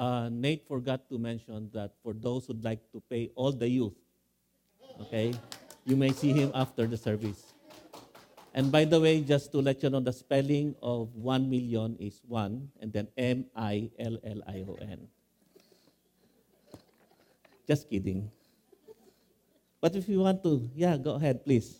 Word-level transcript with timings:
uh, 0.00 0.32
Nate 0.32 0.64
forgot 0.64 1.04
to 1.12 1.18
mention 1.20 1.68
that 1.76 1.92
for 2.02 2.16
those 2.16 2.46
who'd 2.46 2.64
like 2.64 2.80
to 2.96 3.04
pay 3.12 3.28
all 3.36 3.52
the 3.52 3.68
youth, 3.68 3.92
okay, 5.02 5.36
you 5.84 5.94
may 5.94 6.10
see 6.10 6.32
him 6.32 6.50
after 6.54 6.86
the 6.88 6.96
service. 6.96 7.52
And 8.54 8.72
by 8.72 8.84
the 8.88 8.98
way, 8.98 9.20
just 9.20 9.52
to 9.52 9.60
let 9.60 9.82
you 9.82 9.90
know, 9.90 10.00
the 10.00 10.12
spelling 10.12 10.74
of 10.82 11.14
1 11.14 11.48
million 11.48 11.96
is 12.00 12.20
1 12.26 12.80
and 12.80 12.92
then 12.92 13.06
M 13.16 13.44
I 13.54 13.90
L 14.00 14.16
L 14.24 14.40
I 14.48 14.64
O 14.66 14.74
N. 14.80 15.06
Just 17.68 17.88
kidding. 17.88 18.32
But 19.80 19.94
if 19.94 20.08
you 20.08 20.20
want 20.20 20.42
to, 20.42 20.68
yeah, 20.74 20.96
go 20.96 21.14
ahead, 21.14 21.44
please. 21.44 21.78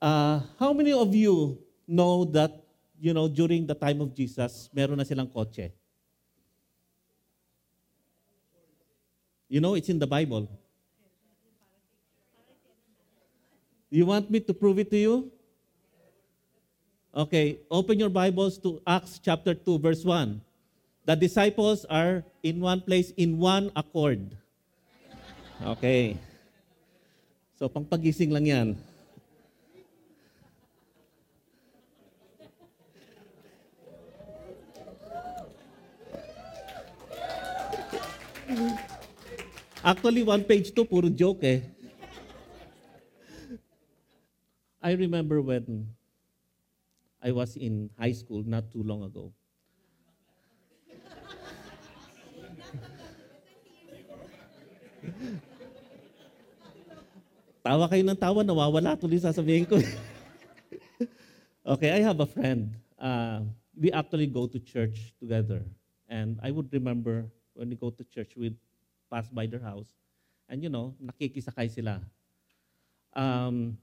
Uh, 0.00 0.40
how 0.58 0.72
many 0.72 0.92
of 0.92 1.14
you 1.14 1.60
know 1.86 2.24
that, 2.24 2.64
you 3.00 3.16
know, 3.16 3.26
during 3.26 3.66
the 3.66 3.74
time 3.74 4.04
of 4.04 4.12
Jesus, 4.12 4.68
meron 4.76 5.00
na 5.00 5.08
silang 5.08 5.26
kotse? 5.26 5.72
You 9.48 9.58
know, 9.58 9.74
it's 9.74 9.88
in 9.88 9.98
the 9.98 10.06
Bible. 10.06 10.46
You 13.90 14.06
want 14.06 14.30
me 14.30 14.38
to 14.38 14.54
prove 14.54 14.78
it 14.78 14.92
to 14.92 15.00
you? 15.00 15.14
Okay, 17.10 17.58
open 17.66 17.98
your 17.98 18.12
Bibles 18.12 18.54
to 18.62 18.78
Acts 18.86 19.18
chapter 19.18 19.50
2, 19.50 19.80
verse 19.80 20.04
1. 20.04 20.38
The 21.08 21.16
disciples 21.16 21.82
are 21.90 22.22
in 22.44 22.60
one 22.60 22.80
place 22.84 23.10
in 23.16 23.40
one 23.40 23.72
accord. 23.74 24.22
Okay. 25.58 26.14
So, 27.58 27.66
pangpagising 27.66 28.30
lang 28.30 28.46
yan. 28.46 28.68
Actually, 39.80 40.22
one 40.22 40.44
page 40.44 40.74
to, 40.76 40.84
puro 40.84 41.08
joke 41.08 41.40
eh. 41.44 41.60
I 44.82 44.92
remember 44.92 45.40
when 45.40 45.88
I 47.22 47.32
was 47.32 47.56
in 47.56 47.88
high 47.98 48.12
school 48.12 48.44
not 48.44 48.72
too 48.72 48.84
long 48.84 49.04
ago. 49.04 49.32
tawa 57.60 57.86
kayo 57.86 58.02
ng 58.02 58.16
tawa, 58.16 58.40
nawawala 58.40 58.96
tuloy 58.96 59.20
sasabihin 59.20 59.68
ko. 59.68 59.76
okay, 61.76 61.92
I 61.92 62.00
have 62.00 62.18
a 62.18 62.26
friend. 62.28 62.72
Uh, 62.96 63.44
we 63.76 63.92
actually 63.92 64.26
go 64.26 64.48
to 64.48 64.58
church 64.58 65.12
together. 65.20 65.62
And 66.08 66.40
I 66.42 66.50
would 66.50 66.72
remember 66.72 67.28
when 67.54 67.70
we 67.70 67.76
go 67.76 67.92
to 67.92 68.02
church, 68.08 68.34
we'd 68.34 68.56
pass 69.10 69.28
by 69.28 69.44
their 69.44 69.60
house. 69.60 69.90
And 70.48 70.62
you 70.62 70.70
know, 70.70 70.94
nakikisakay 71.02 71.70
sila. 71.70 72.00
Um, 73.12 73.76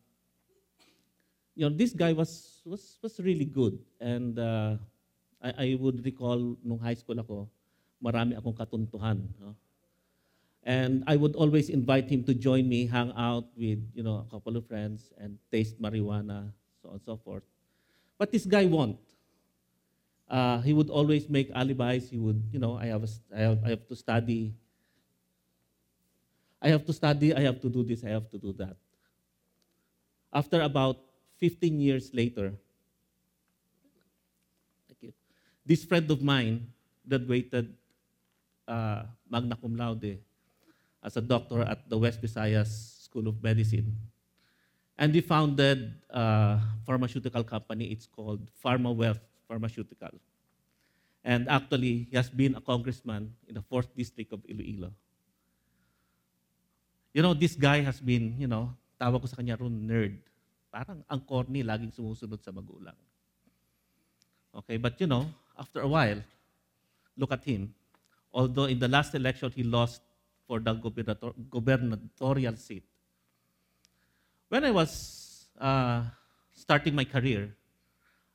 you 1.56 1.68
know, 1.68 1.76
this 1.76 1.92
guy 1.92 2.14
was 2.14 2.64
was 2.64 2.98
was 3.04 3.20
really 3.20 3.46
good. 3.46 3.78
And 4.00 4.40
uh, 4.40 4.80
I, 5.44 5.50
I 5.58 5.68
would 5.80 6.04
recall 6.04 6.56
nung 6.64 6.80
high 6.80 6.96
school 6.96 7.20
ako, 7.20 7.50
marami 8.00 8.40
akong 8.40 8.56
katuntuhan. 8.56 9.28
No? 9.40 9.56
And 10.68 11.04
I 11.08 11.16
would 11.16 11.36
always 11.36 11.70
invite 11.70 12.12
him 12.12 12.28
to 12.28 12.34
join 12.36 12.68
me, 12.68 12.88
hang 12.88 13.16
out 13.16 13.48
with 13.56 13.80
you 13.96 14.04
know 14.04 14.24
a 14.24 14.28
couple 14.32 14.56
of 14.56 14.68
friends, 14.68 15.12
and 15.20 15.40
taste 15.52 15.80
marijuana, 15.80 16.52
so 16.82 16.92
on 16.92 17.00
and 17.00 17.04
so 17.04 17.16
forth. 17.16 17.44
But 18.18 18.32
this 18.32 18.46
guy 18.46 18.66
won't. 18.66 18.98
Uh, 20.28 20.60
he 20.62 20.74
would 20.74 20.90
always 20.90 21.30
make 21.30 21.50
alibis. 21.56 22.10
He 22.10 22.18
would, 22.18 22.44
you 22.52 22.60
know, 22.60 22.76
I 22.76 22.88
have, 22.88 23.04
a, 23.04 23.08
I 23.34 23.40
have, 23.40 23.60
I 23.64 23.70
have 23.70 23.88
to 23.88 23.96
study. 23.96 24.54
I 26.62 26.70
have 26.70 26.86
to 26.86 26.94
study. 26.94 27.34
I 27.34 27.42
have 27.42 27.62
to 27.62 27.70
do 27.70 27.84
this. 27.84 28.04
I 28.04 28.10
have 28.10 28.30
to 28.32 28.38
do 28.38 28.54
that. 28.54 28.76
After 30.34 30.62
about 30.62 30.98
15 31.38 31.80
years 31.80 32.14
later, 32.14 32.54
this 35.66 35.84
friend 35.84 36.10
of 36.10 36.22
mine 36.22 36.68
graduated 37.08 37.76
uh, 38.68 39.04
magna 39.30 39.56
cum 39.56 39.76
laude 39.76 40.18
as 41.04 41.18
a 41.18 41.22
doctor 41.22 41.62
at 41.62 41.90
the 41.90 41.98
West 41.98 42.22
Visayas 42.22 43.04
School 43.04 43.28
of 43.28 43.44
Medicine. 43.44 43.96
And 44.98 45.14
he 45.14 45.22
founded 45.22 45.94
a 46.10 46.60
pharmaceutical 46.86 47.44
company. 47.44 47.92
It's 47.92 48.08
called 48.08 48.50
Pharma 48.64 48.96
Wealth 48.96 49.22
Pharmaceutical. 49.48 50.10
And 51.24 51.48
actually, 51.50 52.08
he 52.10 52.16
has 52.16 52.30
been 52.30 52.56
a 52.56 52.62
congressman 52.62 53.36
in 53.48 53.56
the 53.56 53.62
4th 53.62 53.94
District 53.96 54.32
of 54.34 54.42
Iloilo. 54.50 54.92
You 57.18 57.26
know, 57.26 57.34
this 57.34 57.58
guy 57.58 57.82
has 57.82 57.98
been, 57.98 58.38
you 58.38 58.46
know, 58.46 58.70
tawag 59.02 59.26
ko 59.26 59.26
sa 59.26 59.42
kanya 59.42 59.58
ron 59.58 59.74
nerd. 59.74 60.22
Parang 60.70 61.02
ang 61.10 61.18
corny, 61.26 61.66
laging 61.66 61.90
sumusunod 61.90 62.38
sa 62.46 62.54
magulang. 62.54 62.94
Okay, 64.54 64.78
but 64.78 64.94
you 65.02 65.10
know, 65.10 65.26
after 65.58 65.82
a 65.82 65.90
while, 65.90 66.22
look 67.18 67.34
at 67.34 67.42
him. 67.42 67.74
Although 68.30 68.70
in 68.70 68.78
the 68.78 68.86
last 68.86 69.18
election, 69.18 69.50
he 69.50 69.66
lost 69.66 70.06
for 70.46 70.62
the 70.62 70.78
gubernator- 70.78 71.34
gubernatorial 71.50 72.54
seat. 72.54 72.86
When 74.54 74.62
I 74.62 74.70
was 74.70 75.50
uh, 75.58 76.06
starting 76.54 76.94
my 76.94 77.10
career, 77.10 77.50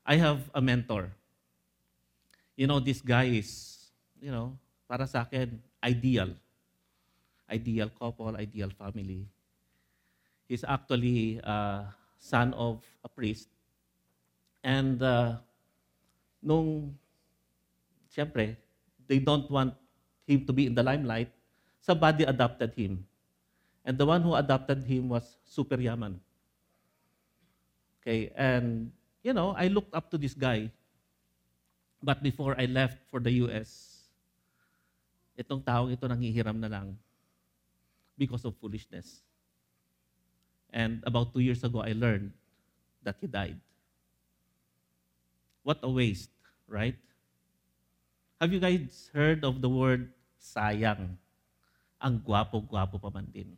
I 0.02 0.18
have 0.18 0.50
a 0.50 0.58
mentor. 0.58 1.14
You 2.58 2.66
know, 2.66 2.82
this 2.82 2.98
guy 2.98 3.30
is, 3.30 3.78
you 4.18 4.34
know, 4.34 4.58
para 4.90 5.06
sa 5.06 5.22
akin, 5.22 5.62
ideal. 5.78 6.34
Ideal 7.52 7.92
couple, 7.92 8.32
ideal 8.32 8.72
family. 8.72 9.28
He's 10.48 10.64
actually 10.64 11.36
a 11.44 11.92
son 12.16 12.56
of 12.56 12.80
a 13.04 13.08
priest. 13.12 13.52
And 14.64 14.96
uh, 15.04 15.36
nung, 16.40 16.96
siyempre, 18.08 18.56
they 19.04 19.20
don't 19.20 19.50
want 19.52 19.76
him 20.24 20.48
to 20.48 20.52
be 20.52 20.64
in 20.64 20.74
the 20.74 20.82
limelight, 20.82 21.28
somebody 21.84 22.24
adopted 22.24 22.72
him. 22.72 23.04
And 23.84 23.98
the 23.98 24.06
one 24.06 24.22
who 24.22 24.32
adopted 24.32 24.86
him 24.86 25.12
was 25.12 25.36
Super 25.44 25.76
Yaman. 25.76 26.16
Okay, 28.00 28.32
and 28.34 28.90
you 29.22 29.36
know, 29.36 29.54
I 29.58 29.68
looked 29.68 29.94
up 29.94 30.10
to 30.10 30.18
this 30.18 30.34
guy. 30.34 30.70
But 32.02 32.22
before 32.22 32.58
I 32.58 32.66
left 32.66 32.98
for 33.10 33.20
the 33.22 33.30
US, 33.46 34.02
itong 35.38 35.62
taong 35.62 35.94
ito 35.94 36.02
nanghihiram 36.06 36.58
na 36.58 36.66
lang 36.66 36.98
because 38.18 38.44
of 38.44 38.56
foolishness. 38.56 39.22
And 40.72 41.02
about 41.04 41.32
two 41.32 41.40
years 41.40 41.64
ago, 41.64 41.82
I 41.84 41.92
learned 41.92 42.32
that 43.02 43.16
he 43.20 43.26
died. 43.26 43.60
What 45.62 45.78
a 45.82 45.90
waste, 45.90 46.30
right? 46.66 46.96
Have 48.40 48.52
you 48.52 48.58
guys 48.58 49.10
heard 49.14 49.44
of 49.44 49.60
the 49.60 49.68
word 49.68 50.10
sayang? 50.40 51.14
Ang 52.02 52.18
gwapo-gwapo 52.18 52.98
pa 52.98 53.10
man 53.14 53.30
din. 53.30 53.54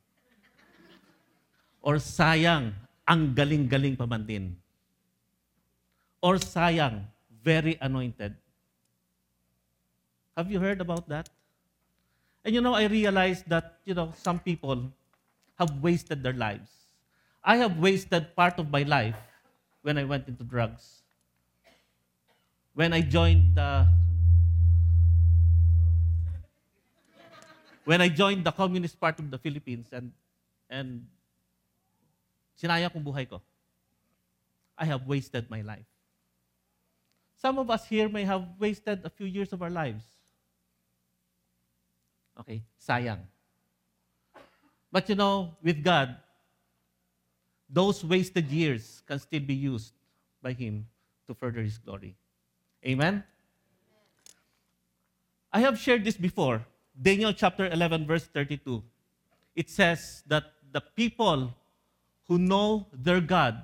Or 1.80 1.96
sayang, 1.96 2.76
ang 3.08 3.32
galing-galing 3.32 3.96
pa 3.96 4.04
man 4.04 4.26
din. 4.26 4.56
Or 6.20 6.36
sayang, 6.36 7.04
very 7.30 7.76
anointed. 7.80 8.36
Have 10.36 10.50
you 10.50 10.60
heard 10.60 10.80
about 10.80 11.08
that? 11.08 11.30
And 12.44 12.54
you 12.54 12.60
know, 12.60 12.74
I 12.74 12.84
realized 12.84 13.48
that, 13.48 13.78
you 13.84 13.94
know, 13.94 14.12
some 14.16 14.38
people 14.38 14.92
have 15.58 15.80
wasted 15.82 16.22
their 16.22 16.34
lives. 16.34 16.70
I 17.42 17.56
have 17.56 17.78
wasted 17.78 18.36
part 18.36 18.58
of 18.58 18.70
my 18.70 18.82
life 18.82 19.16
when 19.82 19.96
I 19.96 20.04
went 20.04 20.28
into 20.28 20.44
drugs. 20.44 21.02
When 22.74 22.92
I 22.92 23.00
joined 23.00 23.54
the 23.54 23.86
when 27.84 28.00
I 28.00 28.08
joined 28.08 28.44
the 28.44 28.52
Communist 28.52 28.98
Party 28.98 29.22
of 29.22 29.30
the 29.30 29.38
Philippines 29.38 29.88
and 29.92 30.10
and 30.68 31.06
sinaya 32.56 32.90
kong 32.90 33.04
buhay 33.04 33.28
ko. 33.28 33.40
I 34.76 34.84
have 34.86 35.06
wasted 35.06 35.48
my 35.48 35.60
life. 35.60 35.86
Some 37.36 37.58
of 37.58 37.70
us 37.70 37.86
here 37.86 38.08
may 38.08 38.24
have 38.24 38.48
wasted 38.58 39.04
a 39.04 39.10
few 39.10 39.26
years 39.26 39.52
of 39.52 39.62
our 39.62 39.70
lives. 39.70 40.02
Okay, 42.40 42.62
sayang. 42.80 43.20
But 44.90 45.08
you 45.08 45.14
know, 45.14 45.54
with 45.62 45.82
God, 45.82 46.16
those 47.68 48.04
wasted 48.04 48.50
years 48.50 49.02
can 49.06 49.18
still 49.18 49.40
be 49.40 49.54
used 49.54 49.92
by 50.42 50.52
Him 50.52 50.86
to 51.26 51.34
further 51.34 51.62
His 51.62 51.78
glory. 51.78 52.14
Amen? 52.86 53.24
I 55.52 55.60
have 55.60 55.78
shared 55.78 56.04
this 56.04 56.16
before. 56.16 56.66
Daniel 57.00 57.32
chapter 57.32 57.66
11, 57.66 58.06
verse 58.06 58.24
32. 58.26 58.82
It 59.56 59.70
says 59.70 60.22
that 60.26 60.44
the 60.72 60.80
people 60.80 61.54
who 62.28 62.38
know 62.38 62.86
their 62.92 63.20
God 63.20 63.62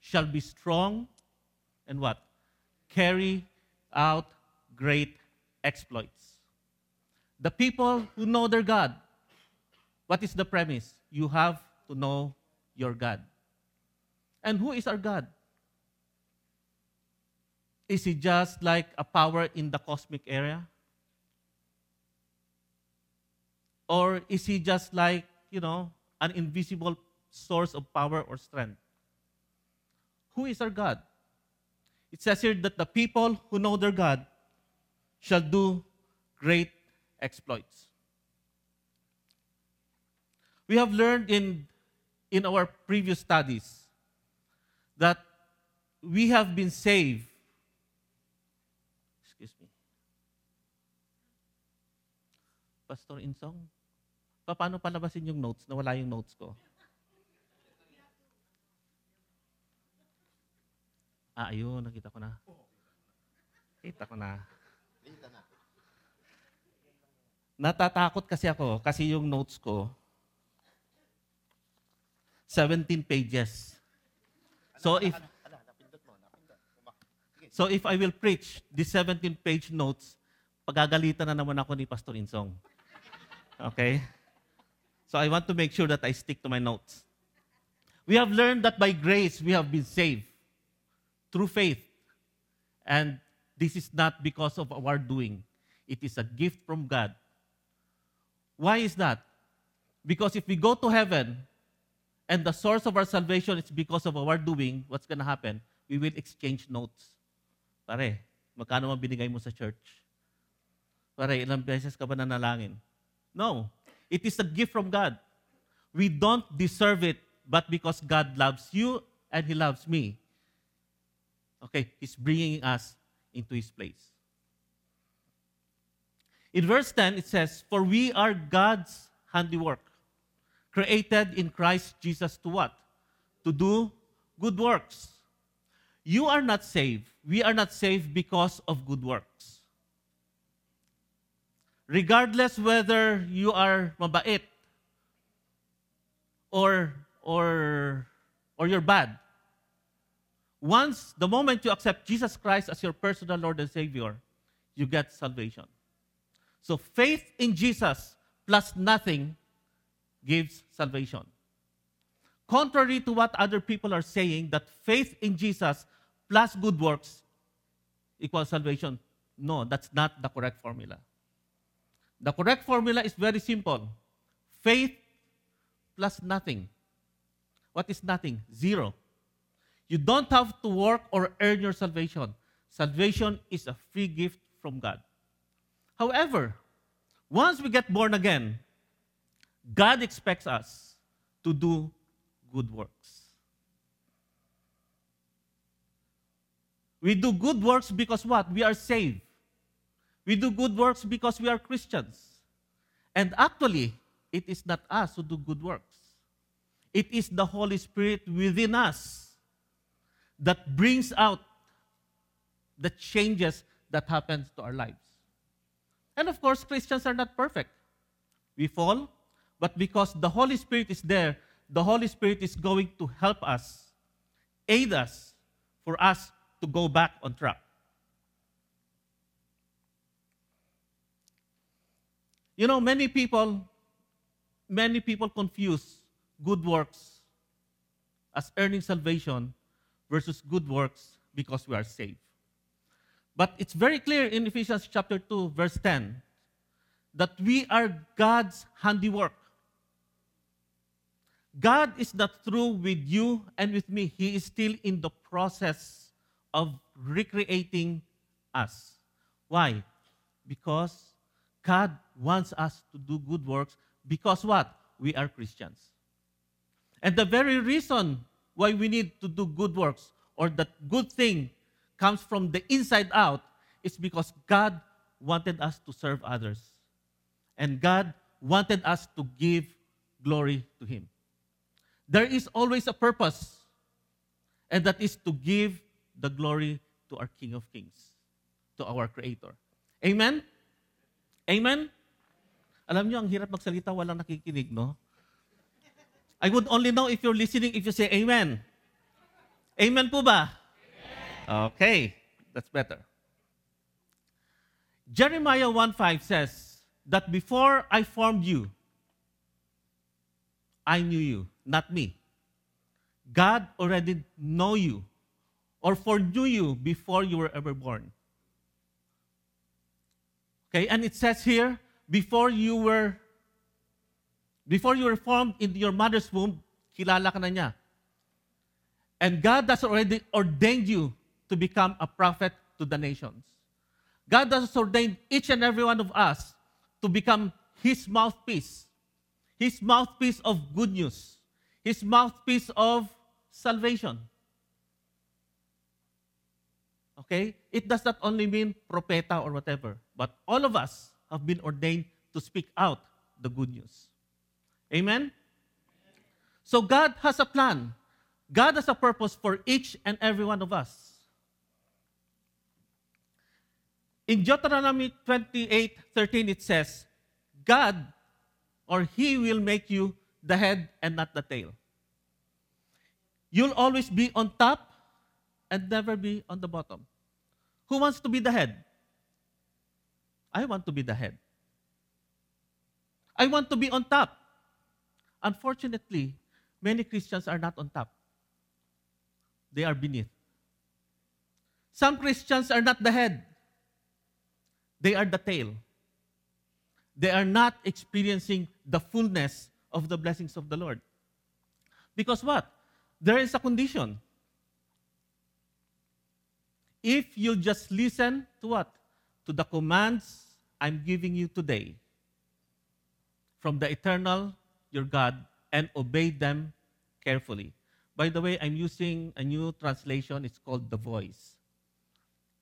shall 0.00 0.26
be 0.26 0.40
strong 0.40 1.08
and 1.86 2.00
what? 2.00 2.24
carry 2.94 3.44
out 3.92 4.26
great 4.76 5.16
exploits. 5.64 6.33
The 7.44 7.52
people 7.52 8.08
who 8.16 8.24
know 8.24 8.48
their 8.48 8.64
God, 8.64 8.96
what 10.06 10.22
is 10.24 10.32
the 10.32 10.46
premise? 10.48 10.96
You 11.10 11.28
have 11.28 11.60
to 11.88 11.94
know 11.94 12.34
your 12.74 12.94
God. 12.94 13.20
And 14.42 14.58
who 14.58 14.72
is 14.72 14.86
our 14.86 14.96
God? 14.96 15.26
Is 17.86 18.04
he 18.04 18.14
just 18.14 18.62
like 18.62 18.88
a 18.96 19.04
power 19.04 19.50
in 19.54 19.70
the 19.70 19.78
cosmic 19.78 20.22
area? 20.26 20.66
Or 23.90 24.22
is 24.30 24.46
he 24.46 24.58
just 24.58 24.94
like, 24.94 25.28
you 25.50 25.60
know, 25.60 25.92
an 26.22 26.30
invisible 26.30 26.96
source 27.28 27.74
of 27.74 27.84
power 27.92 28.22
or 28.22 28.38
strength? 28.38 28.80
Who 30.32 30.46
is 30.46 30.62
our 30.62 30.70
God? 30.70 30.96
It 32.10 32.22
says 32.22 32.40
here 32.40 32.54
that 32.54 32.78
the 32.78 32.86
people 32.86 33.38
who 33.50 33.58
know 33.58 33.76
their 33.76 33.92
God 33.92 34.24
shall 35.20 35.42
do 35.42 35.84
great 36.40 36.70
exploits. 37.24 37.88
We 40.68 40.76
have 40.76 40.92
learned 40.92 41.32
in, 41.32 41.64
in 42.30 42.44
our 42.44 42.68
previous 42.84 43.24
studies 43.24 43.88
that 45.00 45.16
we 46.04 46.28
have 46.28 46.52
been 46.52 46.68
saved. 46.68 47.24
Excuse 49.24 49.56
me. 49.60 49.68
Pastor 52.84 53.16
Insong, 53.24 53.56
pa- 54.44 54.52
paano 54.52 54.76
palabasin 54.76 55.24
yung 55.32 55.40
notes? 55.40 55.64
Nawala 55.64 55.96
yung 55.96 56.12
notes 56.12 56.36
ko. 56.36 56.52
Ah, 61.34 61.50
ayun, 61.50 61.82
nakita 61.82 62.12
ko 62.12 62.22
na. 62.22 62.30
Kita 63.82 64.06
ko 64.06 64.14
na. 64.14 64.38
Natatakot 67.54 68.26
kasi 68.26 68.50
ako 68.50 68.82
kasi 68.82 69.14
yung 69.14 69.30
notes 69.30 69.56
ko 69.58 69.86
17 72.50 72.86
pages. 73.06 73.78
So 74.78 74.98
if 74.98 75.14
So 77.54 77.70
if 77.70 77.86
I 77.86 77.94
will 77.94 78.10
preach 78.10 78.58
the 78.66 78.82
17 78.82 79.38
page 79.38 79.70
notes, 79.70 80.18
pagagalitan 80.66 81.30
na 81.30 81.38
naman 81.38 81.54
ako 81.54 81.78
ni 81.78 81.86
Pastor 81.86 82.18
Insong. 82.18 82.50
Okay? 83.54 84.02
So 85.06 85.22
I 85.22 85.30
want 85.30 85.46
to 85.46 85.54
make 85.54 85.70
sure 85.70 85.86
that 85.86 86.02
I 86.02 86.10
stick 86.10 86.42
to 86.42 86.50
my 86.50 86.58
notes. 86.58 87.06
We 88.10 88.18
have 88.18 88.34
learned 88.34 88.66
that 88.66 88.74
by 88.74 88.90
grace 88.90 89.38
we 89.38 89.54
have 89.54 89.70
been 89.70 89.86
saved 89.86 90.26
through 91.30 91.46
faith. 91.46 91.78
And 92.82 93.22
this 93.54 93.78
is 93.78 93.86
not 93.94 94.18
because 94.18 94.58
of 94.58 94.74
our 94.74 94.98
doing. 94.98 95.46
It 95.86 96.02
is 96.02 96.18
a 96.18 96.26
gift 96.26 96.66
from 96.66 96.90
God. 96.90 97.14
Why 98.56 98.78
is 98.78 98.94
that? 98.96 99.22
Because 100.06 100.36
if 100.36 100.46
we 100.46 100.56
go 100.56 100.74
to 100.74 100.88
heaven 100.88 101.36
and 102.28 102.44
the 102.44 102.52
source 102.52 102.86
of 102.86 102.96
our 102.96 103.04
salvation 103.04 103.58
is 103.58 103.70
because 103.70 104.06
of 104.06 104.16
our 104.16 104.38
doing, 104.38 104.84
what's 104.88 105.06
going 105.06 105.18
to 105.18 105.24
happen? 105.24 105.60
We 105.88 105.98
will 105.98 106.12
exchange 106.16 106.68
notes. 106.70 107.16
Pare, 107.86 108.20
magkano 108.58 108.88
man 108.88 108.98
binigay 108.98 109.30
mo 109.30 109.38
sa 109.38 109.50
church? 109.50 109.80
Pare, 111.16 111.40
ilang 111.44 111.64
beses 111.64 111.96
ka 111.96 112.06
ba 112.06 112.14
nanalangin? 112.16 112.76
No. 113.34 113.68
It 114.08 114.24
is 114.24 114.38
a 114.38 114.44
gift 114.44 114.72
from 114.72 114.90
God. 114.90 115.18
We 115.92 116.08
don't 116.08 116.44
deserve 116.56 117.04
it, 117.04 117.18
but 117.48 117.70
because 117.70 118.00
God 118.00 118.38
loves 118.38 118.68
you 118.72 119.02
and 119.30 119.46
He 119.46 119.54
loves 119.54 119.86
me, 119.86 120.18
okay, 121.64 121.90
He's 121.98 122.14
bringing 122.14 122.62
us 122.62 122.94
into 123.32 123.54
His 123.54 123.70
place. 123.70 124.13
In 126.54 126.68
verse 126.68 126.92
10, 126.92 127.14
it 127.14 127.26
says, 127.26 127.64
For 127.68 127.82
we 127.82 128.12
are 128.12 128.32
God's 128.32 129.08
handiwork, 129.32 129.80
created 130.70 131.34
in 131.34 131.50
Christ 131.50 131.96
Jesus 132.00 132.36
to 132.38 132.48
what? 132.48 132.72
To 133.42 133.50
do 133.50 133.90
good 134.40 134.58
works. 134.58 135.08
You 136.04 136.26
are 136.26 136.40
not 136.40 136.64
saved. 136.64 137.10
We 137.26 137.42
are 137.42 137.52
not 137.52 137.72
saved 137.72 138.14
because 138.14 138.62
of 138.68 138.86
good 138.86 139.02
works. 139.04 139.60
Regardless 141.88 142.56
whether 142.56 143.26
you 143.28 143.52
are 143.52 143.92
mabait 144.00 144.42
or, 146.52 146.94
or, 147.20 148.06
or 148.56 148.68
you're 148.68 148.80
bad, 148.80 149.18
once, 150.60 151.14
the 151.18 151.28
moment 151.28 151.64
you 151.64 151.72
accept 151.72 152.06
Jesus 152.06 152.36
Christ 152.36 152.68
as 152.68 152.82
your 152.82 152.92
personal 152.92 153.36
Lord 153.36 153.58
and 153.58 153.70
Savior, 153.70 154.16
you 154.76 154.86
get 154.86 155.12
salvation. 155.12 155.64
So 156.64 156.80
faith 156.80 157.28
in 157.36 157.52
Jesus 157.54 158.16
plus 158.48 158.72
nothing 158.74 159.36
gives 160.24 160.64
salvation. 160.72 161.20
Contrary 162.48 163.00
to 163.00 163.12
what 163.12 163.36
other 163.36 163.60
people 163.60 163.92
are 163.92 164.00
saying, 164.00 164.48
that 164.48 164.64
faith 164.82 165.14
in 165.20 165.36
Jesus 165.36 165.84
plus 166.28 166.56
good 166.56 166.80
works 166.80 167.20
equals 168.18 168.48
salvation. 168.48 168.98
No, 169.36 169.64
that's 169.64 169.90
not 169.92 170.22
the 170.22 170.28
correct 170.30 170.62
formula. 170.62 170.96
The 172.18 172.32
correct 172.32 172.64
formula 172.64 173.02
is 173.02 173.12
very 173.12 173.40
simple 173.40 173.86
faith 174.62 174.96
plus 175.98 176.22
nothing. 176.22 176.66
What 177.74 177.90
is 177.90 178.02
nothing? 178.02 178.40
Zero. 178.54 178.94
You 179.88 179.98
don't 179.98 180.30
have 180.30 180.62
to 180.62 180.68
work 180.68 181.02
or 181.12 181.32
earn 181.42 181.60
your 181.60 181.74
salvation. 181.74 182.32
Salvation 182.70 183.38
is 183.50 183.66
a 183.66 183.76
free 183.92 184.08
gift 184.08 184.40
from 184.62 184.80
God. 184.80 185.00
However, 185.98 186.54
once 187.30 187.60
we 187.60 187.68
get 187.68 187.92
born 187.92 188.14
again, 188.14 188.58
God 189.74 190.02
expects 190.02 190.46
us 190.46 190.96
to 191.42 191.52
do 191.52 191.90
good 192.52 192.70
works. 192.70 193.22
We 197.00 197.14
do 197.14 197.32
good 197.32 197.62
works 197.62 197.90
because 197.90 198.24
what? 198.24 198.50
We 198.50 198.62
are 198.62 198.74
saved. 198.74 199.20
We 200.24 200.36
do 200.36 200.50
good 200.50 200.76
works 200.76 201.04
because 201.04 201.38
we 201.38 201.48
are 201.48 201.58
Christians. 201.58 202.40
And 203.14 203.34
actually, 203.36 203.92
it 204.32 204.48
is 204.48 204.64
not 204.64 204.80
us 204.88 205.14
who 205.14 205.22
do 205.22 205.36
good 205.36 205.62
works. 205.62 205.94
It 206.94 207.12
is 207.12 207.28
the 207.28 207.44
Holy 207.44 207.76
Spirit 207.76 208.22
within 208.26 208.74
us 208.74 209.32
that 210.38 210.76
brings 210.76 211.12
out 211.16 211.40
the 212.78 212.90
changes 212.90 213.64
that 213.90 214.08
happens 214.08 214.50
to 214.56 214.62
our 214.62 214.72
lives. 214.72 215.03
And 216.16 216.28
of 216.28 216.40
course, 216.40 216.64
Christians 216.64 217.06
are 217.06 217.14
not 217.14 217.36
perfect. 217.36 217.70
We 218.56 218.66
fall, 218.68 219.10
but 219.58 219.76
because 219.76 220.12
the 220.14 220.28
Holy 220.28 220.56
Spirit 220.56 220.90
is 220.90 221.02
there, 221.02 221.36
the 221.68 221.82
Holy 221.82 222.06
Spirit 222.06 222.38
is 222.40 222.54
going 222.54 222.90
to 222.98 223.06
help 223.06 223.42
us, 223.42 223.92
aid 224.68 224.92
us, 224.92 225.34
for 225.84 226.00
us 226.02 226.30
to 226.60 226.66
go 226.66 226.88
back 226.88 227.12
on 227.22 227.34
track. 227.34 227.60
You 232.56 232.68
know, 232.68 232.80
many 232.80 233.08
people, 233.08 233.68
many 234.68 235.00
people 235.00 235.28
confuse 235.28 235.96
good 236.42 236.64
works 236.64 237.20
as 238.34 238.52
earning 238.56 238.80
salvation 238.80 239.52
versus 240.08 240.42
good 240.48 240.68
works 240.68 241.18
because 241.34 241.66
we 241.66 241.74
are 241.74 241.84
saved. 241.84 242.16
But 243.36 243.54
it's 243.58 243.72
very 243.72 243.98
clear 243.98 244.26
in 244.26 244.46
Ephesians 244.46 244.88
chapter 244.90 245.18
2, 245.18 245.50
verse 245.50 245.78
10, 245.82 246.22
that 247.14 247.30
we 247.40 247.66
are 247.70 248.06
God's 248.16 248.66
handiwork. 248.80 249.34
God 251.58 251.92
is 251.98 252.14
not 252.14 252.44
through 252.44 252.82
with 252.82 252.98
you 253.04 253.42
and 253.58 253.72
with 253.72 253.88
me. 253.88 254.12
He 254.16 254.34
is 254.34 254.44
still 254.44 254.74
in 254.82 255.00
the 255.00 255.10
process 255.10 256.10
of 256.52 256.74
recreating 256.96 258.02
us. 258.54 258.94
Why? 259.48 259.82
Because 260.46 261.14
God 261.62 261.96
wants 262.18 262.52
us 262.58 262.82
to 262.92 262.98
do 262.98 263.18
good 263.18 263.46
works 263.46 263.76
because 264.06 264.44
what? 264.44 264.74
We 264.98 265.14
are 265.14 265.28
Christians. 265.28 265.90
And 267.02 267.16
the 267.16 267.24
very 267.24 267.58
reason 267.58 268.24
why 268.54 268.72
we 268.74 268.88
need 268.88 269.20
to 269.20 269.28
do 269.28 269.46
good 269.46 269.74
works 269.76 270.12
or 270.36 270.48
that 270.50 270.88
good 270.88 271.10
thing 271.10 271.50
comes 271.98 272.22
from 272.22 272.50
the 272.50 272.62
inside 272.72 273.10
out 273.12 273.42
is 273.82 273.96
because 273.96 274.32
God 274.46 274.80
wanted 275.20 275.60
us 275.60 275.80
to 275.86 275.92
serve 275.92 276.22
others. 276.24 276.58
And 277.56 277.80
God 277.80 278.12
wanted 278.40 278.82
us 278.84 279.06
to 279.16 279.24
give 279.38 279.64
glory 280.22 280.64
to 280.80 280.84
Him. 280.84 281.08
There 282.08 282.24
is 282.24 282.48
always 282.52 282.86
a 282.86 282.92
purpose, 282.92 283.56
and 284.70 284.84
that 284.84 285.00
is 285.00 285.16
to 285.24 285.32
give 285.32 285.80
the 286.18 286.28
glory 286.28 286.80
to 287.08 287.16
our 287.16 287.28
King 287.40 287.54
of 287.54 287.64
Kings, 287.72 287.96
to 288.76 288.84
our 288.84 289.08
Creator. 289.08 289.54
Amen? 290.04 290.42
Amen? 291.48 291.88
Alam 292.84 293.08
niyo, 293.08 293.24
ang 293.24 293.28
hirap 293.32 293.48
magsalita, 293.48 293.88
walang 293.96 294.20
nakikinig, 294.20 294.68
no? 294.68 294.92
I 296.44 296.52
would 296.52 296.68
only 296.68 296.92
know 296.92 297.08
if 297.08 297.24
you're 297.24 297.36
listening 297.36 297.72
if 297.72 297.88
you 297.88 297.94
say 297.94 298.12
Amen. 298.12 298.60
Amen 299.80 300.12
po 300.12 300.20
ba? 300.20 300.52
Okay. 301.48 302.14
that's 302.54 302.68
better. 302.70 302.98
Jeremiah 305.12 305.68
1:5 305.68 306.22
says 306.22 306.80
that 307.04 307.30
before 307.30 307.84
I 307.90 308.02
formed 308.02 308.44
you, 308.44 308.70
I 310.86 311.02
knew 311.02 311.18
you, 311.18 311.48
not 311.66 311.92
me. 311.92 312.16
God 313.32 313.66
already 313.78 314.22
know 314.38 314.74
you 314.74 315.04
or 315.82 315.94
foreknew 315.96 316.44
you 316.44 316.74
before 316.76 317.24
you 317.24 317.36
were 317.36 317.50
ever 317.52 317.74
born. 317.74 318.12
Okay, 320.70 320.88
and 320.88 321.04
it 321.04 321.14
says 321.14 321.44
here, 321.44 321.78
before 322.08 322.48
you 322.48 322.76
were 322.76 323.18
before 324.66 324.96
you 324.96 325.04
were 325.04 325.16
formed 325.16 325.54
in 325.60 325.76
your 325.76 325.92
mother's 325.92 326.32
womb, 326.32 326.62
kilala 326.96 327.28
ka 327.32 327.38
na 327.38 327.48
niya. 327.52 327.74
And 329.20 329.42
God 329.42 329.68
has 329.68 329.84
already 329.84 330.24
ordained 330.32 330.88
you 330.88 331.12
to 331.48 331.56
become 331.56 331.96
a 332.00 332.06
prophet 332.06 332.52
to 332.78 332.84
the 332.84 332.98
nations. 332.98 333.44
God 334.28 334.52
has 334.52 334.76
ordained 334.76 335.16
each 335.28 335.50
and 335.50 335.62
every 335.62 335.84
one 335.84 336.00
of 336.00 336.10
us 336.12 336.54
to 337.02 337.08
become 337.08 337.52
His 337.82 338.08
mouthpiece, 338.08 338.86
His 339.58 339.82
mouthpiece 339.82 340.40
of 340.40 340.74
good 340.74 340.92
news, 340.92 341.36
His 341.84 342.02
mouthpiece 342.02 342.70
of 342.76 343.08
salvation. 343.50 344.18
Okay? 347.20 347.54
It 347.70 347.88
does 347.88 348.04
not 348.04 348.18
only 348.22 348.46
mean 348.46 348.74
propeta 348.90 349.44
or 349.44 349.52
whatever, 349.52 349.96
but 350.16 350.34
all 350.48 350.64
of 350.64 350.74
us 350.74 351.10
have 351.30 351.46
been 351.46 351.60
ordained 351.60 352.04
to 352.32 352.40
speak 352.40 352.68
out 352.76 353.00
the 353.40 353.48
good 353.48 353.70
news. 353.70 354.08
Amen? 354.92 355.30
So 356.64 356.80
God 356.80 357.14
has 357.20 357.38
a 357.38 357.44
plan. 357.44 357.92
God 358.52 358.76
has 358.76 358.88
a 358.88 358.94
purpose 358.94 359.34
for 359.34 359.60
each 359.66 359.96
and 360.04 360.16
every 360.20 360.44
one 360.44 360.62
of 360.62 360.72
us. 360.72 361.13
In 364.26 364.42
Deuteronomy 364.42 365.12
28:13 365.26 366.48
it 366.48 366.62
says, 366.62 367.06
God 367.64 367.96
or 368.86 369.04
He 369.16 369.36
will 369.36 369.60
make 369.60 369.90
you 369.90 370.14
the 370.42 370.56
head 370.56 370.88
and 371.02 371.16
not 371.16 371.34
the 371.34 371.42
tail. 371.42 371.72
You'll 373.50 373.72
always 373.72 374.10
be 374.10 374.30
on 374.34 374.52
top 374.58 374.92
and 375.70 375.88
never 375.88 376.16
be 376.16 376.42
on 376.48 376.60
the 376.60 376.68
bottom. 376.68 377.06
Who 377.88 377.98
wants 377.98 378.20
to 378.20 378.28
be 378.28 378.40
the 378.40 378.52
head? 378.52 378.84
I 380.52 380.64
want 380.64 380.86
to 380.86 380.92
be 380.92 381.02
the 381.02 381.14
head. 381.14 381.38
I 383.36 383.46
want 383.46 383.68
to 383.70 383.76
be 383.76 383.90
on 383.90 384.04
top. 384.04 384.36
Unfortunately, 385.42 386.34
many 386.80 387.04
Christians 387.04 387.48
are 387.48 387.58
not 387.58 387.74
on 387.76 387.90
top. 387.90 388.12
They 389.72 389.84
are 389.84 389.94
beneath. 389.94 390.30
Some 391.92 392.16
Christians 392.16 392.70
are 392.70 392.80
not 392.80 393.02
the 393.02 393.12
head. 393.12 393.53
They 395.04 395.14
are 395.14 395.28
the 395.28 395.36
tail. 395.36 395.76
They 397.14 397.28
are 397.28 397.44
not 397.44 397.76
experiencing 397.84 398.66
the 398.88 398.98
fullness 398.98 399.68
of 399.92 400.08
the 400.08 400.16
blessings 400.16 400.56
of 400.56 400.70
the 400.70 400.78
Lord. 400.78 400.98
Because 402.16 402.42
what? 402.42 402.72
There 403.20 403.36
is 403.36 403.52
a 403.52 403.58
condition. 403.60 404.18
If 407.02 407.36
you 407.36 407.54
just 407.54 407.92
listen 407.92 408.46
to 408.62 408.68
what? 408.68 408.88
To 409.44 409.52
the 409.52 409.64
commands 409.64 410.56
I'm 410.80 411.02
giving 411.04 411.36
you 411.36 411.48
today 411.48 411.96
from 413.60 413.78
the 413.78 413.90
eternal, 413.90 414.54
your 414.90 415.04
God, 415.04 415.36
and 415.70 415.90
obey 415.94 416.30
them 416.30 416.72
carefully. 417.22 417.74
By 418.16 418.30
the 418.30 418.40
way, 418.40 418.56
I'm 418.58 418.74
using 418.74 419.34
a 419.36 419.44
new 419.44 419.72
translation. 419.72 420.46
It's 420.46 420.58
called 420.58 420.88
The 420.88 420.96
Voice. 420.96 421.56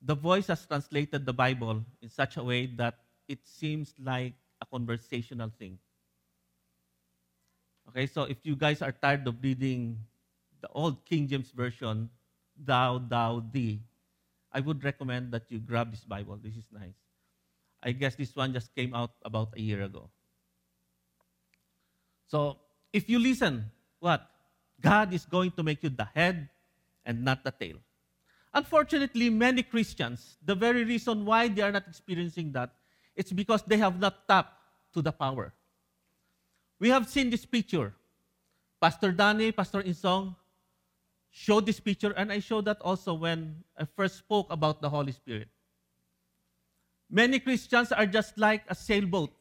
The 0.02 0.14
Voice 0.14 0.48
has 0.48 0.66
translated 0.66 1.24
the 1.24 1.32
Bible 1.32 1.84
in 2.02 2.08
such 2.08 2.36
a 2.36 2.42
way 2.42 2.66
that 2.76 2.98
it 3.28 3.38
seems 3.46 3.94
like 4.02 4.34
a 4.60 4.66
conversational 4.66 5.50
thing. 5.58 5.78
Okay, 7.88 8.06
so 8.06 8.24
if 8.24 8.38
you 8.42 8.56
guys 8.56 8.82
are 8.82 8.92
tired 8.92 9.26
of 9.26 9.36
reading 9.42 9.98
the 10.60 10.68
old 10.68 11.04
King 11.04 11.28
James 11.28 11.50
Version, 11.50 12.10
thou, 12.56 12.98
thou, 12.98 13.42
thee, 13.52 13.80
I 14.52 14.60
would 14.60 14.82
recommend 14.84 15.32
that 15.32 15.50
you 15.50 15.58
grab 15.58 15.90
this 15.90 16.04
Bible. 16.04 16.38
This 16.42 16.56
is 16.56 16.66
nice. 16.72 16.98
I 17.82 17.92
guess 17.92 18.14
this 18.14 18.34
one 18.34 18.52
just 18.52 18.74
came 18.74 18.94
out 18.94 19.12
about 19.24 19.54
a 19.56 19.60
year 19.60 19.82
ago. 19.82 20.08
So, 22.28 22.58
if 22.92 23.08
you 23.08 23.18
listen, 23.18 23.70
what? 23.98 24.28
God 24.80 25.12
is 25.12 25.24
going 25.26 25.52
to 25.52 25.62
make 25.62 25.82
you 25.82 25.90
the 25.90 26.04
head 26.04 26.48
and 27.04 27.24
not 27.24 27.44
the 27.44 27.50
tail. 27.50 27.76
Unfortunately, 28.54 29.30
many 29.30 29.62
Christians, 29.62 30.36
the 30.44 30.54
very 30.54 30.84
reason 30.84 31.24
why 31.24 31.48
they 31.48 31.62
are 31.62 31.72
not 31.72 31.88
experiencing 31.88 32.52
that, 32.52 32.70
it's 33.16 33.32
because 33.32 33.62
they 33.62 33.78
have 33.78 33.98
not 33.98 34.28
tapped 34.28 34.60
to 34.92 35.00
the 35.00 35.12
power. 35.12 35.54
We 36.78 36.90
have 36.90 37.08
seen 37.08 37.30
this 37.30 37.46
picture. 37.46 37.94
Pastor 38.80 39.12
Danny, 39.12 39.52
Pastor 39.52 39.82
Insong 39.82 40.36
showed 41.30 41.64
this 41.64 41.80
picture, 41.80 42.10
and 42.12 42.30
I 42.30 42.40
showed 42.40 42.66
that 42.66 42.80
also 42.82 43.14
when 43.14 43.64
I 43.78 43.86
first 43.86 44.18
spoke 44.18 44.52
about 44.52 44.82
the 44.82 44.90
Holy 44.90 45.12
Spirit. 45.12 45.48
Many 47.08 47.38
Christians 47.40 47.92
are 47.92 48.06
just 48.06 48.36
like 48.36 48.64
a 48.68 48.74
sailboat 48.74 49.32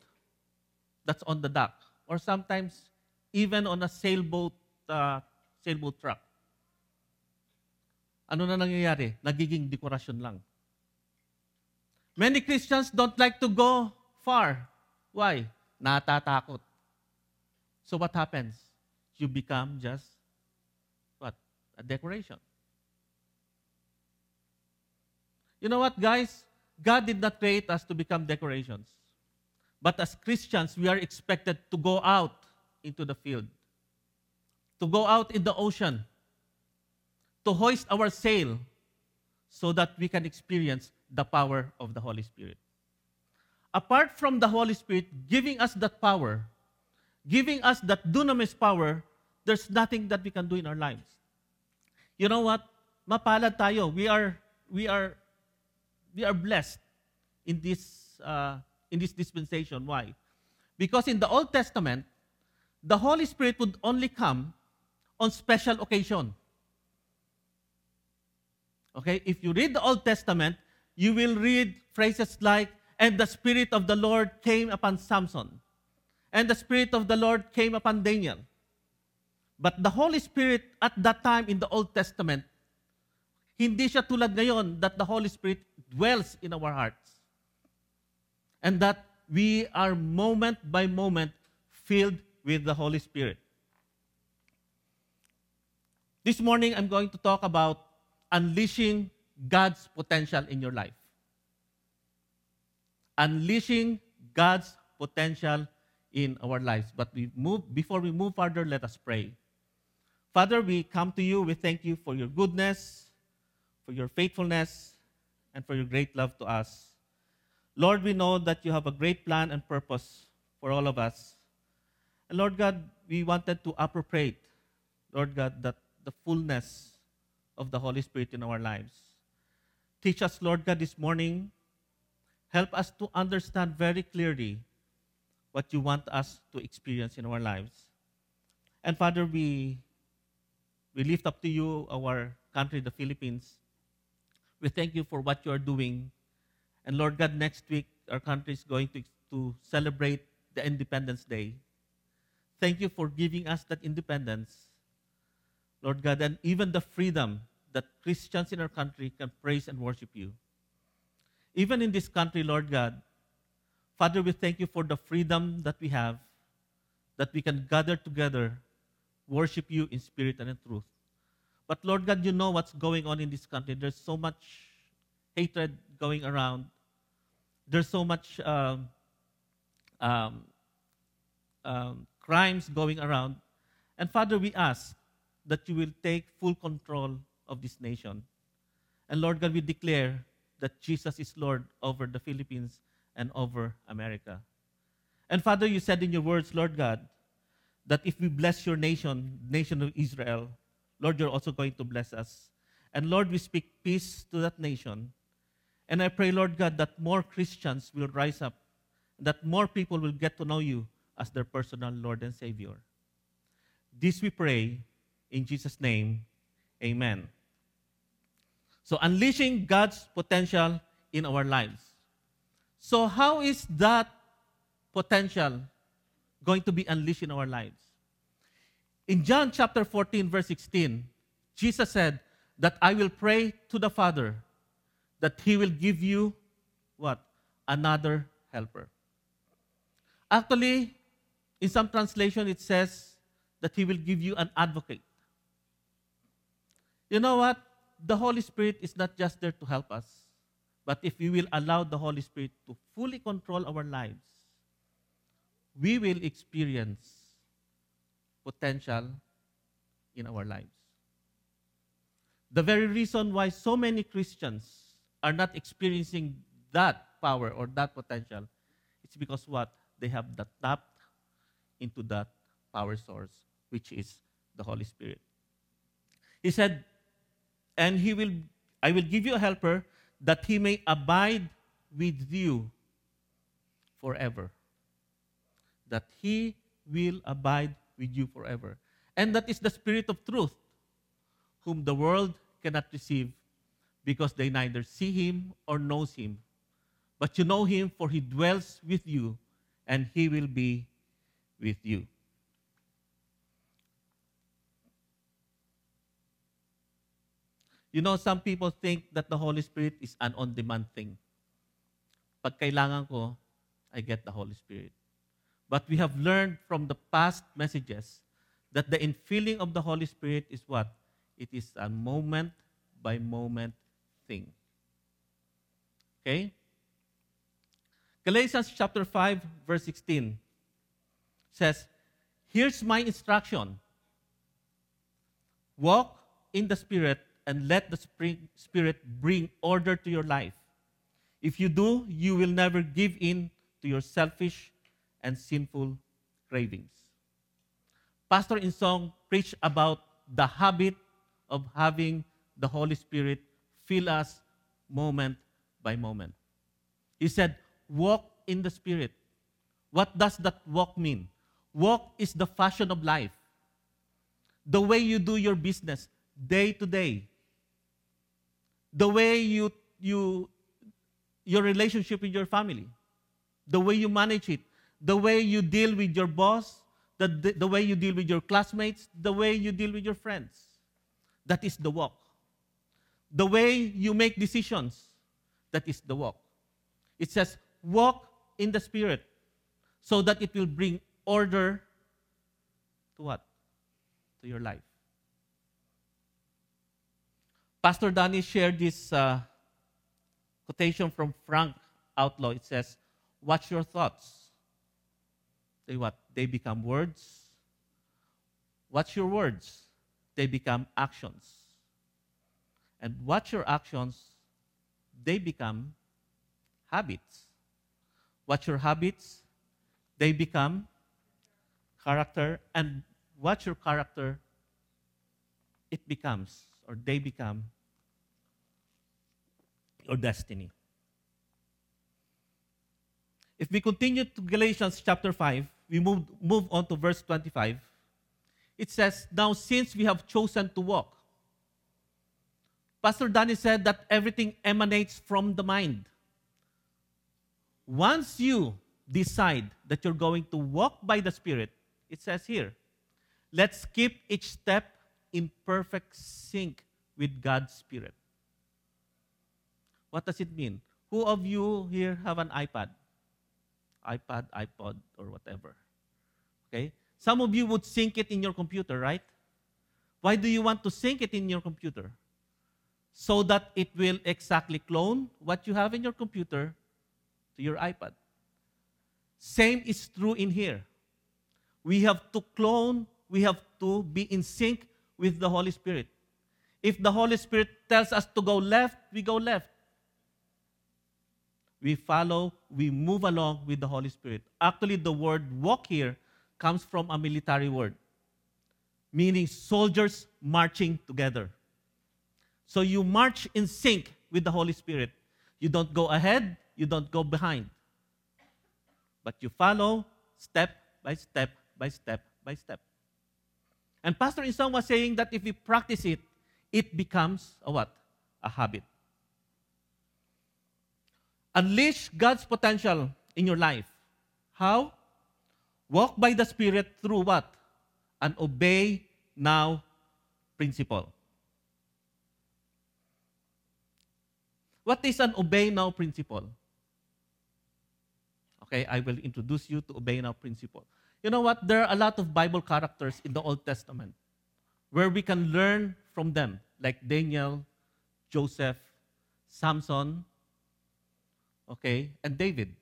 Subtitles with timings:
[1.05, 1.73] that's on the dock,
[2.07, 2.91] or sometimes
[3.33, 4.53] even on a sailboat,
[4.87, 5.19] uh,
[5.63, 6.19] sailboat truck.
[8.31, 9.19] Ano na nangyayari?
[9.19, 10.39] Nagiging dekorasyon lang.
[12.15, 13.91] Many Christians don't like to go
[14.23, 14.71] far.
[15.11, 15.51] Why?
[15.83, 16.63] Natatakot.
[17.83, 18.55] So what happens?
[19.19, 20.07] You become just
[21.19, 21.35] what?
[21.75, 22.39] A decoration.
[25.59, 26.47] You know what, guys?
[26.81, 28.87] God did not create us to become decorations.
[29.81, 32.47] But as Christians, we are expected to go out
[32.83, 33.45] into the field,
[34.79, 36.05] to go out in the ocean,
[37.45, 38.59] to hoist our sail
[39.49, 42.57] so that we can experience the power of the Holy Spirit.
[43.73, 46.45] Apart from the Holy Spirit giving us that power,
[47.27, 49.03] giving us that dunamis power,
[49.45, 51.15] there's nothing that we can do in our lives.
[52.17, 52.67] You know what?
[53.09, 53.93] Mapalad tayo.
[53.93, 54.37] We are,
[54.69, 55.17] we are,
[56.15, 56.79] we are blessed
[57.45, 58.59] in this, uh,
[58.91, 59.85] in this dispensation.
[59.85, 60.13] Why?
[60.77, 62.05] Because in the Old Testament,
[62.83, 64.53] the Holy Spirit would only come
[65.19, 66.33] on special occasion.
[68.95, 70.57] Okay, if you read the Old Testament,
[70.95, 72.69] you will read phrases like,
[72.99, 75.59] and the Spirit of the Lord came upon Samson,
[76.33, 78.37] and the Spirit of the Lord came upon Daniel.
[79.57, 82.43] But the Holy Spirit at that time in the Old Testament,
[83.57, 85.61] hindi siya tulad ngayon that the Holy Spirit
[85.93, 87.21] dwells in our hearts.
[88.61, 91.31] And that we are moment by moment
[91.69, 93.37] filled with the Holy Spirit.
[96.25, 97.90] This morning, I'm going to talk about
[98.31, 99.09] unleashing
[99.47, 100.93] God's potential in your life.
[103.17, 103.99] Unleashing
[104.33, 105.67] God's potential
[106.13, 106.91] in our lives.
[106.95, 109.31] But we move, before we move further, let us pray.
[110.33, 111.41] Father, we come to you.
[111.41, 113.07] We thank you for your goodness,
[113.85, 114.93] for your faithfulness,
[115.53, 116.87] and for your great love to us.
[117.75, 120.25] Lord, we know that you have a great plan and purpose
[120.59, 121.35] for all of us.
[122.29, 124.37] And Lord God, we wanted to appropriate,
[125.11, 126.90] Lord God, that the fullness
[127.61, 128.89] of the Holy Spirit in our lives.
[130.01, 131.51] Teach us, Lord God, this morning.
[132.49, 134.57] Help us to understand very clearly
[135.53, 137.85] what you want us to experience in our lives.
[138.83, 139.77] And Father, we,
[140.95, 143.57] we lift up to you our country, the Philippines.
[144.59, 146.09] We thank you for what you are doing.
[146.83, 150.25] And Lord God, next week, our country is going to, to celebrate
[150.55, 151.53] the Independence Day.
[152.59, 154.67] Thank you for giving us that independence,
[155.81, 157.41] Lord God, and even the freedom
[157.73, 160.31] that Christians in our country can praise and worship you.
[161.55, 163.01] Even in this country, Lord God,
[163.97, 166.17] Father, we thank you for the freedom that we have,
[167.17, 168.57] that we can gather together,
[169.27, 170.83] worship you in spirit and in truth.
[171.67, 173.75] But Lord God, you know what's going on in this country.
[173.75, 174.35] There's so much
[175.35, 176.65] hatred going around.
[177.67, 178.89] There's so much um,
[179.99, 180.43] um,
[181.63, 183.35] um, crimes going around.
[183.97, 184.95] And Father, we ask
[185.45, 187.17] that you will take full control
[187.51, 188.23] of this nation.
[189.09, 190.23] And Lord God, we declare
[190.59, 192.79] that Jesus is Lord over the Philippines
[193.15, 194.39] and over America.
[195.29, 197.07] And Father, you said in your words, Lord God,
[197.85, 200.47] that if we bless your nation, nation of Israel,
[201.01, 202.49] Lord, you're also going to bless us.
[202.93, 205.11] And Lord, we speak peace to that nation.
[205.89, 208.53] And I pray, Lord God, that more Christians will rise up,
[209.19, 212.79] that more people will get to know you as their personal Lord and Savior.
[213.99, 214.79] This we pray
[215.31, 216.25] in Jesus' name.
[216.83, 217.27] Amen.
[218.91, 220.81] So, unleashing God's potential
[221.13, 221.79] in our lives.
[222.81, 224.11] So, how is that
[224.91, 225.61] potential
[226.43, 227.79] going to be unleashed in our lives?
[229.07, 231.05] In John chapter 14, verse 16,
[231.55, 232.19] Jesus said
[232.59, 234.35] that I will pray to the Father
[235.21, 236.33] that he will give you
[236.97, 237.23] what?
[237.69, 238.89] Another helper.
[240.29, 240.97] Actually,
[241.61, 243.15] in some translation, it says
[243.61, 244.99] that he will give you an advocate.
[247.09, 247.55] You know what?
[248.03, 250.05] The Holy Spirit is not just there to help us,
[250.85, 254.23] but if we will allow the Holy Spirit to fully control our lives,
[255.79, 257.07] we will experience
[258.43, 259.05] potential
[260.15, 260.73] in our lives.
[262.51, 266.35] The very reason why so many Christians are not experiencing
[266.73, 268.47] that power or that potential,
[269.03, 269.71] it's because what?
[269.99, 270.89] They have not tapped
[271.79, 272.27] into that
[272.73, 273.31] power source,
[273.69, 274.15] which is
[274.55, 275.21] the Holy Spirit.
[276.41, 276.83] He said,
[277.77, 278.31] and he will
[278.83, 279.85] I will give you a helper
[280.21, 281.49] that he may abide
[281.95, 282.69] with you
[284.01, 284.49] forever.
[285.89, 286.55] That he
[286.89, 288.77] will abide with you forever.
[289.15, 290.55] And that is the Spirit of truth,
[291.61, 293.31] whom the world cannot receive
[294.03, 296.39] because they neither see him or knows him.
[297.19, 299.37] But you know him, for he dwells with you,
[299.85, 300.87] and he will be
[301.59, 302.07] with you.
[307.91, 311.17] You know, some people think that the Holy Spirit is an on-demand thing.
[312.43, 313.35] Pag kailangan ko,
[313.91, 314.91] I get the Holy Spirit.
[315.67, 318.21] But we have learned from the past messages
[318.71, 320.87] that the infilling of the Holy Spirit is what?
[321.37, 322.51] It is a moment
[323.01, 323.73] by moment
[324.27, 324.47] thing.
[326.21, 326.51] Okay?
[328.23, 330.37] Galatians chapter 5, verse 16
[331.51, 331.87] says,
[332.47, 333.79] Here's my instruction
[335.77, 336.15] walk
[336.53, 337.97] in the Spirit and let the
[338.55, 340.53] Spirit bring order to your life.
[341.41, 343.49] If you do, you will never give in
[343.81, 344.71] to your selfish
[345.23, 345.97] and sinful
[346.49, 346.91] cravings.
[348.29, 349.99] Pastor Insong preached about
[350.33, 350.95] the habit
[351.49, 352.23] of having
[352.57, 353.39] the Holy Spirit
[353.85, 354.41] fill us
[354.89, 355.35] moment
[355.81, 356.33] by moment.
[357.19, 357.55] He said,
[357.89, 359.11] Walk in the Spirit.
[359.91, 361.27] What does that walk mean?
[361.73, 363.31] Walk is the fashion of life,
[364.65, 366.07] the way you do your business
[366.47, 367.27] day to day,
[368.93, 370.49] the way you, you
[371.45, 372.87] your relationship with your family,
[373.67, 374.59] the way you manage it,
[374.99, 376.81] the way you deal with your boss,
[377.17, 380.13] the, the, the way you deal with your classmates, the way you deal with your
[380.13, 380.67] friends.
[381.45, 382.13] That is the walk.
[383.31, 385.09] The way you make decisions,
[385.71, 386.35] that is the walk.
[387.17, 388.27] It says, walk
[388.57, 389.23] in the Spirit
[390.01, 391.81] so that it will bring order
[393.17, 393.43] to what?
[394.41, 394.81] To your life.
[397.81, 399.39] Pastor Danny shared this uh,
[400.65, 401.75] quotation from Frank
[402.17, 402.51] Outlaw.
[402.51, 402.97] It says,
[403.41, 404.41] Watch your thoughts
[405.91, 406.15] they what?
[406.33, 407.51] They become words.
[408.89, 409.87] What's your words?
[410.35, 411.51] They become actions.
[413.01, 414.15] And what's your actions?
[415.23, 415.95] They become
[416.89, 417.47] habits.
[418.45, 419.41] What's your habits?
[420.17, 420.87] They become
[422.03, 422.61] character.
[422.73, 423.03] And
[423.37, 424.39] what's your character?
[425.89, 427.63] It becomes, or they become
[430.05, 430.69] your destiny.
[433.57, 437.77] If we continue to Galatians chapter 5, we move, move on to verse 25.
[438.77, 441.15] It says, Now since we have chosen to walk,
[443.01, 446.05] Pastor Danny said that everything emanates from the mind.
[447.87, 448.75] Once you
[449.09, 451.69] decide that you're going to walk by the Spirit,
[452.09, 452.73] it says here,
[453.53, 454.91] let's keep each step
[455.33, 456.83] in perfect sync
[457.17, 458.13] with God's Spirit.
[460.09, 460.81] What does it mean?
[461.09, 462.89] Who of you here have an iPad?
[464.07, 465.75] iPad, iPod, or whatever.
[466.67, 466.91] Okay?
[467.17, 469.21] Some of you would sync it in your computer, right?
[470.21, 472.11] Why do you want to sync it in your computer?
[473.13, 476.73] So that it will exactly clone what you have in your computer
[477.57, 478.11] to your iPad.
[479.37, 480.83] Same is true in here.
[481.83, 484.87] We have to clone, we have to be in sync
[485.21, 486.07] with the Holy Spirit.
[486.81, 489.67] If the Holy Spirit tells us to go left, we go left.
[491.79, 494.41] We follow, we move along with the Holy Spirit.
[494.59, 496.17] Actually, the word walk here
[496.57, 497.93] comes from a military word,
[499.13, 501.49] meaning soldiers marching together.
[502.65, 505.11] So you march in sync with the Holy Spirit.
[505.59, 507.69] You don't go ahead, you don't go behind.
[509.23, 510.05] But you follow
[510.37, 510.71] step
[511.03, 512.79] by step by step by step.
[514.03, 516.19] And Pastor Insong was saying that if we practice it,
[516.71, 517.93] it becomes a what?
[518.43, 518.83] A habit.
[521.53, 523.85] Unleash God's potential in your life.
[524.53, 524.93] How?
[525.89, 527.53] Walk by the Spirit through what?
[528.21, 529.83] An obey now
[530.57, 531.11] principle.
[534.83, 536.43] What is an obey now principle?
[538.63, 540.85] Okay, I will introduce you to obey now principle.
[541.23, 541.67] You know what?
[541.67, 544.13] There are a lot of Bible characters in the Old Testament
[544.89, 547.65] where we can learn from them, like Daniel,
[548.29, 548.77] Joseph,
[549.47, 550.25] Samson,
[551.69, 552.75] okay, and David.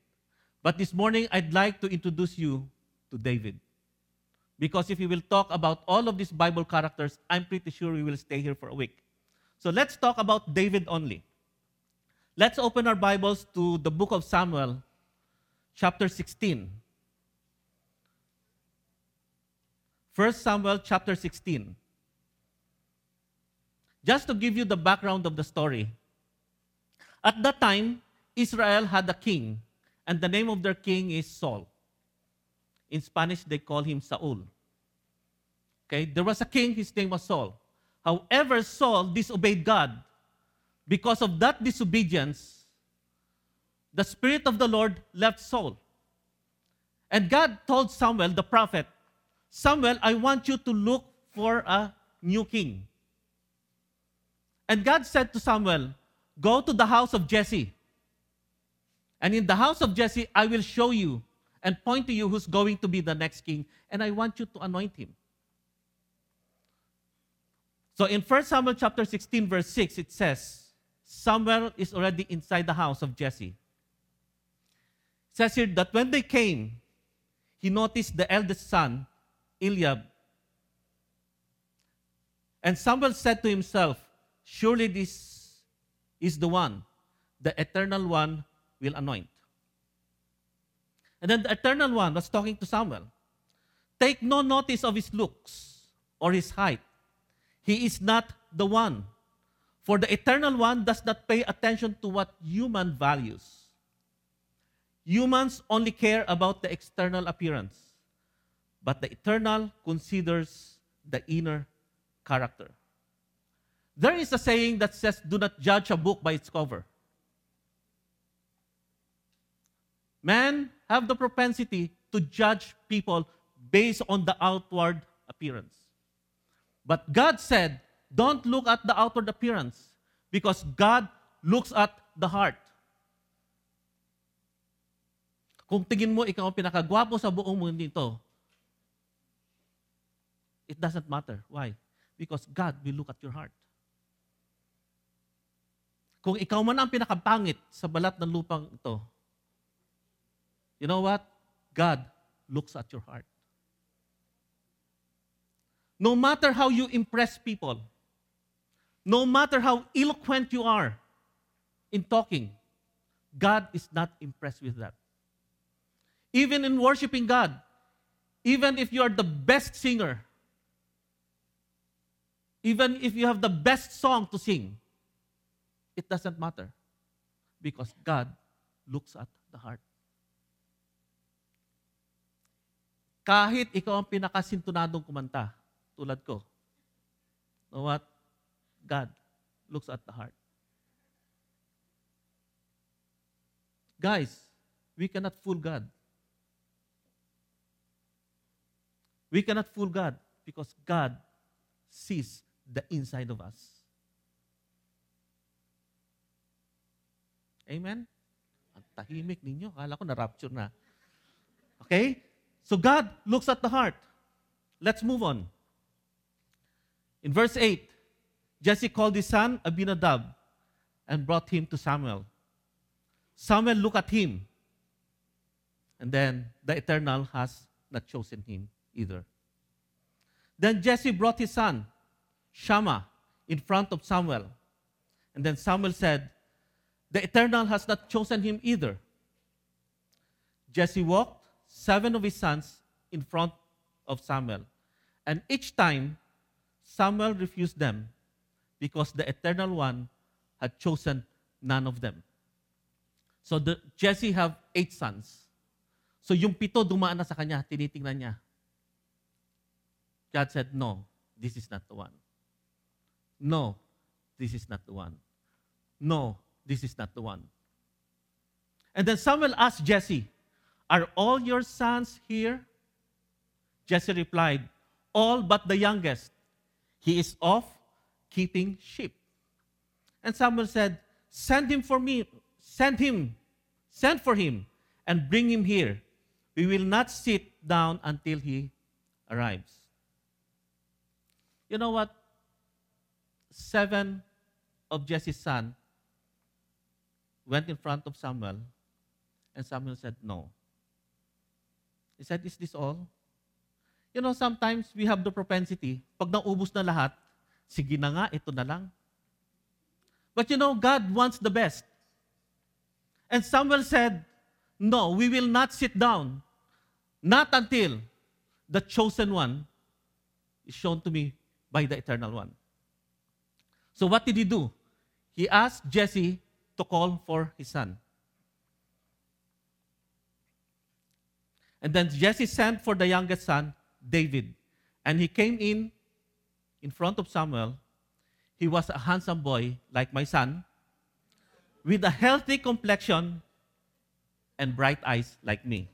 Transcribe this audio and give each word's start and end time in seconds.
But 0.64 0.78
this 0.78 0.94
morning, 0.94 1.28
I'd 1.32 1.54
like 1.54 1.80
to 1.82 1.88
introduce 1.88 2.38
you 2.38 2.68
to 3.12 3.18
David. 3.18 3.60
Because 4.58 4.90
if 4.90 5.00
we 5.00 5.08
will 5.08 5.24
talk 5.30 5.48
about 5.52 5.84
all 5.88 6.08
of 6.08 6.18
these 6.18 6.32
Bible 6.32 6.66
characters, 6.66 7.18
I'm 7.30 7.46
pretty 7.46 7.72
sure 7.72 7.94
we 7.94 8.04
will 8.04 8.18
stay 8.18 8.42
here 8.42 8.56
for 8.56 8.70
a 8.70 8.76
week. 8.76 8.98
So 9.60 9.70
let's 9.70 9.96
talk 9.96 10.18
about 10.18 10.54
David 10.54 10.86
only. 10.88 11.24
Let's 12.36 12.60
open 12.60 12.88
our 12.88 12.96
Bibles 12.96 13.46
to 13.54 13.78
the 13.80 13.92
book 13.92 14.12
of 14.12 14.24
Samuel, 14.24 14.82
chapter 15.76 16.08
16. 16.08 16.79
1 20.20 20.34
Samuel 20.34 20.80
chapter 20.80 21.16
16. 21.16 21.74
Just 24.04 24.28
to 24.28 24.34
give 24.34 24.58
you 24.58 24.66
the 24.66 24.76
background 24.76 25.26
of 25.26 25.38
the 25.38 25.44
story. 25.46 25.88
At 27.24 27.42
that 27.42 27.62
time, 27.62 28.02
Israel 28.36 28.86
had 28.86 29.08
a 29.10 29.14
king, 29.14 29.62
and 30.06 30.20
the 30.20 30.28
name 30.28 30.50
of 30.50 30.62
their 30.62 30.74
king 30.74 31.12
is 31.12 31.26
Saul. 31.26 31.70
In 32.92 33.00
Spanish, 33.02 33.46
they 33.46 33.60
call 33.60 33.82
him 33.82 34.02
Saul. 34.02 34.40
Okay, 35.88 36.04
there 36.04 36.26
was 36.26 36.42
a 36.42 36.46
king, 36.46 36.76
his 36.76 36.94
name 36.94 37.12
was 37.12 37.24
Saul. 37.24 37.58
However, 38.04 38.62
Saul 38.62 39.06
disobeyed 39.06 39.64
God 39.64 40.04
because 40.86 41.22
of 41.22 41.40
that 41.40 41.64
disobedience, 41.64 42.66
the 43.94 44.04
Spirit 44.04 44.42
of 44.46 44.60
the 44.60 44.68
Lord 44.68 45.00
left 45.14 45.40
Saul. 45.40 45.80
And 47.10 47.30
God 47.30 47.58
told 47.66 47.90
Samuel, 47.90 48.28
the 48.28 48.44
prophet, 48.44 48.86
Samuel, 49.50 49.98
I 50.02 50.14
want 50.14 50.48
you 50.48 50.58
to 50.58 50.72
look 50.72 51.06
for 51.34 51.64
a 51.66 51.94
new 52.22 52.46
king. 52.46 52.88
And 54.68 54.84
God 54.84 55.06
said 55.06 55.34
to 55.34 55.40
Samuel, 55.40 55.94
Go 56.40 56.62
to 56.62 56.72
the 56.72 56.86
house 56.86 57.14
of 57.14 57.28
Jesse. 57.28 57.74
And 59.20 59.36
in 59.36 59.46
the 59.46 59.56
house 59.56 59.82
of 59.82 59.94
Jesse, 59.94 60.28
I 60.34 60.46
will 60.46 60.62
show 60.62 60.92
you 60.92 61.22
and 61.62 61.78
point 61.84 62.08
to 62.08 62.14
you 62.14 62.30
who's 62.30 62.48
going 62.48 62.78
to 62.78 62.88
be 62.88 63.02
the 63.02 63.14
next 63.16 63.42
king, 63.42 63.66
and 63.90 64.02
I 64.02 64.12
want 64.12 64.40
you 64.40 64.46
to 64.46 64.60
anoint 64.60 64.96
him. 64.96 65.14
So 67.96 68.06
in 68.06 68.22
1 68.22 68.44
Samuel 68.44 68.76
chapter 68.76 69.04
16, 69.04 69.50
verse 69.50 69.68
6, 69.68 69.98
it 69.98 70.12
says, 70.12 70.68
Samuel 71.04 71.72
is 71.76 71.94
already 71.94 72.26
inside 72.30 72.66
the 72.66 72.74
house 72.74 73.02
of 73.02 73.16
Jesse. 73.16 73.48
It 73.48 73.56
says 75.34 75.56
here 75.56 75.68
that 75.68 75.94
when 75.94 76.12
they 76.12 76.22
came, 76.22 76.78
he 77.58 77.70
noticed 77.70 78.16
the 78.16 78.32
eldest 78.32 78.70
son, 78.70 79.06
Eliab. 79.62 80.04
And 82.64 82.78
Samuel 82.78 83.14
said 83.14 83.42
to 83.44 83.50
himself, 83.50 83.98
Surely 84.44 84.88
this 84.88 85.62
is 86.20 86.38
the 86.38 86.48
one, 86.48 86.84
the 87.42 87.54
eternal 87.60 88.08
one 88.08 88.44
will 88.82 88.96
anoint. 88.96 89.28
And 91.22 91.30
then 91.30 91.44
the 91.44 91.52
eternal 91.52 91.92
one 91.92 92.14
was 92.14 92.30
talking 92.30 92.56
to 92.58 92.66
Samuel. 92.66 93.04
Take 94.00 94.22
no 94.22 94.42
notice 94.42 94.84
of 94.84 94.96
his 94.96 95.14
looks 95.14 95.80
or 96.20 96.32
his 96.32 96.52
height. 96.52 96.80
He 97.62 97.86
is 97.86 98.02
not 98.02 98.32
the 98.54 98.66
one 98.66 99.04
for 99.90 99.98
the 99.98 100.06
eternal 100.14 100.54
one 100.56 100.86
does 100.86 101.04
not 101.04 101.28
pay 101.28 101.42
attention 101.50 101.98
to 102.04 102.08
what 102.10 102.36
human 102.46 102.94
values. 102.94 103.74
Humans 105.04 105.64
only 105.66 105.90
care 105.90 106.26
about 106.28 106.62
the 106.62 106.72
external 106.72 107.26
appearance, 107.26 107.89
but 108.84 109.02
the 109.02 109.12
eternal 109.12 109.72
considers 109.84 110.80
the 111.08 111.24
inner 111.28 111.68
character. 112.26 112.72
There 113.96 114.16
is 114.16 114.32
a 114.32 114.38
saying 114.38 114.80
that 114.80 114.96
says, 114.96 115.22
Do 115.28 115.38
not 115.38 115.60
judge 115.60 115.92
a 115.92 115.98
book 115.98 116.24
by 116.24 116.34
its 116.34 116.50
cover. 116.50 116.86
Men 120.24 120.70
have 120.90 121.08
the 121.08 121.16
propensity 121.16 121.92
to 122.12 122.20
judge 122.20 122.76
people 122.88 123.28
based 123.72 124.02
on 124.08 124.26
the 124.26 124.36
outward 124.42 125.02
appearance. 125.28 125.76
But 126.86 127.12
God 127.12 127.40
said, 127.40 127.80
don't 128.14 128.44
look 128.46 128.68
at 128.68 128.82
the 128.86 128.98
outward 128.98 129.30
appearance 129.30 129.94
because 130.32 130.66
God 130.76 131.08
looks 131.44 131.72
at 131.72 131.94
the 132.18 132.28
heart. 132.28 132.58
Kung 135.70 135.86
tingin 135.86 136.18
mo 136.18 136.26
ikaw 136.26 136.50
ang 136.50 136.58
pinakagwapo 136.58 137.22
sa 137.22 137.30
buong 137.30 137.54
mundo 137.54 137.86
ito, 137.86 138.18
it 140.70 140.78
doesn't 140.78 141.10
matter. 141.10 141.42
Why? 141.50 141.74
Because 142.14 142.46
God 142.46 142.78
will 142.86 142.94
look 142.94 143.10
at 143.10 143.18
your 143.26 143.34
heart. 143.34 143.50
Kung 146.22 146.38
ikaw 146.38 146.62
man 146.62 146.78
ang 146.78 146.92
pinakapangit 146.94 147.58
sa 147.74 147.90
balat 147.90 148.14
ng 148.22 148.30
lupang 148.30 148.70
ito, 148.70 149.02
you 150.78 150.86
know 150.86 151.02
what? 151.02 151.26
God 151.74 152.06
looks 152.46 152.78
at 152.78 152.86
your 152.94 153.02
heart. 153.02 153.26
No 155.98 156.16
matter 156.16 156.54
how 156.54 156.70
you 156.70 156.88
impress 156.94 157.42
people, 157.42 157.82
no 159.04 159.26
matter 159.26 159.60
how 159.60 159.84
eloquent 159.96 160.54
you 160.54 160.64
are 160.64 160.96
in 161.92 162.04
talking, 162.04 162.52
God 163.36 163.68
is 163.74 163.90
not 163.92 164.14
impressed 164.22 164.62
with 164.62 164.78
that. 164.78 164.94
Even 166.32 166.64
in 166.64 166.80
worshiping 166.80 167.26
God, 167.26 167.58
even 168.44 168.78
if 168.78 168.94
you 168.94 169.02
are 169.02 169.12
the 169.12 169.24
best 169.26 169.76
singer, 169.76 170.24
even 172.64 173.00
if 173.02 173.16
you 173.16 173.26
have 173.28 173.40
the 173.40 173.50
best 173.50 174.00
song 174.00 174.28
to 174.32 174.38
sing, 174.38 174.76
it 175.96 176.08
doesn't 176.08 176.40
matter. 176.40 176.70
Because 177.62 177.94
God 178.04 178.28
looks 178.88 179.16
at 179.16 179.28
the 179.52 179.58
heart. 179.58 179.80
Kahit 183.28 183.70
ikaw 183.76 184.00
ang 184.00 184.08
pinakasintunadong 184.08 185.04
kumanta, 185.06 185.52
tulad 185.94 186.18
ko, 186.24 186.42
know 187.70 187.86
what? 187.86 188.02
God 188.88 189.12
looks 189.70 189.92
at 189.92 190.02
the 190.08 190.12
heart. 190.16 190.34
Guys, 194.00 194.32
we 194.98 195.08
cannot 195.12 195.36
fool 195.44 195.60
God. 195.60 195.84
We 199.30 199.44
cannot 199.44 199.68
fool 199.70 199.92
God 199.92 200.16
because 200.48 200.74
God 200.88 201.14
sees 201.92 202.42
the 202.72 202.84
inside 202.90 203.30
of 203.30 203.42
us. 203.42 203.82
Amen? 207.70 208.06
Ang 208.76 208.86
tahimik 208.98 209.42
ninyo. 209.46 209.74
Kala 209.74 209.98
ko 209.98 210.04
na-rapture 210.06 210.50
na. 210.50 210.70
Okay? 211.82 212.22
So 212.64 212.78
God 212.78 213.10
looks 213.26 213.50
at 213.50 213.62
the 213.62 213.70
heart. 213.70 213.94
Let's 214.82 215.04
move 215.04 215.22
on. 215.22 215.46
In 217.22 217.34
verse 217.34 217.58
8, 217.58 217.90
Jesse 218.62 218.90
called 218.90 219.16
his 219.16 219.28
son 219.28 219.60
Abinadab 219.66 220.34
and 221.08 221.26
brought 221.26 221.50
him 221.50 221.66
to 221.68 221.78
Samuel. 221.78 222.26
Samuel 223.36 223.78
looked 223.78 223.98
at 223.98 224.10
him, 224.10 224.46
and 226.00 226.12
then 226.12 226.46
the 226.64 226.78
Eternal 226.78 227.28
has 227.32 227.68
not 227.92 228.06
chosen 228.06 228.44
him 228.46 228.70
either. 228.96 229.24
Then 230.58 230.82
Jesse 230.82 231.12
brought 231.12 231.40
his 231.40 231.52
son, 231.52 231.86
Shammah, 232.60 233.08
in 233.48 233.58
front 233.60 233.88
of 233.96 234.04
Samuel. 234.04 234.44
And 235.34 235.46
then 235.46 235.56
Samuel 235.56 235.94
said, 235.94 236.30
The 237.10 237.24
Eternal 237.24 237.66
has 237.66 237.88
not 237.88 238.10
chosen 238.10 238.44
him 238.44 238.60
either. 238.62 238.98
Jesse 240.74 241.02
walked 241.02 241.40
seven 241.68 242.16
of 242.16 242.24
his 242.24 242.36
sons 242.36 242.84
in 243.12 243.24
front 243.24 243.54
of 244.08 244.20
Samuel. 244.20 244.68
And 245.26 245.42
each 245.48 245.76
time, 245.76 246.18
Samuel 246.84 247.34
refused 247.34 247.80
them 247.80 248.10
because 248.78 249.14
the 249.14 249.28
Eternal 249.28 249.70
One 249.80 250.10
had 250.60 250.78
chosen 250.78 251.24
none 251.62 251.88
of 251.88 252.02
them. 252.02 252.22
So 253.42 253.58
the, 253.58 253.80
Jesse 253.96 254.34
have 254.34 254.58
eight 254.76 254.92
sons. 254.92 255.48
So 256.22 256.34
yung 256.34 256.54
pito 256.54 256.84
dumaan 256.84 257.16
na 257.16 257.24
sa 257.24 257.36
kanya, 257.36 257.64
tinitingnan 257.64 258.20
niya. 258.20 258.36
God 260.34 260.52
said, 260.52 260.76
no, 260.76 261.06
this 261.40 261.56
is 261.56 261.72
not 261.72 261.88
the 261.88 261.96
one. 261.96 262.19
No, 263.40 263.76
this 264.38 264.54
is 264.54 264.70
not 264.70 264.86
the 264.86 264.94
one. 264.94 265.16
No, 266.00 266.38
this 266.66 266.84
is 266.84 266.98
not 266.98 267.14
the 267.14 267.22
one. 267.22 267.44
And 268.96 269.08
then 269.08 269.18
Samuel 269.18 269.54
asked 269.58 269.84
Jesse, 269.84 270.28
Are 270.90 271.08
all 271.16 271.40
your 271.40 271.62
sons 271.62 272.20
here? 272.28 272.62
Jesse 273.86 274.14
replied, 274.14 274.68
All 275.14 275.42
but 275.42 275.68
the 275.68 275.78
youngest. 275.78 276.32
He 277.00 277.20
is 277.20 277.36
off 277.42 277.66
keeping 278.30 278.78
sheep. 278.82 279.16
And 280.24 280.36
Samuel 280.36 280.68
said, 280.68 281.00
Send 281.30 281.72
him 281.72 281.82
for 281.82 282.00
me, 282.00 282.28
send 282.60 283.00
him, 283.00 283.36
send 283.90 284.22
for 284.22 284.36
him, 284.36 284.66
and 285.08 285.30
bring 285.30 285.50
him 285.50 285.64
here. 285.64 286.02
We 286.56 286.66
will 286.66 286.84
not 286.84 287.10
sit 287.10 287.66
down 287.66 288.00
until 288.04 288.40
he 288.40 288.72
arrives. 289.32 289.72
You 291.70 291.78
know 291.78 291.92
what? 291.92 292.14
Seven 293.52 294.22
of 294.90 295.06
Jesse's 295.06 295.38
sons 295.38 295.74
went 297.46 297.68
in 297.68 297.76
front 297.76 298.06
of 298.06 298.16
Samuel, 298.16 298.62
and 299.56 299.66
Samuel 299.66 299.96
said, 299.96 300.16
No. 300.22 300.50
He 302.18 302.24
said, 302.24 302.46
Is 302.46 302.56
this 302.58 302.76
all? 302.76 303.08
You 304.14 304.22
know, 304.22 304.34
sometimes 304.34 304.90
we 304.96 305.06
have 305.06 305.24
the 305.24 305.32
propensity, 305.32 306.02
pag 306.18 306.30
naubos 306.30 306.74
na 306.74 306.82
lahat, 306.82 307.14
sige 307.70 307.98
na 307.98 308.10
nga, 308.10 308.26
ito 308.34 308.52
na 308.54 308.64
lang. 308.64 308.92
But 310.34 310.50
you 310.50 310.58
know, 310.58 310.74
God 310.74 311.10
wants 311.14 311.38
the 311.38 311.50
best. 311.50 311.84
And 313.30 313.46
Samuel 313.46 313.84
said, 313.84 314.26
No, 314.80 315.12
we 315.12 315.30
will 315.30 315.48
not 315.48 315.74
sit 315.74 315.98
down. 315.98 316.42
Not 317.22 317.50
until 317.52 318.00
the 318.70 318.82
chosen 318.82 319.34
one 319.34 319.68
is 320.66 320.74
shown 320.74 321.02
to 321.02 321.12
me 321.12 321.34
by 321.72 321.86
the 321.86 321.98
eternal 321.98 322.32
one. 322.32 322.52
So 324.00 324.08
what 324.08 324.26
did 324.26 324.38
he 324.38 324.46
do? 324.46 324.72
He 325.36 325.50
asked 325.50 325.84
Jesse 325.90 326.40
to 326.78 326.86
call 326.86 327.22
for 327.28 327.52
his 327.58 327.68
son. 327.68 327.98
And 331.82 331.92
then 331.92 332.08
Jesse 332.08 332.46
sent 332.46 332.82
for 332.82 332.96
the 332.96 333.06
youngest 333.06 333.44
son, 333.44 333.74
David. 334.00 334.54
And 335.04 335.20
he 335.20 335.28
came 335.28 335.58
in 335.60 335.92
in 336.82 336.92
front 336.92 337.20
of 337.20 337.28
Samuel. 337.28 337.76
He 338.56 338.70
was 338.70 338.90
a 338.90 338.98
handsome 338.98 339.42
boy 339.42 339.76
like 339.92 340.14
my 340.14 340.24
son, 340.24 340.64
with 341.84 342.02
a 342.06 342.10
healthy 342.10 342.58
complexion 342.58 343.42
and 344.58 344.78
bright 344.78 345.00
eyes 345.06 345.36
like 345.44 345.66
me. 345.66 345.90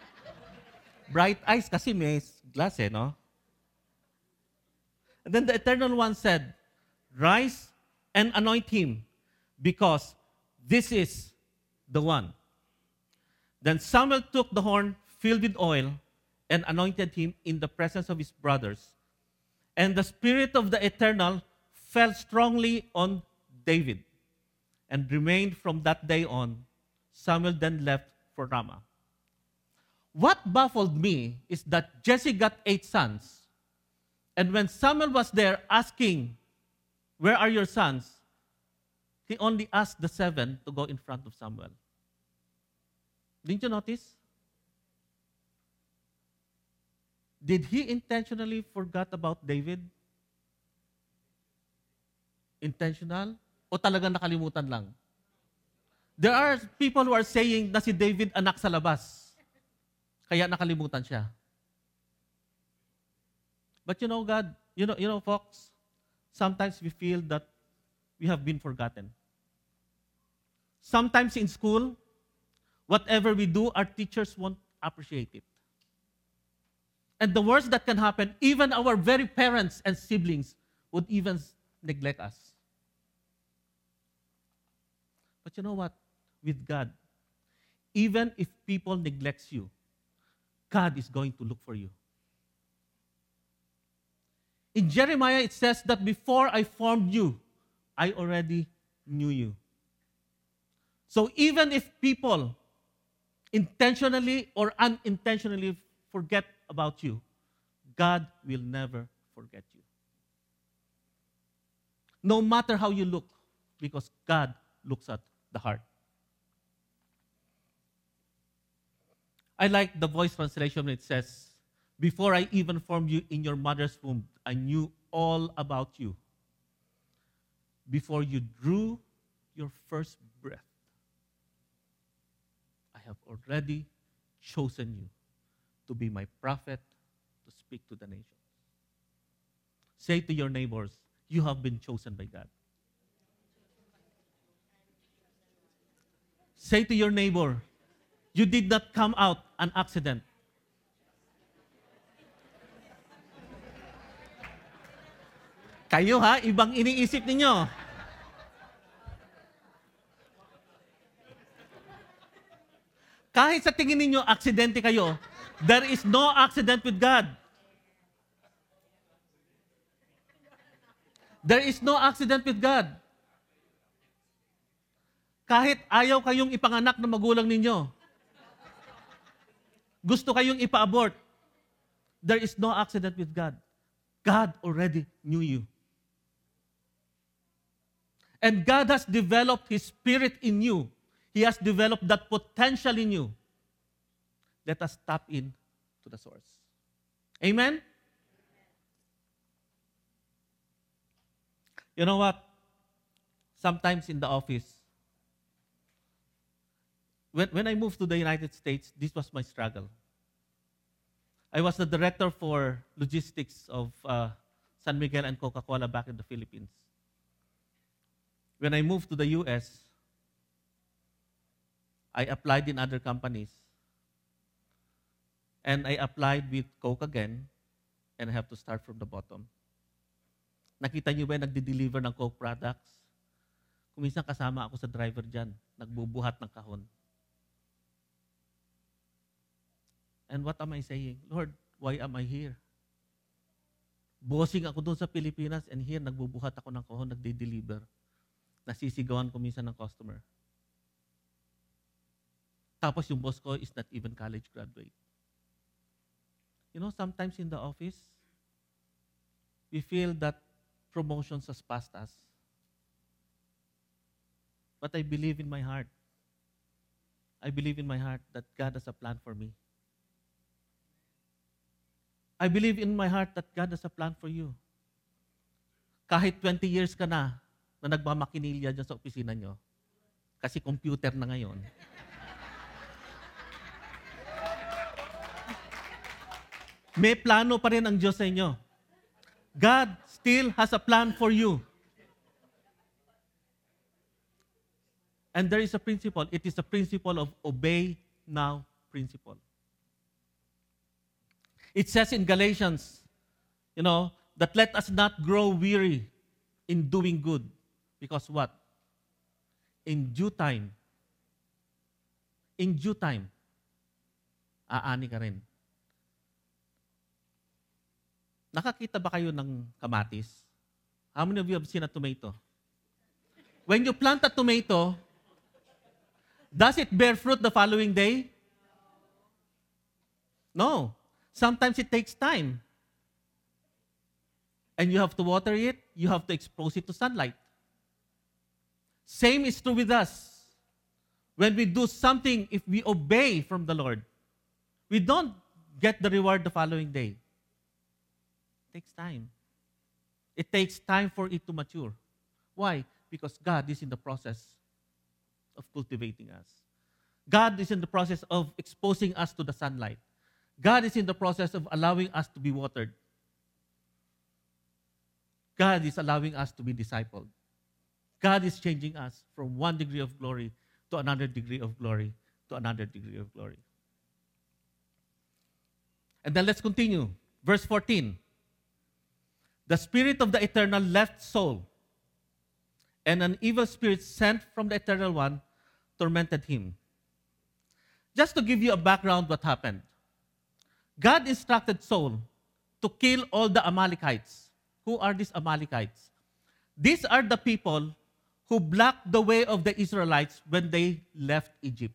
bright 1.12 1.36
eyes 1.46 1.68
kasi 1.68 1.92
may 1.92 2.22
glass 2.54 2.80
eh, 2.80 2.88
no? 2.88 3.14
And 5.26 5.34
then 5.34 5.44
the 5.44 5.56
Eternal 5.56 5.94
One 5.94 6.14
said, 6.14 6.55
Rise 7.18 7.68
and 8.14 8.32
anoint 8.34 8.68
him, 8.68 9.04
because 9.60 10.14
this 10.66 10.92
is 10.92 11.32
the 11.90 12.02
one. 12.02 12.32
Then 13.62 13.78
Samuel 13.78 14.22
took 14.32 14.50
the 14.50 14.62
horn 14.62 14.96
filled 15.18 15.42
with 15.42 15.56
oil 15.58 15.92
and 16.50 16.64
anointed 16.68 17.14
him 17.14 17.34
in 17.44 17.58
the 17.58 17.68
presence 17.68 18.08
of 18.08 18.18
his 18.18 18.32
brothers. 18.32 18.88
And 19.76 19.94
the 19.94 20.04
Spirit 20.04 20.54
of 20.54 20.70
the 20.70 20.84
Eternal 20.84 21.42
fell 21.72 22.12
strongly 22.14 22.88
on 22.94 23.22
David 23.64 24.04
and 24.88 25.10
remained 25.10 25.56
from 25.56 25.82
that 25.82 26.06
day 26.06 26.24
on. 26.24 26.64
Samuel 27.12 27.54
then 27.54 27.84
left 27.84 28.04
for 28.34 28.46
Ramah. 28.46 28.82
What 30.12 30.52
baffled 30.52 30.96
me 30.96 31.38
is 31.48 31.62
that 31.64 32.04
Jesse 32.04 32.32
got 32.32 32.56
eight 32.64 32.84
sons. 32.84 33.48
And 34.36 34.52
when 34.52 34.68
Samuel 34.68 35.10
was 35.10 35.30
there 35.30 35.60
asking, 35.68 36.36
Where 37.18 37.36
are 37.36 37.48
your 37.48 37.64
sons? 37.64 38.20
He 39.26 39.36
only 39.38 39.68
asked 39.72 40.00
the 40.00 40.08
seven 40.08 40.60
to 40.64 40.70
go 40.70 40.84
in 40.84 40.96
front 40.96 41.26
of 41.26 41.34
Samuel. 41.34 41.72
Didn't 43.44 43.62
you 43.62 43.68
notice? 43.68 44.14
Did 47.42 47.64
he 47.66 47.88
intentionally 47.90 48.62
forgot 48.74 49.08
about 49.12 49.44
David? 49.46 49.78
Intentional? 52.60 53.38
O 53.70 53.78
talagang 53.78 54.14
nakalimutan 54.14 54.66
lang? 54.66 54.84
There 56.18 56.34
are 56.34 56.56
people 56.80 57.04
who 57.04 57.14
are 57.14 57.26
saying 57.26 57.70
na 57.70 57.78
si 57.78 57.92
David 57.92 58.32
anak 58.34 58.58
sa 58.58 58.66
labas. 58.66 59.30
Kaya 60.26 60.48
nakalimutan 60.50 61.04
siya. 61.06 61.28
But 63.86 64.02
you 64.02 64.08
know, 64.10 64.26
God, 64.26 64.50
you 64.74 64.86
know, 64.90 64.98
you 64.98 65.06
know, 65.06 65.22
folks, 65.22 65.70
sometimes 66.36 66.82
we 66.82 66.90
feel 66.90 67.22
that 67.32 67.48
we 68.20 68.26
have 68.26 68.44
been 68.44 68.58
forgotten. 68.58 69.10
Sometimes 70.80 71.36
in 71.36 71.48
school, 71.48 71.96
whatever 72.86 73.34
we 73.34 73.46
do, 73.46 73.70
our 73.74 73.84
teachers 73.84 74.36
won't 74.36 74.58
appreciate 74.82 75.30
it. 75.32 75.42
And 77.18 77.32
the 77.32 77.40
worst 77.40 77.70
that 77.70 77.86
can 77.86 77.96
happen, 77.96 78.34
even 78.40 78.72
our 78.72 78.96
very 78.96 79.26
parents 79.26 79.80
and 79.86 79.96
siblings 79.96 80.54
would 80.92 81.06
even 81.08 81.40
neglect 81.82 82.20
us. 82.20 82.36
But 85.42 85.56
you 85.56 85.62
know 85.62 85.72
what? 85.72 85.94
With 86.44 86.66
God, 86.66 86.90
even 87.94 88.32
if 88.36 88.48
people 88.66 88.96
neglects 88.96 89.50
you, 89.50 89.70
God 90.68 90.98
is 90.98 91.08
going 91.08 91.32
to 91.32 91.44
look 91.44 91.58
for 91.64 91.74
you. 91.74 91.88
In 94.76 94.90
Jeremiah, 94.90 95.40
it 95.40 95.54
says 95.54 95.80
that 95.88 96.04
before 96.04 96.52
I 96.52 96.62
formed 96.62 97.10
you, 97.10 97.40
I 97.96 98.12
already 98.12 98.68
knew 99.06 99.30
you. 99.30 99.56
So 101.08 101.30
even 101.34 101.72
if 101.72 101.90
people 101.98 102.54
intentionally 103.54 104.50
or 104.54 104.74
unintentionally 104.78 105.80
forget 106.12 106.44
about 106.68 107.02
you, 107.02 107.22
God 107.96 108.26
will 108.44 108.60
never 108.60 109.08
forget 109.34 109.64
you. 109.72 109.80
No 112.22 112.42
matter 112.42 112.76
how 112.76 112.90
you 112.90 113.06
look, 113.06 113.24
because 113.80 114.10
God 114.28 114.52
looks 114.84 115.08
at 115.08 115.20
the 115.52 115.58
heart. 115.58 115.80
I 119.58 119.68
like 119.68 119.98
the 119.98 120.06
voice 120.06 120.36
translation 120.36 120.84
when 120.84 120.92
it 120.92 121.02
says, 121.02 121.46
Before 121.98 122.34
I 122.34 122.46
even 122.52 122.78
formed 122.78 123.08
you 123.08 123.22
in 123.30 123.42
your 123.42 123.56
mother's 123.56 123.96
womb, 124.02 124.28
I 124.46 124.54
knew 124.54 124.92
all 125.10 125.52
about 125.58 125.90
you. 125.96 126.14
Before 127.90 128.22
you 128.22 128.40
drew 128.40 128.98
your 129.56 129.70
first 129.88 130.18
breath, 130.40 130.64
I 132.94 133.00
have 133.04 133.16
already 133.26 133.86
chosen 134.40 134.94
you 134.96 135.08
to 135.88 135.94
be 135.94 136.08
my 136.08 136.26
prophet 136.40 136.80
to 137.44 137.50
speak 137.50 137.86
to 137.88 137.96
the 137.96 138.06
nations. 138.06 138.26
Say 139.98 140.20
to 140.20 140.32
your 140.32 140.48
neighbors, 140.48 140.92
you 141.28 141.42
have 141.42 141.62
been 141.62 141.80
chosen 141.80 142.14
by 142.14 142.24
God. 142.24 142.48
Say 146.56 146.84
to 146.84 146.94
your 146.94 147.10
neighbor, 147.10 147.62
you 148.32 148.46
did 148.46 148.68
not 148.68 148.92
come 148.92 149.14
out 149.18 149.38
an 149.58 149.72
accident. 149.74 150.22
Kayo 155.96 156.20
ha, 156.20 156.36
ibang 156.44 156.76
iniisip 156.76 157.24
ninyo. 157.24 157.64
Kahit 163.32 163.64
sa 163.64 163.72
tingin 163.72 163.96
ninyo, 163.96 164.20
aksidente 164.20 164.84
kayo, 164.84 165.16
there 165.64 165.88
is 165.88 166.04
no 166.04 166.28
accident 166.36 166.84
with 166.84 167.00
God. 167.00 167.24
There 171.40 171.64
is 171.64 171.80
no 171.80 171.96
accident 171.96 172.44
with 172.44 172.60
God. 172.60 172.92
Kahit 175.48 175.80
ayaw 175.88 176.20
kayong 176.20 176.52
ipanganak 176.52 177.00
ng 177.00 177.08
magulang 177.08 177.48
ninyo, 177.48 177.88
gusto 180.04 180.36
kayong 180.36 180.60
ipa-abort, 180.60 181.16
there 182.20 182.44
is 182.44 182.52
no 182.60 182.68
accident 182.68 183.16
with 183.16 183.32
God. 183.32 183.56
God 184.20 184.52
already 184.60 185.08
knew 185.24 185.40
you. 185.40 185.64
And 188.42 188.64
God 188.64 188.88
has 188.88 189.04
developed 189.04 189.68
His 189.68 189.84
Spirit 189.84 190.34
in 190.42 190.62
you. 190.62 190.90
He 191.32 191.42
has 191.42 191.56
developed 191.56 192.06
that 192.08 192.28
potential 192.28 192.96
in 192.96 193.12
you. 193.12 193.32
Let 194.66 194.82
us 194.82 194.98
tap 195.06 195.24
in 195.28 195.52
to 196.04 196.10
the 196.10 196.18
source. 196.18 196.44
Amen? 197.44 197.82
You 201.96 202.04
know 202.04 202.16
what? 202.16 202.42
Sometimes 203.58 204.08
in 204.08 204.20
the 204.20 204.26
office, 204.26 204.64
when, 207.32 207.48
when 207.48 207.66
I 207.66 207.74
moved 207.74 207.98
to 207.98 208.06
the 208.06 208.16
United 208.16 208.54
States, 208.54 208.92
this 208.98 209.14
was 209.14 209.32
my 209.32 209.42
struggle. 209.42 209.88
I 211.52 211.60
was 211.60 211.76
the 211.76 211.86
director 211.86 212.30
for 212.30 212.84
logistics 212.96 213.68
of 213.68 213.92
uh, 214.04 214.30
San 214.84 214.98
Miguel 214.98 215.24
and 215.24 215.40
Coca 215.40 215.62
Cola 215.62 215.88
back 215.88 216.08
in 216.08 216.16
the 216.16 216.22
Philippines. 216.22 216.70
When 218.58 218.72
I 218.72 218.80
moved 218.80 219.08
to 219.12 219.16
the 219.16 219.26
US, 219.40 219.68
I 222.16 222.24
applied 222.32 222.64
in 222.72 222.80
other 222.80 222.96
companies. 222.96 223.52
And 225.60 225.84
I 225.84 226.00
applied 226.00 226.48
with 226.48 226.64
Coke 226.80 227.04
again, 227.04 227.44
and 228.16 228.30
I 228.30 228.32
have 228.32 228.48
to 228.48 228.56
start 228.56 228.86
from 228.86 228.96
the 228.96 229.04
bottom. 229.04 229.44
Nakita 230.80 231.12
niyo 231.12 231.28
ba 231.28 231.36
nagde-deliver 231.36 232.00
ng 232.00 232.14
Coke 232.16 232.40
products? 232.40 232.86
Kuminsan 233.92 234.24
kasama 234.24 234.64
ako 234.64 234.80
sa 234.80 234.88
driver 234.88 235.24
dyan, 235.24 235.52
nagbubuhat 235.76 236.40
ng 236.40 236.50
kahon. 236.52 236.80
And 240.30 240.40
what 240.44 240.56
am 240.60 240.72
I 240.72 240.80
saying? 240.80 241.20
Lord, 241.28 241.52
why 241.76 242.00
am 242.00 242.16
I 242.16 242.24
here? 242.24 242.56
Bossing 244.22 244.64
ako 244.64 244.80
doon 244.80 244.98
sa 244.98 245.06
Pilipinas 245.06 245.68
and 245.68 245.84
here 245.84 246.00
nagbubuhat 246.00 246.56
ako 246.56 246.72
ng 246.72 246.84
kahon, 246.86 247.08
nagde-deliver. 247.12 247.84
Nasisigawan 248.66 249.30
ko 249.30 249.38
minsan 249.38 249.62
ng 249.70 249.76
customer. 249.78 250.18
Tapos 252.82 253.08
yung 253.08 253.22
boss 253.22 253.38
ko 253.38 253.54
is 253.54 253.72
not 253.72 253.86
even 253.94 254.12
college 254.12 254.50
graduate. 254.52 254.92
You 256.74 256.82
know, 256.82 256.92
sometimes 256.92 257.38
in 257.38 257.48
the 257.48 257.56
office, 257.56 257.96
we 259.72 259.80
feel 259.80 260.12
that 260.20 260.42
promotions 260.92 261.46
has 261.46 261.62
passed 261.62 261.94
us. 261.94 262.12
But 264.80 264.92
I 264.92 265.02
believe 265.02 265.40
in 265.40 265.48
my 265.48 265.62
heart. 265.62 265.88
I 267.40 267.50
believe 267.50 267.78
in 267.78 267.86
my 267.86 267.96
heart 267.96 268.20
that 268.34 268.44
God 268.58 268.74
has 268.74 268.86
a 268.88 268.92
plan 268.92 269.18
for 269.24 269.34
me. 269.34 269.54
I 272.38 272.48
believe 272.48 272.78
in 272.78 272.94
my 272.94 273.08
heart 273.08 273.32
that 273.34 273.48
God 273.56 273.70
has 273.70 273.84
a 273.84 273.88
plan 273.88 274.14
for 274.20 274.28
you. 274.28 274.52
Kahit 276.10 276.36
20 276.44 276.68
years 276.68 276.92
ka 276.94 277.08
na 277.08 277.40
na 277.82 277.96
nagmamakinilya 277.96 278.72
dyan 278.72 278.86
sa 278.86 278.96
opisina 278.96 279.32
nyo, 279.36 279.56
kasi 280.40 280.60
computer 280.60 281.12
na 281.16 281.26
ngayon, 281.28 281.58
may 286.96 287.12
plano 287.14 287.60
pa 287.60 287.68
rin 287.68 287.84
ang 287.84 287.96
Diyos 287.96 288.16
sa 288.16 288.24
inyo. 288.24 288.56
God 289.56 289.92
still 290.08 290.52
has 290.56 290.72
a 290.72 290.80
plan 290.80 291.12
for 291.16 291.32
you. 291.32 291.60
And 295.36 295.52
there 295.52 295.60
is 295.60 295.76
a 295.76 295.78
principle. 295.78 296.24
It 296.32 296.48
is 296.48 296.56
a 296.56 296.64
principle 296.64 297.20
of 297.20 297.28
obey 297.44 298.00
now 298.26 298.64
principle. 298.90 299.36
It 301.76 301.92
says 301.92 302.12
in 302.16 302.24
Galatians, 302.24 303.04
you 303.76 303.82
know, 303.84 304.10
that 304.36 304.56
let 304.56 304.74
us 304.74 304.88
not 304.88 305.20
grow 305.22 305.48
weary 305.48 306.08
in 306.68 306.88
doing 306.88 307.20
good. 307.20 307.44
Because 308.00 308.28
what? 308.28 308.52
In 309.86 310.12
due 310.12 310.30
time, 310.30 310.74
in 312.58 312.74
due 312.74 312.94
time, 312.94 313.30
aani 314.66 315.06
ka 315.06 315.18
rin. 315.22 315.38
Nakakita 318.50 318.98
ba 318.98 319.12
kayo 319.12 319.30
ng 319.30 319.68
kamatis? 319.78 320.42
How 321.14 321.24
many 321.24 321.40
of 321.40 321.48
you 321.48 321.54
have 321.54 321.68
seen 321.68 321.84
a 321.84 321.88
tomato? 321.88 322.34
When 323.64 323.84
you 323.84 323.92
plant 323.92 324.24
a 324.24 324.30
tomato, 324.30 324.96
does 326.50 326.78
it 326.78 326.88
bear 326.90 327.16
fruit 327.16 327.40
the 327.42 327.50
following 327.50 327.92
day? 327.92 328.30
No. 330.54 330.94
Sometimes 331.32 331.78
it 331.78 331.92
takes 331.92 332.14
time. 332.14 332.60
And 334.78 334.92
you 334.92 334.98
have 335.00 335.16
to 335.16 335.22
water 335.22 335.52
it, 335.52 335.76
you 335.94 336.08
have 336.08 336.26
to 336.26 336.32
expose 336.32 336.76
it 336.76 336.86
to 336.86 336.92
sunlight. 336.92 337.36
Same 339.06 339.44
is 339.44 339.60
true 339.60 339.72
with 339.72 339.90
us. 339.90 340.42
When 341.36 341.54
we 341.54 341.64
do 341.64 341.86
something, 341.86 342.48
if 342.50 342.66
we 342.66 342.82
obey 342.84 343.40
from 343.40 343.64
the 343.64 343.74
Lord, 343.74 344.02
we 344.90 344.98
don't 344.98 345.32
get 345.80 346.02
the 346.02 346.10
reward 346.10 346.42
the 346.42 346.50
following 346.50 346.90
day. 346.90 347.16
It 348.68 348.74
takes 348.74 348.92
time. 348.92 349.30
It 350.36 350.52
takes 350.52 350.78
time 350.80 351.10
for 351.14 351.28
it 351.28 351.46
to 351.46 351.52
mature. 351.52 351.92
Why? 352.54 352.84
Because 353.10 353.38
God 353.38 353.70
is 353.70 353.82
in 353.82 353.88
the 353.88 353.96
process 353.96 354.42
of 355.56 355.64
cultivating 355.72 356.30
us. 356.30 356.46
God 357.28 357.58
is 357.60 357.70
in 357.70 357.80
the 357.80 357.86
process 357.86 358.24
of 358.30 358.52
exposing 358.58 359.14
us 359.14 359.32
to 359.34 359.44
the 359.44 359.52
sunlight. 359.52 359.98
God 360.60 360.84
is 360.84 360.96
in 360.96 361.06
the 361.06 361.14
process 361.14 361.54
of 361.54 361.68
allowing 361.70 362.08
us 362.12 362.28
to 362.28 362.40
be 362.40 362.50
watered. 362.50 362.92
God 365.58 365.84
is 365.84 365.98
allowing 365.98 366.34
us 366.34 366.52
to 366.52 366.62
be 366.62 366.74
discipled. 366.74 367.26
God 368.20 368.44
is 368.44 368.58
changing 368.58 368.96
us 368.96 369.24
from 369.34 369.56
one 369.56 369.76
degree 369.76 370.00
of 370.00 370.18
glory 370.18 370.52
to 370.90 370.96
another 370.96 371.26
degree 371.26 371.60
of 371.60 371.78
glory 371.78 372.12
to 372.48 372.54
another 372.54 372.86
degree 372.86 373.18
of 373.18 373.32
glory. 373.34 373.56
And 376.24 376.34
then 376.34 376.46
let's 376.46 376.60
continue. 376.60 377.08
Verse 377.44 377.64
14. 377.64 378.16
The 379.68 379.76
spirit 379.76 380.20
of 380.20 380.32
the 380.32 380.42
eternal 380.42 380.82
left 380.82 381.22
Saul, 381.22 381.66
and 383.04 383.22
an 383.22 383.38
evil 383.40 383.66
spirit 383.66 384.02
sent 384.02 384.42
from 384.54 384.68
the 384.68 384.76
eternal 384.76 385.12
one 385.12 385.40
tormented 385.98 386.44
him. 386.44 386.74
Just 388.16 388.34
to 388.36 388.42
give 388.42 388.62
you 388.62 388.72
a 388.72 388.76
background 388.76 389.28
what 389.28 389.42
happened. 389.42 389.82
God 390.98 391.28
instructed 391.28 391.82
Saul 391.82 392.18
to 392.80 392.88
kill 392.88 393.24
all 393.30 393.48
the 393.48 393.66
Amalekites. 393.66 394.50
Who 394.84 394.98
are 394.98 395.12
these 395.12 395.32
Amalekites? 395.34 396.10
These 396.76 397.04
are 397.04 397.22
the 397.22 397.36
people 397.36 397.94
who 398.48 398.60
blocked 398.60 399.10
the 399.10 399.20
way 399.20 399.44
of 399.44 399.64
the 399.64 399.78
Israelites 399.80 400.40
when 400.48 400.70
they 400.70 401.02
left 401.14 401.50
Egypt. 401.62 401.94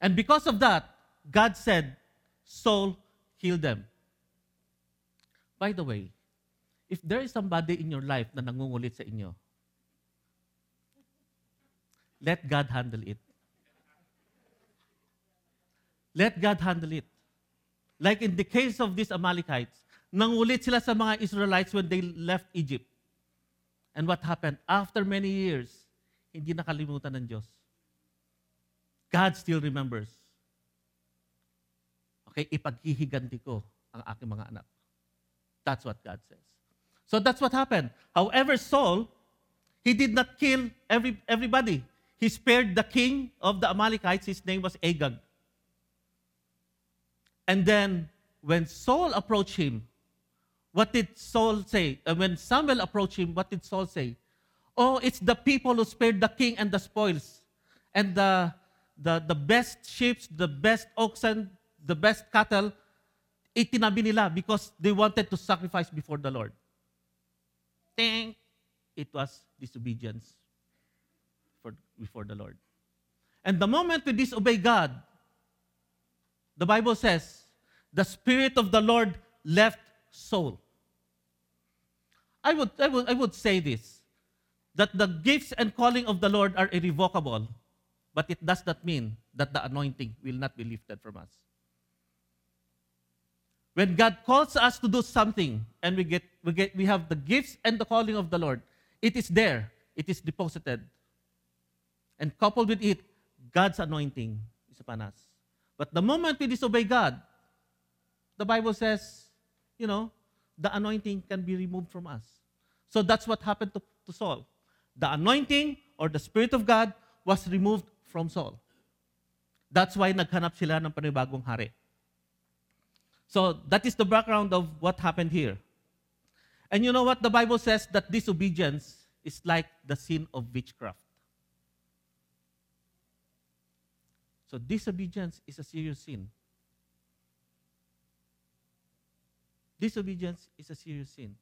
And 0.00 0.16
because 0.16 0.46
of 0.46 0.58
that, 0.60 0.88
God 1.30 1.56
said, 1.56 1.96
Saul, 2.44 2.96
kill 3.40 3.56
them. 3.58 3.86
By 5.58 5.72
the 5.72 5.84
way, 5.84 6.10
if 6.90 7.00
there 7.02 7.20
is 7.20 7.30
somebody 7.30 7.78
in 7.80 7.90
your 7.90 8.02
life 8.02 8.26
na 8.34 8.42
nangungulit 8.42 8.96
sa 8.96 9.04
inyo, 9.04 9.34
let 12.20 12.48
God 12.48 12.66
handle 12.68 13.00
it. 13.06 13.18
Let 16.14 16.40
God 16.40 16.60
handle 16.60 16.92
it. 16.92 17.04
Like 18.00 18.20
in 18.20 18.36
the 18.36 18.44
case 18.44 18.80
of 18.80 18.96
these 18.96 19.12
Amalekites, 19.12 19.86
nangulit 20.12 20.64
sila 20.64 20.80
sa 20.82 20.92
mga 20.92 21.22
Israelites 21.22 21.72
when 21.72 21.88
they 21.88 22.02
left 22.02 22.50
Egypt. 22.52 22.91
And 23.94 24.08
what 24.08 24.22
happened? 24.22 24.56
After 24.68 25.04
many 25.04 25.28
years, 25.28 25.68
hindi 26.32 26.54
nakalimutan 26.54 27.12
ng 27.12 27.26
Diyos. 27.28 27.44
God 29.12 29.36
still 29.36 29.60
remembers. 29.60 30.08
Okay, 32.32 32.48
ipaghihiganti 32.48 33.44
ko 33.44 33.60
ang 33.92 34.00
aking 34.08 34.32
mga 34.32 34.48
anak. 34.48 34.64
That's 35.68 35.84
what 35.84 36.00
God 36.00 36.18
says. 36.24 36.40
So 37.04 37.20
that's 37.20 37.40
what 37.44 37.52
happened. 37.52 37.90
However, 38.16 38.56
Saul, 38.56 39.04
he 39.84 39.92
did 39.92 40.14
not 40.16 40.40
kill 40.40 40.72
every, 40.88 41.20
everybody. 41.28 41.84
He 42.16 42.28
spared 42.30 42.74
the 42.74 42.84
king 42.84 43.30
of 43.40 43.60
the 43.60 43.68
Amalekites. 43.68 44.24
His 44.24 44.40
name 44.46 44.62
was 44.62 44.78
Agag. 44.82 45.20
And 47.46 47.66
then, 47.66 48.08
when 48.40 48.64
Saul 48.64 49.12
approached 49.12 49.56
him, 49.56 49.84
what 50.72 50.92
did 50.92 51.08
Saul 51.14 51.62
say? 51.64 52.00
When 52.16 52.36
Samuel 52.36 52.80
approached 52.80 53.16
him, 53.16 53.34
what 53.34 53.50
did 53.50 53.64
Saul 53.64 53.86
say? 53.86 54.16
Oh, 54.76 54.98
it's 54.98 55.18
the 55.18 55.34
people 55.34 55.74
who 55.74 55.84
spared 55.84 56.20
the 56.20 56.28
king 56.28 56.56
and 56.56 56.70
the 56.70 56.78
spoils, 56.78 57.42
and 57.94 58.14
the, 58.14 58.52
the, 58.96 59.22
the 59.26 59.34
best 59.34 59.84
sheep, 59.88 60.18
the 60.34 60.48
best 60.48 60.88
oxen, 60.96 61.50
the 61.84 61.94
best 61.94 62.24
cattle, 62.32 62.72
itinabi 63.54 64.02
nila 64.02 64.30
because 64.30 64.72
they 64.80 64.92
wanted 64.92 65.28
to 65.28 65.36
sacrifice 65.36 65.90
before 65.90 66.16
the 66.16 66.30
Lord. 66.30 66.52
Ting! 67.96 68.34
It 68.96 69.08
was 69.12 69.40
disobedience 69.60 70.34
for, 71.62 71.74
before 71.98 72.24
the 72.24 72.34
Lord. 72.34 72.56
And 73.44 73.58
the 73.58 73.66
moment 73.66 74.06
we 74.06 74.12
disobey 74.12 74.56
God, 74.56 74.90
the 76.56 76.66
Bible 76.66 76.94
says, 76.94 77.44
the 77.92 78.04
Spirit 78.04 78.56
of 78.56 78.70
the 78.70 78.80
Lord 78.80 79.18
left 79.44 79.80
Saul. 80.12 80.60
I 82.44 82.54
would, 82.54 82.70
I 82.78 82.88
would, 82.88 83.08
I 83.08 83.12
would 83.14 83.34
say 83.34 83.58
this 83.58 84.00
that 84.74 84.96
the 84.96 85.06
gifts 85.06 85.52
and 85.58 85.74
calling 85.76 86.06
of 86.06 86.20
the 86.20 86.28
Lord 86.28 86.54
are 86.56 86.68
irrevocable, 86.72 87.48
but 88.14 88.24
it 88.30 88.44
does 88.44 88.64
not 88.64 88.84
mean 88.84 89.16
that 89.34 89.52
the 89.52 89.64
anointing 89.64 90.16
will 90.24 90.36
not 90.36 90.56
be 90.56 90.64
lifted 90.64 91.00
from 91.02 91.18
us. 91.18 91.28
When 93.74 93.96
God 93.96 94.18
calls 94.24 94.56
us 94.56 94.78
to 94.80 94.88
do 94.88 95.02
something 95.02 95.64
and 95.82 95.96
we 95.96 96.04
get, 96.04 96.22
we 96.44 96.52
get 96.52 96.76
we 96.76 96.84
have 96.84 97.08
the 97.08 97.16
gifts 97.16 97.56
and 97.64 97.78
the 97.78 97.84
calling 97.84 98.16
of 98.16 98.30
the 98.30 98.38
Lord, 98.38 98.60
it 99.00 99.16
is 99.16 99.28
there, 99.28 99.72
it 99.96 100.08
is 100.08 100.20
deposited. 100.20 100.80
And 102.18 102.36
coupled 102.38 102.68
with 102.68 102.82
it, 102.82 103.00
God's 103.52 103.78
anointing 103.78 104.40
is 104.70 104.80
upon 104.80 105.00
us. 105.00 105.14
But 105.76 105.92
the 105.92 106.02
moment 106.02 106.38
we 106.38 106.46
disobey 106.46 106.84
God, 106.84 107.20
the 108.36 108.44
Bible 108.44 108.74
says, 108.74 109.21
you 109.82 109.88
know, 109.88 110.12
the 110.56 110.70
anointing 110.76 111.24
can 111.28 111.42
be 111.42 111.56
removed 111.56 111.90
from 111.90 112.06
us. 112.06 112.22
So 112.88 113.02
that's 113.02 113.26
what 113.26 113.42
happened 113.42 113.74
to, 113.74 113.82
to 114.06 114.12
Saul. 114.12 114.46
The 114.96 115.12
anointing 115.12 115.76
or 115.98 116.08
the 116.08 116.20
Spirit 116.20 116.54
of 116.54 116.64
God 116.64 116.94
was 117.24 117.48
removed 117.48 117.90
from 118.06 118.28
Saul. 118.28 118.60
That's 119.72 119.96
why 119.96 120.12
naghanap 120.12 120.56
sila 120.56 120.76
ng 120.76 120.92
panibagong 120.92 121.44
hari. 121.44 121.72
So 123.26 123.58
that 123.68 123.84
is 123.84 123.96
the 123.96 124.04
background 124.04 124.54
of 124.54 124.68
what 124.78 125.00
happened 125.00 125.32
here. 125.32 125.58
And 126.70 126.84
you 126.84 126.92
know 126.92 127.02
what? 127.02 127.20
The 127.20 127.30
Bible 127.30 127.58
says 127.58 127.88
that 127.90 128.12
disobedience 128.12 129.08
is 129.24 129.40
like 129.44 129.66
the 129.84 129.96
sin 129.96 130.28
of 130.32 130.46
witchcraft. 130.54 131.02
So 134.46 134.58
disobedience 134.58 135.40
is 135.46 135.58
a 135.58 135.64
serious 135.64 135.98
sin. 136.00 136.28
Disobedience 139.82 140.46
is 140.56 140.70
a 140.70 140.76
serious 140.76 141.10
sin. 141.10 141.34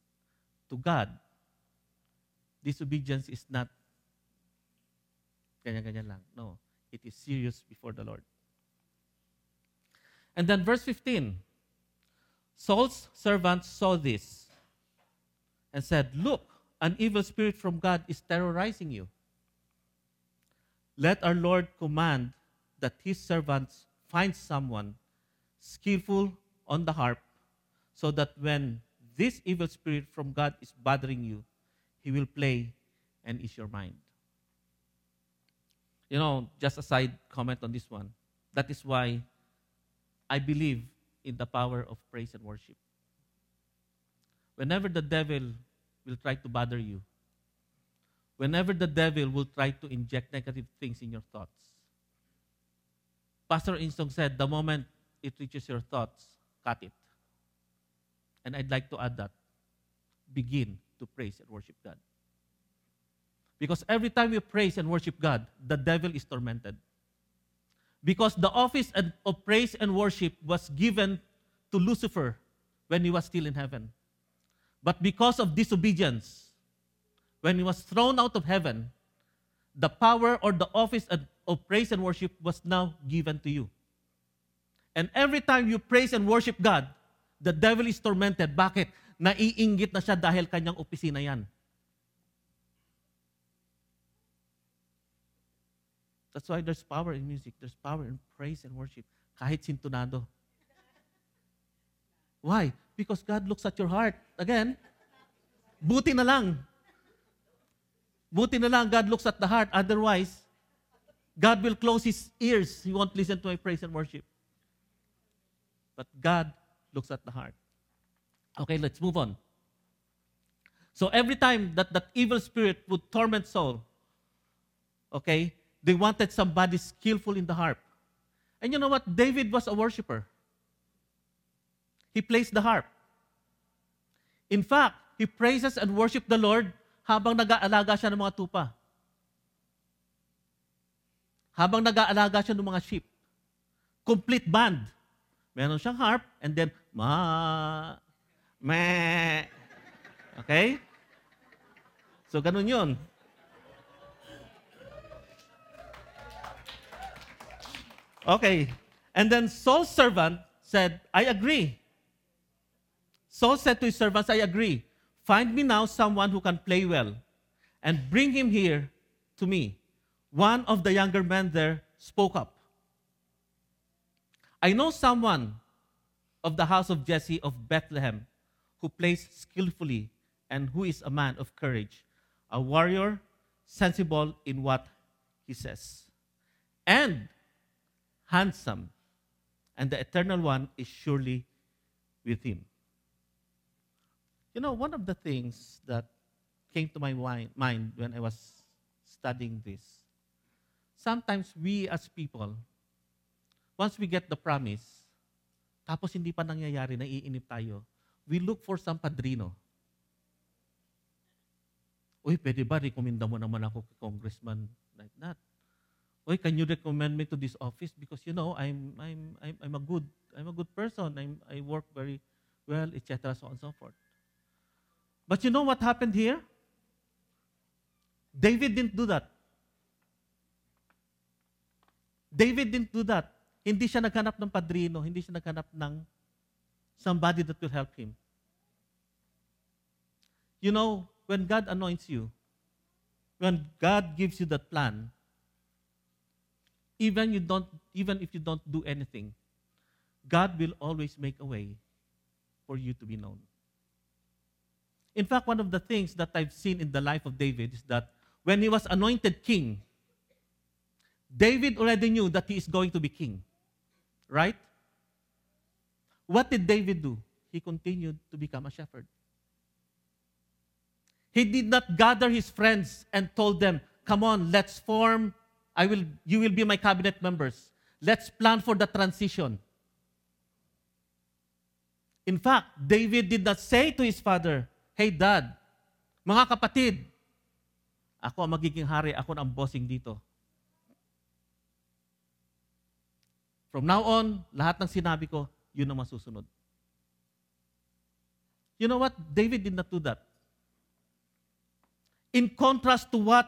To 0.71 0.79
God, 0.79 1.13
disobedience 2.65 3.29
is 3.29 3.45
not 3.53 3.69
ganyan-ganyan 5.61 6.09
lang. 6.09 6.25
No, 6.33 6.57
it 6.89 7.05
is 7.05 7.13
serious 7.13 7.61
before 7.69 7.93
the 7.93 8.01
Lord. 8.01 8.25
And 10.33 10.49
then 10.49 10.65
verse 10.65 10.81
15, 10.89 11.37
Saul's 12.57 13.13
servants 13.13 13.69
saw 13.69 14.01
this 14.01 14.49
and 15.75 15.85
said, 15.85 16.09
Look, 16.17 16.41
an 16.81 16.97
evil 16.97 17.23
spirit 17.23 17.61
from 17.61 17.77
God 17.77 18.05
is 18.09 18.23
terrorizing 18.25 18.91
you. 18.91 19.09
Let 20.97 21.23
our 21.23 21.37
Lord 21.37 21.69
command 21.77 22.33
that 22.81 22.95
his 23.05 23.21
servants 23.21 23.85
find 24.09 24.35
someone 24.35 24.95
skillful 25.61 26.33
on 26.67 26.87
the 26.87 26.93
harp, 26.97 27.19
so 28.01 28.11
that 28.11 28.33
when 28.41 28.81
this 29.15 29.43
evil 29.45 29.69
spirit 29.69 30.09
from 30.09 30.33
God 30.33 30.55
is 30.65 30.73
bothering 30.73 31.23
you, 31.23 31.45
he 32.01 32.11
will 32.11 32.25
play 32.25 32.73
and 33.23 33.39
ease 33.45 33.59
your 33.59 33.69
mind. 33.69 33.93
You 36.09 36.17
know, 36.19 36.49
just 36.59 36.79
a 36.79 36.83
side 36.83 37.13
comment 37.29 37.61
on 37.63 37.73
this 37.73 37.91
one. 37.91 38.09
That 38.55 38.71
is 38.71 38.83
why 38.83 39.21
I 40.31 40.39
believe 40.39 40.83
in 41.29 41.37
the 41.37 41.45
power 41.45 41.85
of 41.85 41.99
praise 42.11 42.33
and 42.33 42.43
worship. 42.43 42.77
Whenever 44.57 44.89
the 44.89 45.03
devil 45.03 45.53
will 46.07 46.17
try 46.17 46.37
to 46.37 46.49
bother 46.49 46.79
you, 46.79 47.03
whenever 48.39 48.73
the 48.73 48.87
devil 48.87 49.29
will 49.29 49.47
try 49.53 49.73
to 49.73 49.87
inject 49.93 50.33
negative 50.33 50.65
things 50.81 51.03
in 51.03 51.13
your 51.13 51.23
thoughts, 51.33 51.69
Pastor 53.47 53.77
Insong 53.77 54.11
said, 54.11 54.39
the 54.39 54.47
moment 54.49 54.87
it 55.23 55.35
reaches 55.39 55.69
your 55.69 55.81
thoughts, 55.81 56.25
cut 56.65 56.79
it. 56.81 56.93
And 58.45 58.57
I'd 58.57 58.71
like 58.71 58.91
to 58.91 58.99
add 58.99 59.17
that. 59.19 59.31
Begin 60.33 60.79
to 60.99 61.07
praise 61.07 61.41
and 61.41 61.49
worship 61.49 61.77
God. 61.85 61.97
Because 63.59 63.85
every 63.89 64.09
time 64.09 64.31
we 64.31 64.41
praise 64.41 64.79
and 64.79 64.89
worship 64.89 65.21
God, 65.21 65.47
the 65.67 65.77
devil 65.77 66.11
is 66.15 66.25
tormented. 66.25 66.77
Because 68.03 68.35
the 68.35 68.49
office 68.49 68.91
of 69.27 69.45
praise 69.45 69.75
and 69.75 69.95
worship 69.95 70.33
was 70.45 70.71
given 70.71 71.21
to 71.71 71.79
Lucifer 71.79 72.39
when 72.89 73.05
he 73.05 73.11
was 73.11 73.27
still 73.27 73.45
in 73.45 73.55
heaven. 73.55 73.91
But 74.83 75.03
because 75.03 75.39
of 75.39 75.55
disobedience, 75.55 76.47
when 77.43 77.57
he 77.57 77.63
was 77.63 77.81
thrown 77.83 78.19
out 78.19 78.35
of 78.35 78.45
heaven, 78.45 78.91
the 79.75 79.89
power 79.89 80.39
or 80.43 80.53
the 80.53 80.69
office 80.75 81.07
of 81.47 81.69
praise 81.69 81.93
and 81.93 82.03
worship 82.03 82.33
was 82.43 82.63
now 82.65 82.95
given 83.09 83.39
to 83.41 83.51
you. 83.51 83.69
And 84.97 85.11
every 85.15 85.41
time 85.41 85.69
you 85.69 85.79
praise 85.79 86.13
and 86.13 86.27
worship 86.27 86.57
God, 86.61 86.89
the 87.41 87.53
devil 87.53 87.89
is 87.89 87.99
tormented. 87.99 88.53
Bakit? 88.55 88.93
Naiinggit 89.21 89.93
na 89.93 90.01
siya 90.01 90.17
dahil 90.17 90.49
kanyang 90.49 90.77
opisina 90.77 91.21
yan. 91.21 91.45
That's 96.33 96.49
why 96.49 96.61
there's 96.61 96.85
power 96.85 97.13
in 97.13 97.27
music. 97.27 97.53
There's 97.59 97.75
power 97.75 98.07
in 98.07 98.21
praise 98.37 98.65
and 98.65 98.77
worship. 98.77 99.05
Kahit 99.37 99.67
sintonado. 99.67 100.25
Why? 102.41 102.73
Because 102.97 103.21
God 103.21 103.49
looks 103.49 103.67
at 103.67 103.77
your 103.77 103.89
heart. 103.89 104.15
Again, 104.39 104.77
buti 105.81 106.15
na 106.15 106.23
lang. 106.23 106.57
Buti 108.33 108.57
na 108.57 108.69
lang 108.69 108.89
God 108.89 109.09
looks 109.09 109.27
at 109.27 109.41
the 109.41 109.47
heart. 109.47 109.69
Otherwise, 109.73 110.33
God 111.37 111.63
will 111.63 111.77
close 111.77 112.05
His 112.05 112.31
ears. 112.41 112.85
He 112.85 112.93
won't 112.93 113.17
listen 113.17 113.41
to 113.41 113.49
my 113.49 113.57
praise 113.57 113.83
and 113.83 113.93
worship. 113.93 114.25
But 115.97 116.07
God 116.21 116.53
looks 116.95 117.11
at 117.11 117.25
the 117.25 117.31
heart. 117.31 117.55
Okay, 118.59 118.79
let's 118.79 119.01
move 119.01 119.17
on. 119.17 119.37
So 120.93 121.09
every 121.09 121.37
time 121.37 121.73
that 121.77 121.93
that 121.93 122.11
evil 122.15 122.41
spirit 122.41 122.83
would 122.89 123.11
torment 123.11 123.47
Saul, 123.47 123.81
okay, 125.13 125.55
they 125.83 125.95
wanted 125.95 126.33
somebody 126.33 126.77
skillful 126.77 127.37
in 127.37 127.47
the 127.47 127.55
harp. 127.55 127.79
And 128.61 128.73
you 128.73 128.79
know 128.79 128.89
what? 128.89 129.05
David 129.09 129.51
was 129.51 129.67
a 129.67 129.73
worshiper. 129.73 130.27
He 132.13 132.21
plays 132.21 132.51
the 132.51 132.61
harp. 132.61 132.85
In 134.51 134.63
fact, 134.63 134.97
he 135.17 135.25
praises 135.25 135.79
and 135.79 135.97
worship 135.97 136.27
the 136.27 136.37
Lord 136.37 136.73
habang 137.07 137.39
nag-aalaga 137.39 137.95
siya 137.97 138.11
ng 138.13 138.19
mga 138.19 138.35
tupa. 138.35 138.75
Habang 141.55 141.81
nag-aalaga 141.87 142.43
siya 142.45 142.55
ng 142.59 142.67
mga 142.67 142.83
sheep. 142.83 143.05
Complete 144.05 144.45
band. 144.51 144.85
Meron 145.55 145.79
siyang 145.79 145.97
harp 145.97 146.23
and 146.41 146.55
then 146.55 146.71
ma 146.95 147.97
me. 148.61 149.47
Okay? 150.45 150.79
So 152.31 152.41
ganun 152.41 152.69
'yun. 152.69 152.99
Okay. 158.27 158.69
And 159.15 159.31
then 159.31 159.49
Saul's 159.49 159.91
servant 159.91 160.39
said, 160.63 161.01
I 161.13 161.25
agree. 161.25 161.81
Saul 163.29 163.57
said 163.57 163.81
to 163.81 163.87
his 163.87 163.97
servants, 163.97 164.31
I 164.31 164.47
agree. 164.47 164.85
Find 165.25 165.55
me 165.55 165.63
now 165.63 165.87
someone 165.87 166.31
who 166.31 166.41
can 166.41 166.59
play 166.65 166.85
well 166.85 167.15
and 167.83 168.11
bring 168.11 168.33
him 168.33 168.51
here 168.51 168.91
to 169.39 169.47
me. 169.47 169.79
One 170.31 170.65
of 170.67 170.85
the 170.85 170.93
younger 170.93 171.23
men 171.23 171.51
there 171.53 171.83
spoke 171.99 172.37
up. 172.37 172.55
I 174.63 174.73
know 174.73 174.91
someone 174.91 175.55
of 176.45 176.57
the 176.57 176.67
house 176.67 176.91
of 176.91 177.05
Jesse 177.07 177.41
of 177.41 177.69
Bethlehem 177.69 178.27
who 178.81 178.89
plays 178.89 179.29
skillfully 179.33 180.11
and 180.51 180.69
who 180.71 180.85
is 180.85 181.03
a 181.03 181.11
man 181.11 181.37
of 181.39 181.55
courage, 181.57 182.05
a 182.51 182.61
warrior, 182.61 183.21
sensible 183.67 184.35
in 184.45 184.63
what 184.63 184.87
he 185.47 185.55
says, 185.55 186.03
and 186.87 187.29
handsome, 188.27 188.91
and 189.77 189.91
the 189.91 190.01
eternal 190.01 190.41
one 190.41 190.69
is 190.77 190.87
surely 190.87 191.47
with 192.25 192.43
him. 192.43 192.65
You 194.55 194.61
know, 194.61 194.73
one 194.73 194.93
of 194.93 195.07
the 195.07 195.15
things 195.15 195.81
that 195.87 196.07
came 196.75 196.89
to 196.91 196.99
my 196.99 197.15
mind 197.15 197.93
when 197.97 198.15
I 198.15 198.21
was 198.21 198.65
studying 199.05 199.63
this, 199.65 199.83
sometimes 200.97 201.55
we 201.61 201.89
as 201.89 202.09
people, 202.09 202.57
once 203.81 203.97
we 203.97 204.05
get 204.05 204.29
the 204.29 204.37
promise, 204.37 204.85
tapos 205.89 206.13
hindi 206.13 206.37
pa 206.37 206.45
nangyayari, 206.45 207.01
naiinip 207.01 207.49
tayo, 207.49 207.81
we 208.29 208.37
look 208.37 208.61
for 208.61 208.77
some 208.77 209.01
padrino. 209.01 209.57
Uy, 212.21 212.37
pwede 212.37 212.61
ba, 212.69 212.77
rekomenda 212.77 213.25
mo 213.25 213.41
naman 213.41 213.65
ako 213.65 213.81
kay 213.89 213.97
congressman 213.97 214.69
like 215.01 215.17
that? 215.17 215.41
Uy, 216.29 216.37
can 216.37 216.53
you 216.61 216.69
recommend 216.69 217.17
me 217.17 217.25
to 217.25 217.41
this 217.41 217.57
office 217.57 217.97
because 217.97 218.21
you 218.29 218.37
know 218.37 218.53
I'm 218.61 218.93
I'm 219.01 219.41
I'm, 219.41 219.57
I'm 219.65 219.75
a 219.75 219.81
good 219.81 220.05
I'm 220.37 220.53
a 220.53 220.53
good 220.53 220.69
person. 220.77 221.17
I'm 221.17 221.41
I 221.49 221.65
work 221.65 221.89
very 221.97 222.21
well, 222.69 222.93
etc. 222.93 223.33
So 223.33 223.49
on 223.49 223.57
and 223.57 223.61
so 223.65 223.73
forth. 223.73 223.97
But 225.25 225.41
you 225.41 225.49
know 225.49 225.65
what 225.65 225.81
happened 225.81 226.13
here? 226.13 226.45
David 228.37 228.77
didn't 228.77 228.93
do 228.93 229.09
that. 229.09 229.33
David 232.29 232.69
didn't 232.77 232.93
do 232.93 233.01
that. 233.09 233.40
Hindi 233.65 233.87
siya 233.87 234.01
naghanap 234.01 234.41
ng 234.41 234.49
padrino, 234.49 235.05
hindi 235.05 235.21
siya 235.21 235.37
naghanap 235.37 235.69
ng 235.73 236.01
somebody 236.97 237.43
that 237.45 237.61
will 237.61 237.73
help 237.73 237.93
him. 237.97 238.17
You 240.61 240.73
know, 240.73 241.09
when 241.27 241.47
God 241.47 241.69
anoints 241.69 242.09
you, 242.09 242.31
when 243.41 243.65
God 243.81 244.17
gives 244.17 244.41
you 244.41 244.47
that 244.53 244.69
plan, 244.69 245.09
even 247.01 247.33
you 247.33 247.41
don't 247.41 247.65
even 247.97 248.21
if 248.21 248.37
you 248.37 248.41
don't 248.41 248.61
do 248.69 248.85
anything, 248.85 249.33
God 250.29 250.61
will 250.61 250.77
always 250.81 251.17
make 251.17 251.37
a 251.41 251.45
way 251.45 251.73
for 252.67 252.77
you 252.77 252.93
to 253.01 253.05
be 253.09 253.17
known. 253.17 253.41
In 255.17 255.25
fact, 255.25 255.49
one 255.49 255.59
of 255.59 255.71
the 255.71 255.81
things 255.81 256.15
that 256.15 256.31
I've 256.35 256.53
seen 256.53 256.81
in 256.81 256.93
the 256.93 257.01
life 257.01 257.25
of 257.27 257.37
David 257.37 257.75
is 257.75 257.83
that 257.89 258.13
when 258.45 258.63
he 258.63 258.69
was 258.69 258.87
anointed 258.89 259.43
king, 259.43 259.81
David 261.35 261.79
already 261.79 262.11
knew 262.11 262.29
that 262.29 262.47
he 262.47 262.57
is 262.57 262.69
going 262.69 262.91
to 262.93 263.01
be 263.01 263.09
king. 263.09 263.43
Right? 264.31 264.55
What 266.31 266.49
did 266.49 266.65
David 266.71 267.03
do? 267.03 267.19
He 267.51 267.59
continued 267.59 268.15
to 268.31 268.39
become 268.39 268.65
a 268.65 268.71
shepherd. 268.71 269.05
He 271.35 271.43
did 271.45 271.67
not 271.67 271.99
gather 271.99 272.31
his 272.31 272.47
friends 272.47 273.07
and 273.11 273.27
told 273.35 273.59
them, 273.59 273.83
"Come 274.07 274.23
on, 274.23 274.55
let's 274.55 274.79
form 274.79 275.35
I 275.75 275.91
will 275.91 276.07
you 276.23 276.39
will 276.39 276.55
be 276.55 276.63
my 276.63 276.79
cabinet 276.79 277.19
members. 277.19 277.75
Let's 277.99 278.31
plan 278.31 278.63
for 278.63 278.79
the 278.79 278.87
transition." 278.87 279.59
In 282.23 282.39
fact, 282.39 282.79
David 282.79 283.27
did 283.27 283.43
not 283.43 283.59
say 283.59 283.91
to 283.91 284.07
his 284.07 284.23
father, 284.23 284.71
"Hey 284.95 285.11
dad, 285.11 285.59
mga 286.23 286.47
kapatid, 286.55 287.03
ako 288.23 288.47
ang 288.47 288.55
magiging 288.55 288.87
hari, 288.87 289.11
ako 289.11 289.35
ang 289.35 289.51
bossing 289.51 289.91
dito." 289.91 290.23
From 293.71 293.87
now 293.87 294.03
on, 294.03 294.43
lahat 294.51 294.83
ng 294.83 294.91
sinabi 294.91 295.31
ko, 295.31 295.47
yun 295.71 295.87
ang 295.87 296.03
masusunod. 296.03 296.43
You 298.81 298.91
know 298.91 298.99
what? 298.99 299.15
David 299.31 299.63
did 299.63 299.77
not 299.77 299.87
do 299.87 300.03
that. 300.03 300.27
In 302.35 302.51
contrast 302.51 303.11
to 303.15 303.19
what 303.19 303.47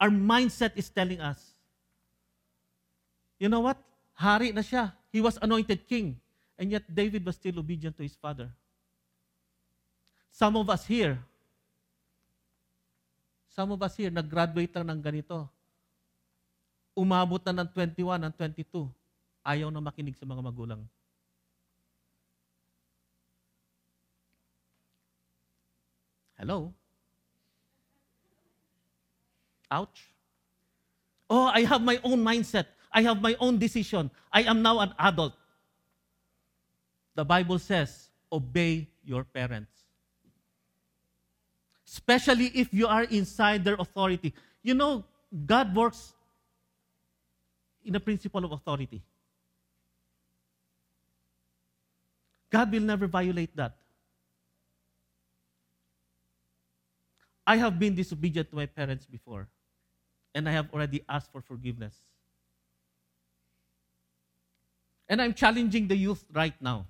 our 0.00 0.08
mindset 0.08 0.72
is 0.78 0.88
telling 0.88 1.20
us. 1.20 1.52
You 3.36 3.50
know 3.50 3.60
what? 3.60 3.76
Hari 4.14 4.52
na 4.52 4.62
siya. 4.62 4.94
He 5.10 5.20
was 5.20 5.36
anointed 5.42 5.84
king. 5.90 6.16
And 6.58 6.70
yet 6.70 6.86
David 6.86 7.26
was 7.26 7.36
still 7.36 7.58
obedient 7.58 7.96
to 7.98 8.02
his 8.02 8.14
father. 8.14 8.50
Some 10.30 10.54
of 10.54 10.70
us 10.70 10.86
here, 10.86 11.18
some 13.50 13.74
of 13.74 13.82
us 13.82 13.98
here, 13.98 14.10
nag-graduate 14.10 14.70
lang 14.70 14.86
ng 14.86 15.02
ganito. 15.02 15.50
Umabot 16.94 17.42
na 17.42 17.62
ng 17.62 17.68
21, 17.74 18.22
ng 18.22 18.34
22. 18.34 18.86
Ayaw 19.48 19.72
na 19.72 19.80
makinig 19.80 20.12
sa 20.20 20.28
mga 20.28 20.44
magulang. 20.44 20.84
Hello? 26.36 26.76
Ouch. 29.72 30.12
Oh, 31.32 31.48
I 31.48 31.64
have 31.64 31.80
my 31.80 31.96
own 32.04 32.20
mindset. 32.20 32.68
I 32.92 33.00
have 33.08 33.24
my 33.24 33.36
own 33.40 33.56
decision. 33.56 34.12
I 34.32 34.44
am 34.44 34.60
now 34.60 34.80
an 34.80 34.92
adult. 35.00 35.32
The 37.16 37.24
Bible 37.24 37.58
says, 37.58 38.12
obey 38.30 38.86
your 39.02 39.24
parents. 39.24 39.72
Especially 41.88 42.52
if 42.54 42.68
you 42.72 42.86
are 42.86 43.04
inside 43.04 43.64
their 43.64 43.80
authority. 43.80 44.32
You 44.62 44.74
know, 44.74 45.04
God 45.32 45.74
works 45.74 46.12
in 47.84 47.96
a 47.96 48.00
principle 48.00 48.44
of 48.44 48.52
authority. 48.52 49.02
God 52.50 52.72
will 52.72 52.80
never 52.82 53.06
violate 53.06 53.54
that. 53.56 53.76
I 57.46 57.56
have 57.56 57.78
been 57.78 57.94
disobedient 57.94 58.50
to 58.50 58.56
my 58.56 58.66
parents 58.66 59.06
before, 59.06 59.48
and 60.34 60.48
I 60.48 60.52
have 60.52 60.68
already 60.72 61.02
asked 61.08 61.32
for 61.32 61.40
forgiveness. 61.40 61.94
And 65.08 65.22
I'm 65.22 65.32
challenging 65.32 65.88
the 65.88 65.96
youth 65.96 66.24
right 66.32 66.54
now. 66.60 66.86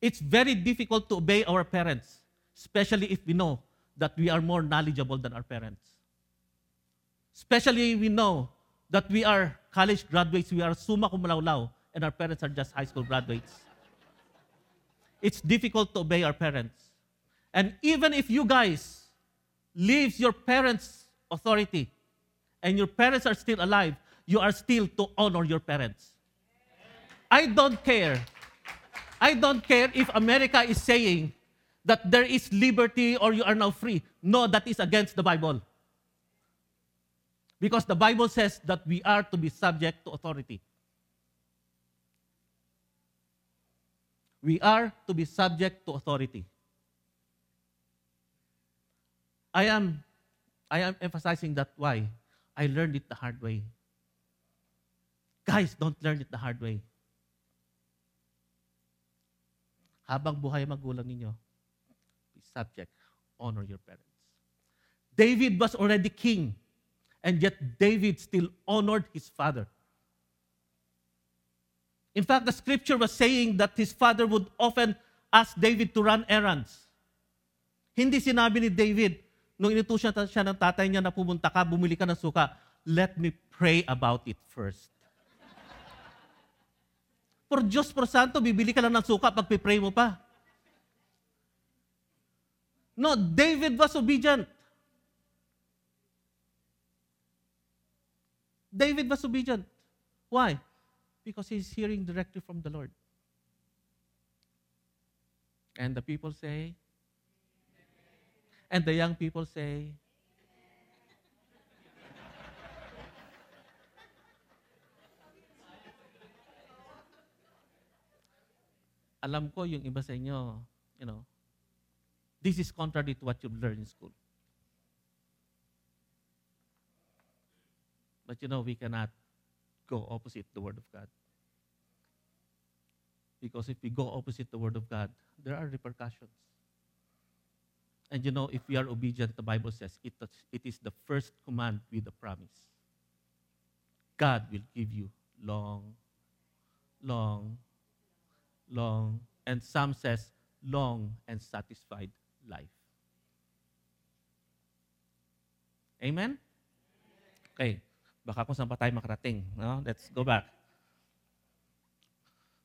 It's 0.00 0.18
very 0.18 0.56
difficult 0.56 1.08
to 1.10 1.16
obey 1.16 1.44
our 1.44 1.62
parents, 1.62 2.18
especially 2.56 3.06
if 3.12 3.24
we 3.24 3.32
know 3.32 3.60
that 3.96 4.16
we 4.16 4.28
are 4.28 4.40
more 4.40 4.62
knowledgeable 4.62 5.18
than 5.18 5.32
our 5.32 5.44
parents. 5.44 5.82
Especially 7.34 7.94
we 7.94 8.08
know 8.08 8.48
that 8.90 9.08
we 9.08 9.24
are 9.24 9.56
college 9.70 10.08
graduates, 10.10 10.52
we 10.52 10.60
are 10.60 10.74
summa 10.74 11.08
cum 11.08 11.22
laude, 11.22 11.70
and 11.94 12.02
our 12.02 12.10
parents 12.10 12.42
are 12.42 12.48
just 12.48 12.72
high 12.72 12.84
school 12.84 13.04
graduates. 13.04 13.52
It's 15.22 15.40
difficult 15.40 15.94
to 15.94 16.00
obey 16.00 16.24
our 16.24 16.32
parents. 16.32 16.90
And 17.54 17.74
even 17.80 18.12
if 18.12 18.28
you 18.28 18.44
guys 18.44 19.06
leaves 19.74 20.18
your 20.18 20.32
parents' 20.32 21.06
authority 21.30 21.90
and 22.62 22.76
your 22.76 22.88
parents 22.88 23.24
are 23.24 23.34
still 23.34 23.62
alive, 23.62 23.94
you 24.26 24.40
are 24.40 24.52
still 24.52 24.88
to 24.98 25.06
honor 25.16 25.44
your 25.44 25.60
parents. 25.60 26.12
I 27.30 27.46
don't 27.46 27.82
care. 27.82 28.20
I 29.20 29.34
don't 29.34 29.62
care 29.62 29.90
if 29.94 30.10
America 30.14 30.62
is 30.62 30.82
saying 30.82 31.32
that 31.84 32.10
there 32.10 32.24
is 32.24 32.52
liberty 32.52 33.16
or 33.16 33.32
you 33.32 33.44
are 33.44 33.54
now 33.54 33.70
free. 33.70 34.02
No, 34.22 34.46
that 34.46 34.66
is 34.66 34.80
against 34.80 35.16
the 35.16 35.22
Bible. 35.22 35.62
Because 37.60 37.84
the 37.84 37.94
Bible 37.94 38.28
says 38.28 38.60
that 38.64 38.84
we 38.86 39.02
are 39.02 39.22
to 39.22 39.36
be 39.36 39.48
subject 39.48 40.04
to 40.04 40.10
authority. 40.10 40.60
We 44.42 44.58
are 44.60 44.92
to 45.06 45.14
be 45.14 45.24
subject 45.24 45.86
to 45.86 45.92
authority. 45.92 46.44
I 49.54 49.64
am, 49.64 50.02
I 50.70 50.80
am 50.80 50.96
emphasizing 51.00 51.54
that 51.54 51.70
why 51.76 52.08
I 52.56 52.66
learned 52.66 52.96
it 52.96 53.08
the 53.08 53.14
hard 53.14 53.40
way. 53.40 53.62
Guys, 55.46 55.76
don't 55.78 55.96
learn 56.02 56.20
it 56.20 56.30
the 56.30 56.38
hard 56.38 56.60
way. 56.60 56.80
Habang 60.08 60.36
buhay 60.36 60.66
magulang 60.66 61.06
ninyo, 61.06 61.32
be 62.34 62.40
subject, 62.42 62.90
honor 63.38 63.62
your 63.62 63.78
parents. 63.78 64.10
David 65.16 65.60
was 65.60 65.74
already 65.74 66.08
king, 66.08 66.54
and 67.22 67.40
yet 67.40 67.78
David 67.78 68.18
still 68.18 68.48
honored 68.66 69.04
his 69.12 69.28
father. 69.28 69.68
In 72.12 72.24
fact, 72.24 72.44
the 72.44 72.52
scripture 72.52 73.00
was 73.00 73.12
saying 73.12 73.56
that 73.56 73.72
his 73.72 73.92
father 73.92 74.28
would 74.28 74.44
often 74.60 74.92
ask 75.32 75.56
David 75.56 75.96
to 75.96 76.04
run 76.04 76.28
errands. 76.28 76.84
Hindi 77.96 78.20
sinabi 78.20 78.68
ni 78.68 78.68
David, 78.68 79.20
nung 79.56 79.72
inutusan 79.72 80.12
siya 80.28 80.44
ng 80.44 80.56
tatay 80.56 80.88
niya 80.92 81.00
na 81.00 81.12
pumunta 81.12 81.48
ka, 81.48 81.64
bumili 81.64 81.96
ka 81.96 82.04
ng 82.04 82.16
suka, 82.16 82.52
let 82.84 83.16
me 83.16 83.32
pray 83.48 83.80
about 83.88 84.20
it 84.28 84.36
first. 84.52 84.92
Por 87.48 87.64
Diyos, 87.64 87.92
por 87.92 88.08
Santo, 88.08 88.40
bibili 88.40 88.72
ka 88.72 88.80
lang 88.80 88.96
ng 88.96 89.04
suka 89.04 89.28
pag 89.28 89.44
pray 89.60 89.76
mo 89.76 89.92
pa. 89.92 90.16
No, 92.96 93.16
David 93.16 93.76
was 93.76 93.92
obedient. 93.96 94.48
David 98.72 99.04
was 99.08 99.20
obedient. 99.20 99.64
Why? 100.32 100.56
Because 101.24 101.48
he's 101.48 101.70
hearing 101.70 102.04
directly 102.04 102.40
from 102.40 102.60
the 102.60 102.70
Lord. 102.70 102.90
And 105.78 105.94
the 105.94 106.02
people 106.02 106.32
say, 106.32 106.74
and 108.70 108.84
the 108.84 108.92
young 108.92 109.14
people 109.14 109.46
say, 109.46 109.92
alam 119.22 119.48
ko 119.54 119.62
yung 119.62 119.86
iba 119.86 120.02
sa 120.02 120.12
inyo, 120.12 120.58
you 120.98 121.06
know, 121.06 121.22
this 122.42 122.58
is 122.58 122.74
contrary 122.74 123.14
to 123.14 123.24
what 123.24 123.38
you've 123.40 123.54
learned 123.62 123.78
in 123.78 123.86
school. 123.86 124.10
But 128.26 128.42
you 128.42 128.48
know, 128.48 128.60
we 128.66 128.74
cannot 128.74 129.10
go 129.92 130.08
opposite 130.08 130.46
the 130.56 130.60
Word 130.64 130.80
of 130.80 130.88
God. 130.88 131.06
Because 133.44 133.68
if 133.68 133.76
we 133.82 133.90
go 133.90 134.08
opposite 134.08 134.48
the 134.50 134.56
Word 134.56 134.76
of 134.76 134.88
God, 134.88 135.10
there 135.44 135.54
are 135.54 135.66
repercussions. 135.66 136.32
And 138.10 138.24
you 138.24 138.30
know, 138.30 138.48
if 138.52 138.62
we 138.68 138.76
are 138.76 138.88
obedient, 138.88 139.36
the 139.36 139.42
Bible 139.42 139.70
says 139.70 139.98
it, 140.02 140.14
it 140.52 140.62
is 140.64 140.78
the 140.78 140.92
first 141.04 141.32
command 141.44 141.80
with 141.92 142.06
a 142.06 142.12
promise. 142.12 142.64
God 144.16 144.46
will 144.50 144.64
give 144.74 144.92
you 144.92 145.10
long, 145.44 145.92
long, 147.02 147.58
long, 148.70 149.20
and 149.46 149.62
some 149.62 149.92
says 149.92 150.30
long 150.64 151.16
and 151.28 151.42
satisfied 151.42 152.10
life. 152.48 152.72
Amen? 156.02 156.38
Okay. 157.54 157.80
Baka 158.24 158.46
kung 158.46 158.54
saan 158.54 158.70
pa 158.70 158.78
tayo 158.78 158.94
makarating. 158.94 159.42
No? 159.58 159.82
Let's 159.82 160.06
go 160.14 160.22
back. 160.22 160.46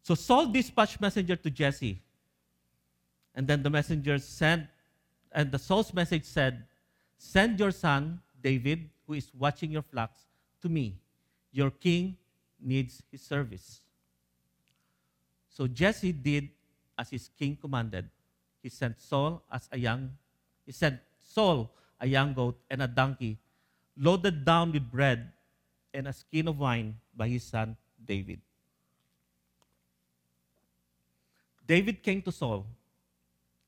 So 0.06 0.14
Saul 0.16 0.48
dispatched 0.54 1.02
messenger 1.02 1.36
to 1.36 1.50
Jesse. 1.50 2.00
And 3.34 3.46
then 3.46 3.62
the 3.62 3.70
messenger 3.70 4.18
sent, 4.18 4.66
and 5.32 5.52
the 5.52 5.60
Saul's 5.60 5.94
message 5.94 6.26
said, 6.26 6.66
Send 7.18 7.60
your 7.60 7.72
son, 7.72 8.22
David, 8.42 8.90
who 9.06 9.14
is 9.14 9.30
watching 9.38 9.72
your 9.72 9.82
flocks, 9.82 10.26
to 10.62 10.70
me. 10.70 10.98
Your 11.52 11.72
king 11.72 12.18
needs 12.62 13.04
his 13.12 13.22
service. 13.22 13.82
So 15.50 15.68
Jesse 15.68 16.12
did 16.12 16.50
as 16.98 17.10
his 17.10 17.30
king 17.38 17.58
commanded. 17.60 18.10
He 18.62 18.70
sent 18.70 19.02
Saul 19.02 19.42
as 19.52 19.70
a 19.72 19.78
young, 19.78 20.12
he 20.66 20.72
sent 20.72 21.00
Saul 21.18 21.70
a 22.00 22.08
young 22.08 22.34
goat 22.34 22.58
and 22.70 22.82
a 22.82 22.88
donkey, 22.88 23.38
loaded 23.98 24.46
down 24.46 24.72
with 24.72 24.90
bread 24.90 25.32
and 25.94 26.08
a 26.08 26.14
skin 26.14 26.48
of 26.48 26.60
wine 26.60 26.96
by 27.16 27.28
his 27.28 27.44
son 27.44 27.76
David. 28.04 28.40
David 31.66 32.02
came 32.02 32.22
to 32.22 32.32
Saul 32.32 32.66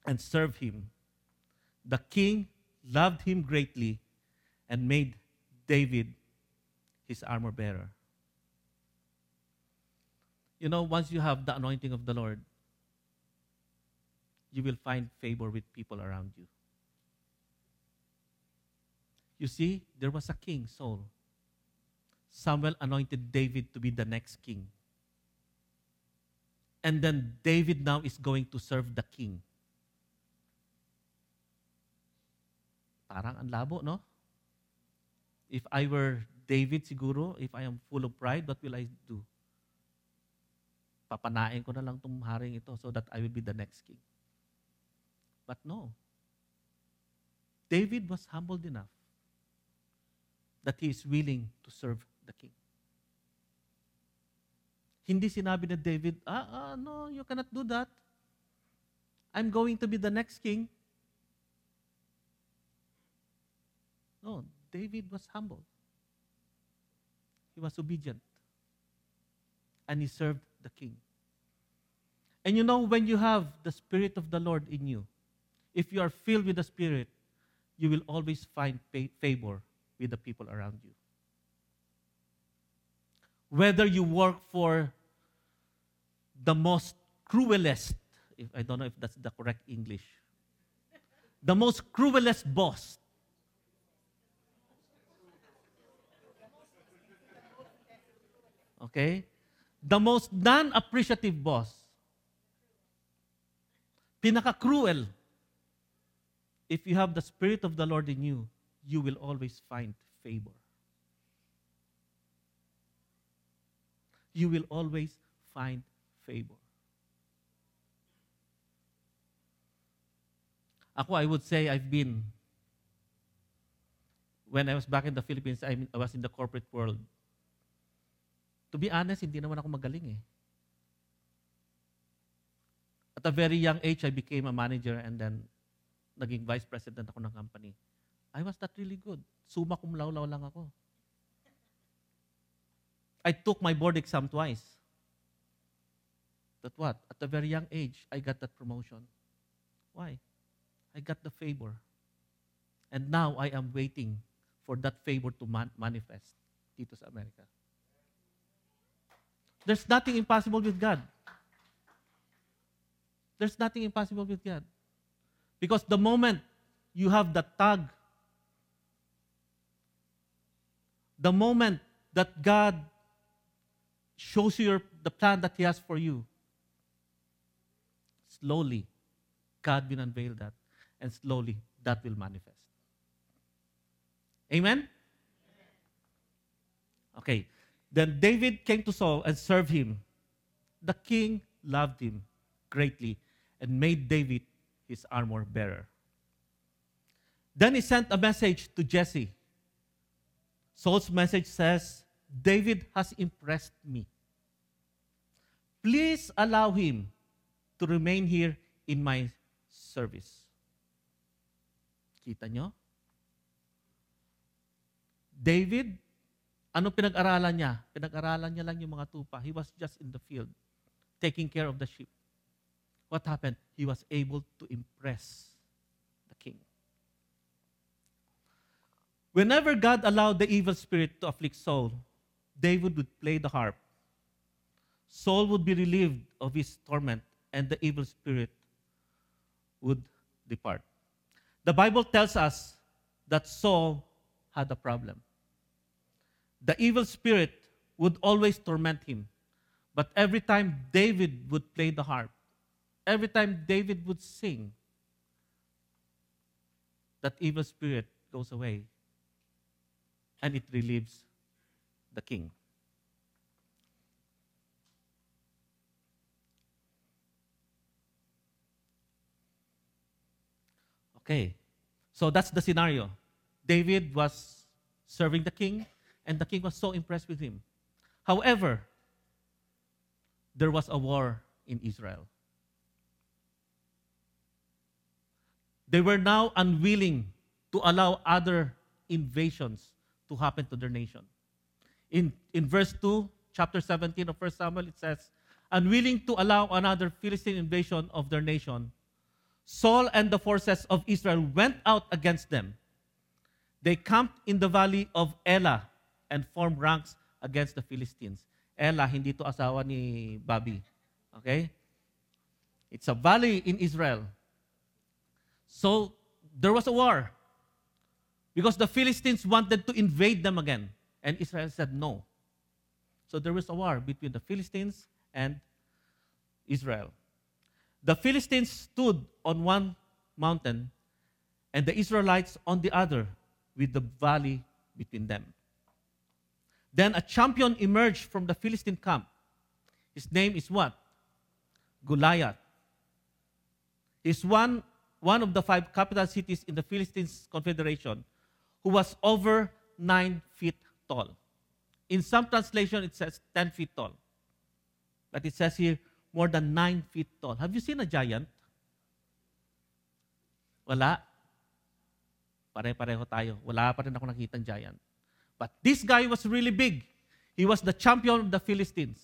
and 0.05 0.20
served 0.20 0.57
him. 0.57 0.89
The 1.84 1.99
king 2.09 2.47
loved 2.89 3.22
him 3.24 3.41
greatly 3.41 3.99
and 4.70 4.88
made 4.88 5.15
David 5.67 6.13
his 7.07 7.24
armor 7.24 7.51
bearer. 7.51 7.89
You 10.59 10.70
know, 10.70 10.84
once 10.84 11.11
you 11.11 11.20
have 11.20 11.45
the 11.45 11.55
anointing 11.55 11.91
of 11.91 12.05
the 12.05 12.13
Lord, 12.13 12.39
you 14.51 14.63
will 14.63 14.78
find 14.84 15.09
favor 15.22 15.49
with 15.49 15.72
people 15.74 16.01
around 16.01 16.32
you. 16.38 16.45
You 19.38 19.47
see, 19.47 19.82
there 19.97 20.11
was 20.11 20.30
a 20.30 20.34
king, 20.34 20.67
Saul. 20.67 21.05
Samuel 22.32 22.75
anointed 22.80 23.32
David 23.32 23.73
to 23.73 23.80
be 23.80 23.89
the 23.89 24.05
next 24.05 24.41
king. 24.41 24.67
And 26.84 27.01
then 27.01 27.36
David 27.43 27.84
now 27.84 28.01
is 28.03 28.17
going 28.17 28.45
to 28.53 28.59
serve 28.59 28.95
the 28.95 29.03
king. 29.03 29.41
Parang 33.09 33.36
ang 33.41 33.49
labo, 33.49 33.84
no? 33.84 33.99
If 35.49 35.65
I 35.73 35.89
were 35.89 36.23
David 36.47 36.86
siguro, 36.86 37.36
if 37.41 37.53
I 37.53 37.65
am 37.65 37.82
full 37.89 38.05
of 38.05 38.13
pride, 38.17 38.47
what 38.47 38.61
will 38.61 38.77
I 38.77 38.86
do? 39.09 39.19
Papanain 41.09 41.65
ko 41.65 41.73
na 41.73 41.82
lang 41.82 41.97
itong 41.97 42.21
haring 42.21 42.53
ito 42.53 42.77
so 42.77 42.93
that 42.93 43.09
I 43.09 43.17
will 43.17 43.34
be 43.34 43.41
the 43.41 43.53
next 43.53 43.82
king. 43.82 43.97
But 45.49 45.57
no. 45.65 45.89
David 47.65 48.05
was 48.09 48.30
humbled 48.30 48.65
enough 48.65 48.89
that 50.63 50.77
he 50.77 50.89
is 50.93 51.05
willing 51.05 51.49
to 51.65 51.69
serve 51.73 52.05
the 52.30 52.38
king. 52.38 52.53
Hindi 55.09 55.25
sinabi 55.25 55.65
ni 55.65 55.73
David, 55.73 56.21
ah, 56.21 56.45
ah, 56.45 56.73
no, 56.77 57.09
you 57.09 57.25
cannot 57.25 57.49
do 57.49 57.65
that. 57.65 57.89
I'm 59.34 59.49
going 59.49 59.73
to 59.82 59.89
be 59.89 59.97
the 59.97 60.13
next 60.13 60.38
king. 60.38 60.69
No, 64.21 64.45
David 64.69 65.09
was 65.09 65.25
humble. 65.34 65.65
He 67.55 67.61
was 67.61 67.73
obedient. 67.82 68.21
And 69.89 70.01
he 70.01 70.07
served 70.07 70.45
the 70.61 70.69
king. 70.69 70.93
And 72.45 72.53
you 72.55 72.63
know, 72.63 72.86
when 72.86 73.09
you 73.09 73.17
have 73.17 73.49
the 73.63 73.71
Spirit 73.73 74.13
of 74.17 74.30
the 74.30 74.39
Lord 74.39 74.69
in 74.69 74.86
you, 74.86 75.05
if 75.73 75.91
you 75.91 76.01
are 76.01 76.09
filled 76.09 76.45
with 76.45 76.57
the 76.57 76.63
Spirit, 76.63 77.07
you 77.77 77.89
will 77.89 78.05
always 78.05 78.45
find 78.53 78.77
favor 78.93 79.61
with 79.99 80.11
the 80.11 80.17
people 80.17 80.45
around 80.49 80.77
you. 80.84 80.93
Whether 83.49 83.85
you 83.85 84.03
work 84.03 84.37
for 84.51 84.93
the 86.43 86.53
most 86.53 86.95
cruelest, 87.25 87.95
if 88.37 88.47
I 88.55 88.61
don't 88.61 88.79
know 88.79 88.85
if 88.85 88.93
that's 88.97 89.15
the 89.15 89.31
correct 89.31 89.61
English, 89.67 90.05
the 91.41 91.55
most 91.55 91.91
cruelest 91.91 92.53
boss. 92.53 92.97
Okay? 98.81 99.25
The 99.83 99.99
most 99.99 100.31
non-appreciative 100.31 101.43
boss. 101.43 101.73
Pinaka-cruel. 104.21 105.07
If 106.69 106.85
you 106.85 106.95
have 106.95 107.13
the 107.13 107.21
Spirit 107.21 107.63
of 107.63 107.75
the 107.75 107.85
Lord 107.85 108.09
in 108.09 108.23
you, 108.23 108.47
you 108.85 109.01
will 109.01 109.15
always 109.15 109.61
find 109.67 109.93
favor. 110.23 110.59
You 114.39 114.47
will 114.47 114.63
always 114.71 115.11
find 115.51 115.83
favor. 116.23 116.55
Ako, 120.95 121.11
I 121.19 121.27
would 121.27 121.43
say 121.43 121.67
I've 121.67 121.91
been, 121.91 122.23
when 124.47 124.71
I 124.71 124.79
was 124.79 124.87
back 124.87 125.03
in 125.03 125.13
the 125.15 125.19
Philippines, 125.19 125.59
I, 125.59 125.75
was 125.91 126.15
in 126.15 126.23
the 126.23 126.31
corporate 126.31 126.63
world. 126.71 126.95
To 128.71 128.77
be 128.79 128.87
honest, 128.87 129.27
hindi 129.27 129.43
naman 129.43 129.59
ako 129.59 129.75
magaling 129.75 130.15
eh. 130.15 130.21
At 133.19 133.27
a 133.27 133.35
very 133.35 133.59
young 133.59 133.83
age, 133.83 134.07
I 134.07 134.11
became 134.15 134.47
a 134.47 134.55
manager 134.55 134.95
and 135.03 135.19
then 135.19 135.43
naging 136.15 136.47
vice 136.47 136.63
president 136.63 137.11
ako 137.11 137.27
ng 137.27 137.35
company. 137.35 137.75
I 138.31 138.39
was 138.39 138.55
not 138.55 138.71
really 138.79 138.95
good. 139.03 139.19
Suma 139.51 139.75
cum 139.75 139.99
laude 139.99 140.15
lang 140.15 140.47
ako. 140.47 140.71
I 143.24 143.32
took 143.32 143.61
my 143.61 143.74
board 143.74 143.97
exam 143.97 144.28
twice. 144.28 144.61
But 146.61 146.74
what? 146.76 146.97
At 147.09 147.17
a 147.22 147.28
very 147.28 147.47
young 147.47 147.67
age, 147.72 148.05
I 148.11 148.20
got 148.20 148.39
that 148.39 148.55
promotion. 148.55 149.07
Why? 149.93 150.20
I 150.95 150.99
got 150.99 151.24
the 151.24 151.30
favor. 151.30 151.74
And 152.91 153.11
now 153.11 153.36
I 153.38 153.47
am 153.47 153.72
waiting 153.74 154.17
for 154.65 154.76
that 154.78 154.95
favor 155.05 155.32
to 155.32 155.45
man- 155.45 155.72
manifest 155.78 156.26
dito 156.78 156.97
sa 156.97 157.07
Amerika. 157.07 157.43
There's 159.65 159.88
nothing 159.88 160.15
impossible 160.15 160.61
with 160.61 160.80
God. 160.80 161.03
There's 163.38 163.59
nothing 163.59 163.84
impossible 163.84 164.26
with 164.26 164.43
God. 164.43 164.63
Because 165.59 165.84
the 165.84 165.97
moment 165.97 166.39
you 166.93 167.09
have 167.09 167.34
that 167.34 167.57
tag, 167.59 167.84
the 171.20 171.32
moment 171.32 171.80
that 172.13 172.41
God 172.41 172.80
shows 174.20 174.59
you 174.59 174.70
your, 174.70 174.82
the 175.03 175.11
plan 175.11 175.41
that 175.41 175.53
He 175.57 175.63
has 175.63 175.80
for 175.80 175.97
you, 175.97 176.26
slowly, 178.28 178.86
God 179.61 179.89
will 179.89 179.99
unveil 179.99 180.34
that, 180.36 180.53
and 181.01 181.11
slowly, 181.11 181.57
that 181.84 182.03
will 182.03 182.17
manifest. 182.17 182.57
Amen? 184.53 184.88
Okay. 187.17 187.45
Then 187.91 188.20
David 188.20 188.65
came 188.65 188.84
to 188.84 188.91
Saul 188.91 189.24
and 189.24 189.38
served 189.38 189.70
him. 189.70 189.99
The 190.82 190.93
king 190.93 191.41
loved 191.63 191.99
him 192.01 192.24
greatly 192.70 193.17
and 193.59 193.80
made 193.80 194.07
David 194.07 194.41
his 194.88 195.05
armor 195.11 195.45
bearer. 195.45 195.88
Then 197.55 197.76
he 197.76 197.82
sent 197.82 198.07
a 198.11 198.17
message 198.17 198.74
to 198.76 198.84
Jesse. 198.84 199.34
Saul's 200.76 201.09
message 201.09 201.45
says, 201.47 202.03
David 202.30 202.86
has 202.93 203.11
impressed 203.17 203.73
me. 203.82 204.05
Please 205.82 206.30
allow 206.38 206.69
him 206.69 207.09
to 207.82 207.89
remain 207.89 208.30
here 208.30 208.53
in 208.86 209.01
my 209.01 209.25
service. 209.69 210.45
Kita 212.21 212.45
nyo? 212.45 212.69
David, 215.34 215.97
ano 216.75 216.93
pinag-aralan 216.93 217.55
niya? 217.55 217.82
Pinag-aralan 217.89 218.51
niya 218.53 218.67
lang 218.67 218.77
yung 218.77 218.93
mga 218.93 219.09
tupa. 219.09 219.41
He 219.41 219.49
was 219.49 219.73
just 219.80 219.97
in 220.03 220.11
the 220.11 220.21
field, 220.27 220.51
taking 221.17 221.49
care 221.49 221.65
of 221.65 221.80
the 221.80 221.88
sheep. 221.88 222.11
what 223.09 223.25
happened? 223.25 223.57
He 223.75 223.86
was 223.86 224.05
able 224.09 224.45
to 224.59 224.67
impress 224.69 225.49
the 226.30 226.36
king. 226.36 226.57
Whenever 229.34 229.75
God 229.75 230.01
allowed 230.05 230.39
the 230.39 230.49
evil 230.49 230.73
spirit 230.73 231.19
to 231.21 231.27
afflict 231.27 231.55
Saul, 231.55 231.91
David 232.60 232.95
would 232.97 233.07
play 233.20 233.38
the 233.38 233.49
harp. 233.49 233.76
Saul 235.07 235.47
would 235.47 235.66
be 235.66 235.74
relieved 235.74 236.22
of 236.39 236.53
his 236.53 236.78
torment, 236.86 237.22
and 237.53 237.70
the 237.70 237.84
evil 237.84 238.05
spirit 238.05 238.49
would 239.82 240.03
depart. 240.47 240.82
The 241.66 241.74
Bible 241.74 242.03
tells 242.03 242.36
us 242.36 242.76
that 243.28 243.47
Saul 243.47 244.05
had 244.51 244.72
a 244.72 244.76
problem. 244.76 245.22
The 246.64 246.76
evil 246.82 247.05
spirit 247.05 247.51
would 247.97 248.18
always 248.22 248.57
torment 248.57 248.99
him. 249.05 249.28
But 249.95 250.12
every 250.16 250.41
time 250.41 250.86
David 250.91 251.51
would 251.51 251.74
play 251.74 251.89
the 251.89 252.03
harp, 252.03 252.32
every 253.05 253.28
time 253.28 253.64
David 253.68 254.05
would 254.05 254.22
sing, 254.22 254.72
that 257.22 257.36
evil 257.39 257.64
spirit 257.64 258.05
goes 258.32 258.51
away 258.51 258.84
and 260.41 260.55
it 260.55 260.64
relieves 260.72 261.26
the 262.14 262.22
king. 262.22 262.51
Okay, 271.18 271.53
so 272.12 272.32
that's 272.32 272.49
the 272.49 272.62
scenario. 272.62 273.10
David 273.68 274.16
was 274.16 274.66
serving 275.05 275.43
the 275.43 275.51
king, 275.51 275.86
and 276.26 276.39
the 276.39 276.45
king 276.45 276.62
was 276.62 276.74
so 276.74 276.91
impressed 276.91 277.28
with 277.28 277.39
him. 277.39 277.62
However, 278.24 278.82
there 280.55 280.72
was 280.72 280.89
a 280.89 280.97
war 280.97 281.41
in 281.68 281.80
Israel. 281.84 282.26
They 285.88 286.01
were 286.01 286.18
now 286.18 286.51
unwilling 286.55 287.32
to 287.72 287.82
allow 287.84 288.22
other 288.26 288.74
invasions 289.07 289.89
to 290.30 290.36
happen 290.36 290.66
to 290.68 290.76
their 290.76 290.89
nation. 290.89 291.22
In, 292.12 292.34
in 292.53 292.66
verse 292.66 292.93
2, 293.01 293.30
chapter 293.53 293.82
17 293.82 294.30
of 294.30 294.36
1 294.39 294.51
Samuel, 294.51 294.88
it 294.88 294.97
says, 294.97 295.30
Unwilling 295.72 296.22
to 296.26 296.36
allow 296.39 296.68
another 296.68 297.12
Philistine 297.22 297.57
invasion 297.57 298.10
of 298.14 298.30
their 298.30 298.41
nation, 298.41 298.91
Saul 299.66 300.10
and 300.14 300.32
the 300.32 300.39
forces 300.39 300.86
of 300.89 301.03
Israel 301.05 301.45
went 301.53 301.78
out 301.86 302.05
against 302.12 302.49
them. 302.49 302.74
They 303.84 303.95
camped 303.95 304.41
in 304.47 304.57
the 304.57 304.68
valley 304.68 305.07
of 305.14 305.36
Elah 305.45 305.88
and 306.32 306.45
formed 306.53 306.80
ranks 306.80 307.16
against 307.41 307.76
the 307.76 307.84
Philistines. 307.84 308.43
Elah, 308.78 309.07
hindi 309.07 309.34
to 309.34 309.43
asawa 309.43 309.86
ni 309.86 310.41
Bobby. 310.43 310.82
Okay? 311.38 311.70
It's 312.91 313.07
a 313.07 313.14
valley 313.14 313.62
in 313.66 313.78
Israel. 313.78 314.26
So, 315.68 316.14
there 316.60 316.74
was 316.74 316.88
a 316.88 316.91
war. 316.91 317.32
Because 318.55 318.76
the 318.76 318.88
Philistines 318.88 319.45
wanted 319.45 319.86
to 319.86 319.93
invade 319.93 320.41
them 320.41 320.57
again. 320.57 320.89
And 321.24 321.38
Israel 321.39 321.70
said 321.70 321.93
no. 321.93 322.24
So 323.28 323.39
there 323.39 323.53
was 323.53 323.70
a 323.70 323.74
war 323.74 323.99
between 323.99 324.32
the 324.32 324.39
Philistines 324.39 325.07
and 325.34 325.59
Israel. 326.67 327.11
The 328.03 328.15
Philistines 328.15 328.72
stood 328.72 329.24
on 329.43 329.63
one 329.63 329.95
mountain 330.38 330.89
and 331.74 331.86
the 331.86 331.97
Israelites 331.97 332.57
on 332.65 332.82
the 332.82 332.91
other 332.91 333.28
with 333.76 333.93
the 333.93 334.03
valley 334.20 334.63
between 334.97 335.28
them. 335.28 335.45
Then 336.93 337.13
a 337.15 337.22
champion 337.22 337.76
emerged 337.80 338.26
from 338.26 338.45
the 338.45 338.53
Philistine 338.53 338.95
camp. 338.95 339.28
His 340.13 340.32
name 340.32 340.55
is 340.55 340.72
what? 340.72 340.97
Goliath. 342.05 342.57
He's 344.24 344.43
one, 344.43 344.84
one 345.20 345.43
of 345.43 345.53
the 345.53 345.61
five 345.61 345.93
capital 345.93 346.26
cities 346.26 346.65
in 346.67 346.76
the 346.76 346.84
Philistines 346.84 347.47
Confederation 347.51 348.24
who 348.84 348.89
was 348.89 349.15
over 349.22 349.72
nine 349.97 350.41
feet 350.55 350.76
tall. 351.10 351.34
In 352.07 352.22
some 352.22 352.45
translation, 352.45 353.03
it 353.03 353.16
says 353.16 353.41
10 353.55 353.72
feet 353.72 353.89
tall. 353.95 354.14
But 355.32 355.45
it 355.45 355.53
says 355.55 355.76
here, 355.78 355.97
more 356.34 356.47
than 356.47 356.74
nine 356.74 357.03
feet 357.10 357.28
tall. 357.41 357.55
Have 357.55 357.74
you 357.74 357.82
seen 357.82 357.99
a 357.99 358.05
giant? 358.05 358.47
Wala. 360.86 361.22
Pare-pareho 362.74 363.26
tayo. 363.26 363.57
Wala 363.66 363.93
pa 363.93 364.05
rin 364.05 364.16
ako 364.16 364.26
nakitang 364.26 364.64
giant. 364.66 364.97
But 365.57 365.74
this 365.82 366.03
guy 366.03 366.26
was 366.26 366.45
really 366.45 366.72
big. 366.72 367.03
He 367.57 367.66
was 367.66 367.82
the 367.82 367.93
champion 367.93 368.39
of 368.47 368.51
the 368.51 368.60
Philistines. 368.60 369.20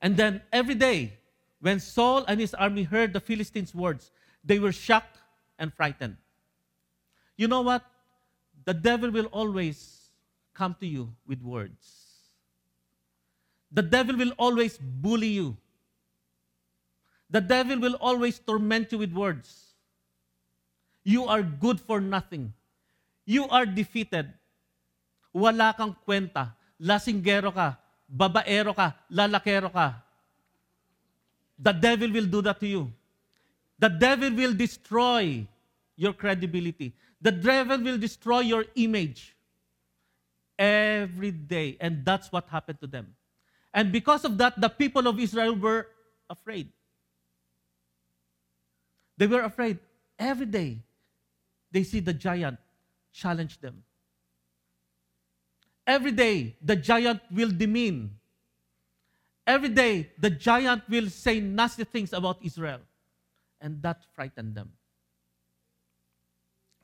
And 0.00 0.16
then 0.16 0.40
every 0.52 0.74
day, 0.74 1.18
when 1.60 1.80
Saul 1.80 2.24
and 2.26 2.40
his 2.40 2.54
army 2.54 2.84
heard 2.84 3.12
the 3.12 3.20
Philistines' 3.20 3.74
words, 3.74 4.10
they 4.42 4.58
were 4.58 4.72
shocked 4.72 5.18
and 5.58 5.74
frightened. 5.74 6.16
You 7.36 7.48
know 7.48 7.62
what? 7.62 7.82
The 8.68 8.74
devil 8.74 9.10
will 9.10 9.28
always 9.32 9.78
come 10.52 10.76
to 10.80 10.86
you 10.86 11.08
with 11.26 11.40
words. 11.40 11.84
The 13.72 13.80
devil 13.80 14.14
will 14.14 14.32
always 14.36 14.76
bully 14.76 15.28
you. 15.28 15.56
The 17.30 17.40
devil 17.40 17.80
will 17.80 17.94
always 17.94 18.38
torment 18.38 18.92
you 18.92 18.98
with 18.98 19.14
words. 19.14 19.72
You 21.02 21.24
are 21.24 21.40
good 21.40 21.80
for 21.80 21.98
nothing. 21.98 22.52
You 23.24 23.48
are 23.48 23.64
defeated. 23.64 24.28
Wala 25.32 25.72
kang 25.72 25.96
kwenta. 26.06 26.52
Lasinggero 26.78 27.54
ka. 27.54 27.78
Babaero 28.04 28.76
ka. 28.76 28.92
Lalakero 29.10 29.72
ka. 29.72 29.94
The 31.58 31.72
devil 31.72 32.12
will 32.12 32.26
do 32.26 32.42
that 32.42 32.60
to 32.60 32.66
you. 32.66 32.92
The 33.78 33.88
devil 33.88 34.30
will 34.30 34.52
destroy 34.52 35.46
your 35.96 36.12
credibility. 36.12 36.92
The 37.20 37.32
devil 37.32 37.78
will 37.82 37.98
destroy 37.98 38.40
your 38.40 38.64
image 38.76 39.36
every 40.58 41.30
day. 41.30 41.76
And 41.80 42.04
that's 42.04 42.30
what 42.32 42.48
happened 42.48 42.80
to 42.80 42.86
them. 42.86 43.14
And 43.74 43.92
because 43.92 44.24
of 44.24 44.38
that, 44.38 44.60
the 44.60 44.68
people 44.68 45.06
of 45.06 45.18
Israel 45.18 45.54
were 45.54 45.88
afraid. 46.30 46.68
They 49.16 49.26
were 49.26 49.42
afraid. 49.42 49.78
Every 50.18 50.46
day, 50.46 50.78
they 51.70 51.82
see 51.82 52.00
the 52.00 52.14
giant 52.14 52.58
challenge 53.12 53.60
them. 53.60 53.82
Every 55.86 56.12
day, 56.12 56.56
the 56.62 56.76
giant 56.76 57.20
will 57.30 57.50
demean. 57.50 58.14
Every 59.46 59.70
day, 59.70 60.10
the 60.18 60.30
giant 60.30 60.88
will 60.88 61.08
say 61.08 61.40
nasty 61.40 61.84
things 61.84 62.12
about 62.12 62.38
Israel. 62.42 62.80
And 63.60 63.82
that 63.82 64.04
frightened 64.14 64.54
them. 64.54 64.72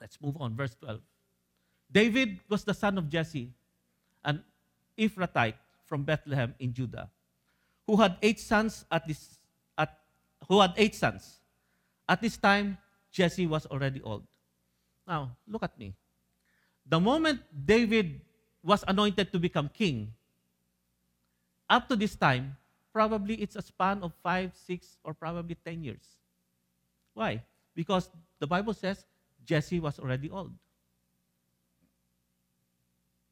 Let's 0.05 0.21
move 0.21 0.37
on, 0.37 0.53
verse 0.53 0.77
12. 0.85 1.01
David 1.91 2.41
was 2.51 2.63
the 2.63 2.75
son 2.75 2.99
of 2.99 3.09
Jesse, 3.09 3.49
an 4.23 4.45
Ephrathite 4.99 5.57
from 5.87 6.05
Bethlehem 6.05 6.55
in 6.61 6.75
Judah, 6.75 7.09
who 7.87 7.97
had 7.97 8.19
eight 8.21 8.39
sons 8.39 8.85
at 8.93 9.09
this 9.09 9.41
at 9.79 9.97
who 10.47 10.61
had 10.61 10.75
eight 10.77 10.95
sons. 10.95 11.41
At 12.07 12.21
this 12.21 12.37
time, 12.37 12.77
Jesse 13.13 13.47
was 13.47 13.65
already 13.65 14.03
old. 14.03 14.29
Now, 15.09 15.39
look 15.49 15.63
at 15.63 15.73
me. 15.79 15.95
The 16.85 17.01
moment 17.01 17.41
David 17.49 18.21
was 18.63 18.85
anointed 18.87 19.33
to 19.33 19.39
become 19.39 19.71
king, 19.73 20.13
up 21.71 21.89
to 21.89 21.97
this 21.97 22.15
time, 22.15 22.59
probably 22.93 23.37
it's 23.37 23.57
a 23.57 23.63
span 23.63 24.03
of 24.03 24.13
five, 24.23 24.53
six, 24.53 24.99
or 25.03 25.15
probably 25.15 25.57
ten 25.65 25.83
years. 25.83 26.05
Why? 27.15 27.41
Because 27.75 28.11
the 28.39 28.47
Bible 28.47 28.75
says 28.75 29.07
Jesse 29.45 29.81
was 29.81 29.99
already 29.99 30.31
old. 30.31 30.53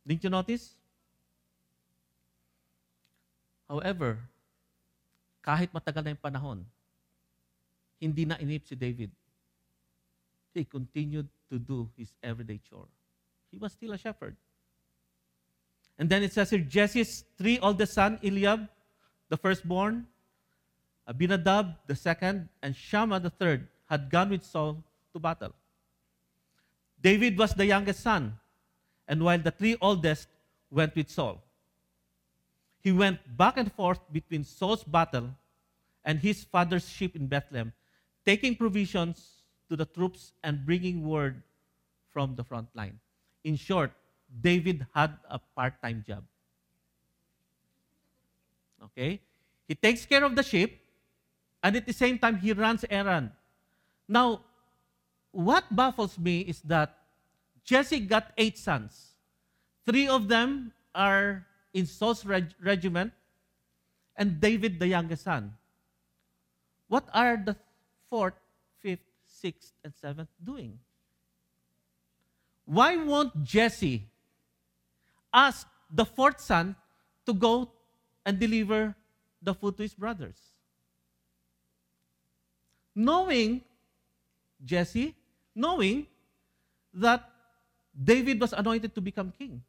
Didn't 0.07 0.25
you 0.25 0.31
notice? 0.31 0.75
However, 3.69 4.19
kahit 5.41 5.73
matagal 5.73 6.03
na 6.05 6.13
yung 6.13 6.23
panahon, 6.23 6.59
hindi 8.03 8.27
na 8.27 8.37
inip 8.37 8.67
si 8.67 8.75
David. 8.75 9.11
He 10.53 10.65
continued 10.65 11.31
to 11.49 11.57
do 11.57 11.89
his 11.97 12.13
everyday 12.21 12.61
chore. 12.61 12.91
He 13.51 13.57
was 13.57 13.73
still 13.73 13.93
a 13.93 13.99
shepherd. 13.99 14.37
And 15.99 16.11
then 16.11 16.23
it 16.23 16.33
says 16.33 16.51
here, 16.51 16.61
Jesse's 16.61 17.25
three 17.39 17.59
oldest 17.61 17.95
son, 17.95 18.19
Eliab, 18.23 18.69
the 19.29 19.37
firstborn, 19.37 20.07
Abinadab, 21.07 21.75
the 21.87 21.97
second, 21.97 22.49
and 22.63 22.77
Shammah, 22.77 23.21
the 23.21 23.31
third, 23.31 23.69
had 23.89 24.11
gone 24.11 24.31
with 24.31 24.45
Saul 24.45 24.83
to 25.13 25.19
battle. 25.19 25.55
David 27.03 27.37
was 27.37 27.55
the 27.55 27.67
youngest 27.67 28.01
son, 28.01 28.39
and 29.09 29.23
while 29.23 29.39
the 29.39 29.51
three 29.51 29.77
oldest 29.81 30.29
went 30.71 30.95
with 30.95 31.11
Saul. 31.11 31.43
He 32.81 32.93
went 32.93 33.19
back 33.37 33.57
and 33.57 33.71
forth 33.73 34.01
between 34.13 34.45
Saul's 34.45 34.85
battle 34.85 35.31
and 36.05 36.19
his 36.19 36.45
father's 36.45 36.89
sheep 36.89 37.15
in 37.15 37.27
Bethlehem, 37.27 37.73
taking 38.25 38.57
provisions 38.57 39.43
to 39.69 39.77
the 39.77 39.85
troops 39.85 40.33
and 40.43 40.65
bringing 40.65 41.07
word 41.07 41.43
from 42.13 42.35
the 42.35 42.45
front 42.45 42.69
line. 42.75 42.99
In 43.45 43.57
short, 43.57 43.93
David 44.41 44.87
had 44.95 45.17
a 45.29 45.39
part 45.39 45.81
time 45.83 46.05
job. 46.07 46.25
Okay? 48.83 49.21
He 49.69 49.75
takes 49.75 50.07
care 50.07 50.25
of 50.25 50.35
the 50.35 50.43
sheep, 50.43 50.83
And 51.63 51.77
at 51.77 51.87
the 51.87 51.93
same 51.93 52.19
time, 52.19 52.39
he 52.39 52.53
runs 52.53 52.85
errand. 52.91 53.31
Now, 54.09 54.41
what 55.33 55.65
baffles 55.75 56.19
me 56.19 56.41
is 56.41 56.61
that 56.63 56.99
Jesse 57.65 58.01
got 58.01 58.33
eight 58.37 58.59
sons. 58.59 59.15
Three 59.85 60.07
of 60.07 60.29
them 60.29 60.73
are 60.95 61.47
in 61.75 61.87
Saul's 61.87 62.25
reg- 62.25 62.55
regiment, 62.61 63.13
and 64.17 64.41
David, 64.41 64.79
the 64.79 64.87
youngest 64.87 65.25
son. 65.25 65.55
What 66.89 67.09
are 67.15 67.37
the 67.37 67.57
fourth, 68.11 68.35
fifth, 68.81 69.09
sixth, 69.27 69.73
and 69.83 69.95
seventh 69.95 70.29
doing? 70.45 70.79
Why 72.67 72.97
won't 72.97 73.43
Jesse 73.43 74.05
ask 75.33 75.67
the 75.91 76.05
fourth 76.05 76.41
son 76.41 76.77
to 77.27 77.33
go 77.33 77.71
and 78.25 78.39
deliver 78.39 78.95
the 79.41 79.55
food 79.55 79.79
to 79.79 79.83
his 79.83 79.95
brothers? 79.95 80.37
Knowing, 82.95 83.63
Jesse, 84.65 85.17
knowing 85.55 86.07
that 86.95 87.29
David 87.93 88.41
was 88.41 88.53
anointed 88.53 88.95
to 88.95 89.01
become 89.01 89.33
king. 89.37 89.63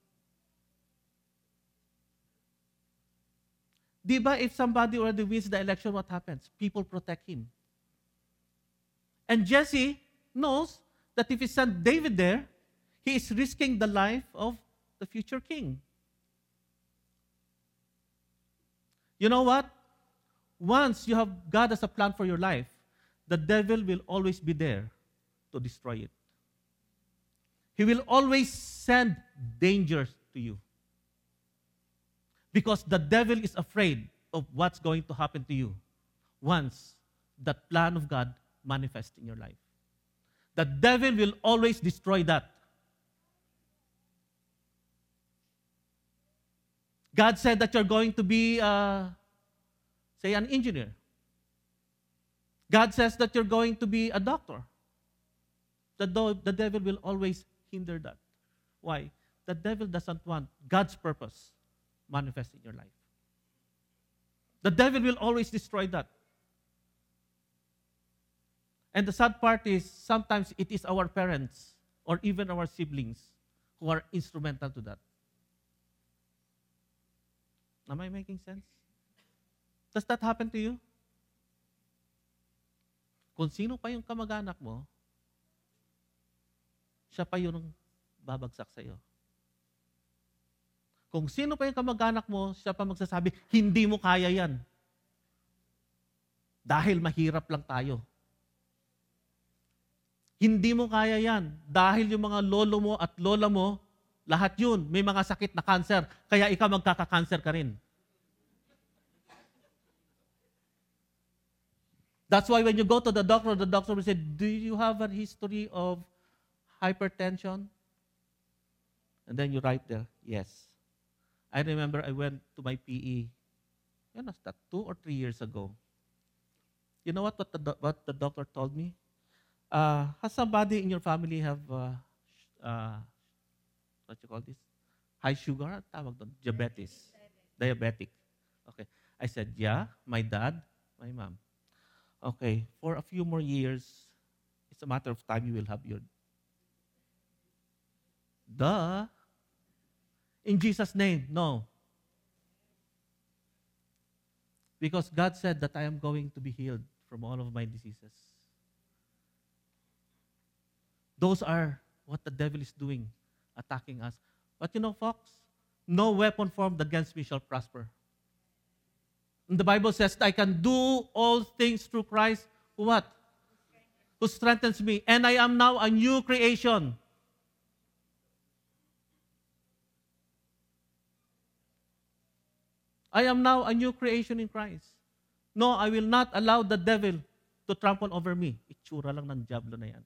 Di 4.05 4.19
ba 4.19 4.39
if 4.39 4.53
somebody 4.53 4.97
already 4.99 5.23
wins 5.23 5.49
the 5.49 5.59
election, 5.59 5.93
what 5.93 6.09
happens? 6.09 6.49
People 6.59 6.83
protect 6.83 7.27
him. 7.27 7.47
And 9.27 9.45
Jesse 9.45 9.99
knows 10.35 10.79
that 11.15 11.31
if 11.31 11.39
he 11.39 11.47
sent 11.47 11.83
David 11.83 12.17
there, 12.17 12.45
he 13.05 13.15
is 13.15 13.31
risking 13.31 13.79
the 13.79 13.87
life 13.87 14.23
of 14.35 14.57
the 14.99 15.05
future 15.05 15.39
king. 15.39 15.79
You 19.19 19.29
know 19.29 19.43
what? 19.43 19.69
Once 20.59 21.07
you 21.07 21.15
have 21.15 21.29
God 21.49 21.71
as 21.71 21.83
a 21.83 21.87
plan 21.87 22.13
for 22.13 22.25
your 22.25 22.37
life, 22.37 22.67
the 23.27 23.37
devil 23.37 23.83
will 23.83 23.99
always 24.07 24.39
be 24.39 24.51
there 24.51 24.91
to 25.53 25.59
destroy 25.59 25.95
it. 25.95 26.11
He 27.75 27.85
will 27.85 28.03
always 28.07 28.51
send 28.51 29.15
dangers 29.59 30.09
to 30.33 30.39
you. 30.39 30.57
Because 32.51 32.83
the 32.83 32.99
devil 32.99 33.37
is 33.37 33.55
afraid 33.55 34.07
of 34.33 34.45
what's 34.53 34.79
going 34.79 35.03
to 35.03 35.13
happen 35.13 35.43
to 35.45 35.53
you 35.53 35.75
once 36.41 36.95
that 37.41 37.67
plan 37.69 37.97
of 37.97 38.07
God 38.07 38.33
manifests 38.63 39.17
in 39.17 39.25
your 39.25 39.35
life. 39.35 39.57
The 40.55 40.65
devil 40.65 41.15
will 41.15 41.33
always 41.43 41.79
destroy 41.79 42.23
that. 42.23 42.51
God 47.15 47.37
said 47.37 47.59
that 47.59 47.73
you're 47.73 47.83
going 47.83 48.13
to 48.13 48.23
be, 48.23 48.59
uh, 48.59 49.05
say, 50.21 50.33
an 50.33 50.47
engineer. 50.47 50.93
God 52.71 52.93
says 52.93 53.17
that 53.17 53.35
you're 53.35 53.43
going 53.43 53.75
to 53.77 53.87
be 53.87 54.09
a 54.09 54.19
doctor. 54.19 54.63
The, 55.97 56.07
the 56.43 56.51
devil 56.51 56.79
will 56.79 56.99
always 57.03 57.45
hinder 57.71 57.99
that. 57.99 58.17
Why? 58.81 59.11
The 59.45 59.53
devil 59.55 59.87
doesn't 59.87 60.25
want 60.25 60.47
God's 60.67 60.95
purpose 60.95 61.51
manifest 62.09 62.53
in 62.53 62.59
your 62.63 62.73
life. 62.73 62.93
The 64.61 64.71
devil 64.71 65.01
will 65.01 65.17
always 65.19 65.49
destroy 65.49 65.87
that. 65.87 66.07
And 68.93 69.07
the 69.07 69.11
sad 69.11 69.41
part 69.41 69.65
is 69.65 69.89
sometimes 69.89 70.53
it 70.57 70.71
is 70.71 70.85
our 70.85 71.07
parents 71.07 71.73
or 72.05 72.19
even 72.21 72.51
our 72.51 72.67
siblings 72.67 73.19
who 73.79 73.89
are 73.89 74.03
instrumental 74.13 74.69
to 74.69 74.81
that. 74.81 74.99
Am 77.89 77.99
I 77.99 78.07
making 78.07 78.39
sense? 78.45 78.63
Does 79.93 80.05
that 80.05 80.21
happen 80.21 80.49
to 80.51 80.59
you? 80.59 80.79
Kung 83.35 83.49
sino 83.49 83.77
pa 83.77 83.89
yung 83.89 84.03
kamag-anak 84.05 84.55
mo, 84.61 84.85
siya 87.13 87.29
pa 87.29 87.37
yung 87.37 87.61
babagsak 88.25 88.67
sa 88.73 88.81
iyo. 88.81 88.97
Kung 91.13 91.29
sino 91.29 91.53
pa 91.53 91.69
yung 91.69 91.77
kamag-anak 91.77 92.25
mo, 92.25 92.57
siya 92.57 92.73
pa 92.73 92.81
magsasabi, 92.81 93.29
hindi 93.53 93.85
mo 93.85 94.01
kaya 94.01 94.33
yan. 94.33 94.57
Dahil 96.65 96.97
mahirap 96.97 97.45
lang 97.53 97.61
tayo. 97.61 98.01
Hindi 100.41 100.73
mo 100.73 100.89
kaya 100.89 101.21
yan. 101.21 101.53
Dahil 101.69 102.09
yung 102.09 102.25
mga 102.25 102.41
lolo 102.41 102.77
mo 102.81 102.93
at 102.97 103.13
lola 103.21 103.45
mo, 103.45 103.77
lahat 104.25 104.57
yun, 104.57 104.89
may 104.89 105.05
mga 105.05 105.21
sakit 105.21 105.53
na 105.53 105.61
cancer, 105.61 106.01
kaya 106.25 106.49
ikaw 106.49 106.65
magkaka-cancer 106.65 107.45
ka 107.45 107.53
rin. 107.53 107.77
That's 112.25 112.49
why 112.49 112.65
when 112.65 112.73
you 112.73 112.87
go 112.87 112.97
to 112.97 113.13
the 113.13 113.21
doctor, 113.21 113.53
the 113.53 113.69
doctor 113.69 113.93
will 113.93 114.01
say, 114.01 114.17
Do 114.17 114.49
you 114.49 114.73
have 114.73 114.97
a 114.97 115.07
history 115.11 115.69
of 115.69 116.01
hypertension? 116.83 117.71
And 119.27 119.39
then 119.39 119.53
you 119.53 119.61
write 119.63 119.87
there, 119.87 120.05
Yes. 120.23 120.67
I 121.53 121.61
remember 121.61 122.03
I 122.03 122.11
went 122.11 122.41
to 122.57 122.61
my 122.65 122.75
PE, 122.75 123.29
when 124.13 124.25
was 124.25 124.39
that, 124.43 124.55
two 124.71 124.81
or 124.81 124.95
three 124.97 125.13
years 125.13 125.39
ago. 125.41 125.71
You 127.05 127.13
know 127.13 127.23
what, 127.23 127.37
what, 127.37 127.51
the, 127.51 127.59
doc- 127.59 127.77
what 127.79 128.05
the 128.05 128.13
doctor 128.13 128.45
told 128.53 128.75
me? 128.75 128.95
Uh, 129.71 130.07
has 130.21 130.33
somebody 130.33 130.81
in 130.81 130.89
your 130.89 130.99
family 130.99 131.39
have, 131.39 131.59
uh, 131.69 131.91
uh, 132.63 132.97
what 134.07 134.17
you 134.21 134.29
call 134.29 134.41
this? 134.41 134.57
High 135.19 135.35
sugar? 135.35 135.83
Tawag 135.93 136.17
doon? 136.19 136.31
Diabetes. 136.43 137.13
Diabetic. 137.59 138.09
Okay. 138.69 138.87
I 139.19 139.27
said, 139.27 139.53
yeah, 139.55 139.87
my 140.05 140.21
dad, 140.21 140.59
my 140.99 141.11
mom. 141.11 141.37
Okay, 142.23 142.67
for 142.79 142.95
a 142.95 143.01
few 143.03 143.25
more 143.25 143.41
years, 143.41 144.07
it's 144.71 144.81
a 144.81 144.87
matter 144.87 145.11
of 145.11 145.19
time 145.27 145.45
you 145.47 145.53
will 145.53 145.67
have 145.67 145.83
your. 145.85 145.99
Duh. 148.55 149.05
In 150.45 150.59
Jesus' 150.59 150.93
name, 150.93 151.25
no. 151.29 151.65
Because 154.79 155.09
God 155.09 155.37
said 155.37 155.61
that 155.61 155.71
I 155.75 155.83
am 155.83 155.99
going 155.99 156.31
to 156.31 156.41
be 156.41 156.51
healed 156.51 156.81
from 157.09 157.23
all 157.23 157.39
of 157.39 157.53
my 157.53 157.63
diseases. 157.65 158.11
Those 161.17 161.41
are 161.41 161.79
what 162.05 162.23
the 162.23 162.31
devil 162.31 162.59
is 162.59 162.73
doing, 162.73 163.07
attacking 163.55 164.01
us. 164.01 164.15
But 164.59 164.71
you 164.73 164.81
know, 164.81 164.91
folks, 164.91 165.31
no 165.87 166.11
weapon 166.11 166.49
formed 166.49 166.81
against 166.81 167.15
me 167.15 167.23
shall 167.23 167.39
prosper. 167.39 167.87
And 169.47 169.57
the 169.57 169.63
Bible 169.63 169.93
says, 169.93 170.17
I 170.19 170.31
can 170.31 170.61
do 170.61 171.07
all 171.13 171.43
things 171.43 171.85
through 171.85 172.03
Christ 172.03 172.47
what? 172.75 173.05
Who 174.19 174.27
strengthens 174.27 174.81
me. 174.81 175.03
And 175.07 175.27
I 175.27 175.31
am 175.33 175.57
now 175.57 175.77
a 175.79 175.89
new 175.89 176.21
creation. 176.21 176.97
I 183.13 183.29
am 183.29 183.43
now 183.45 183.63
a 183.69 183.73
new 183.73 183.93
creation 183.93 184.39
in 184.41 184.49
Christ. 184.49 184.89
No, 185.53 185.77
I 185.77 185.89
will 185.89 186.09
not 186.09 186.33
allow 186.33 186.63
the 186.63 186.77
devil 186.77 187.21
to 187.69 187.75
trample 187.75 188.09
over 188.11 188.33
me. 188.33 188.57
Itsura 188.65 189.13
lang 189.13 189.29
ng 189.29 189.45
diablo 189.45 189.77
na 189.77 189.85
yan. 189.85 190.03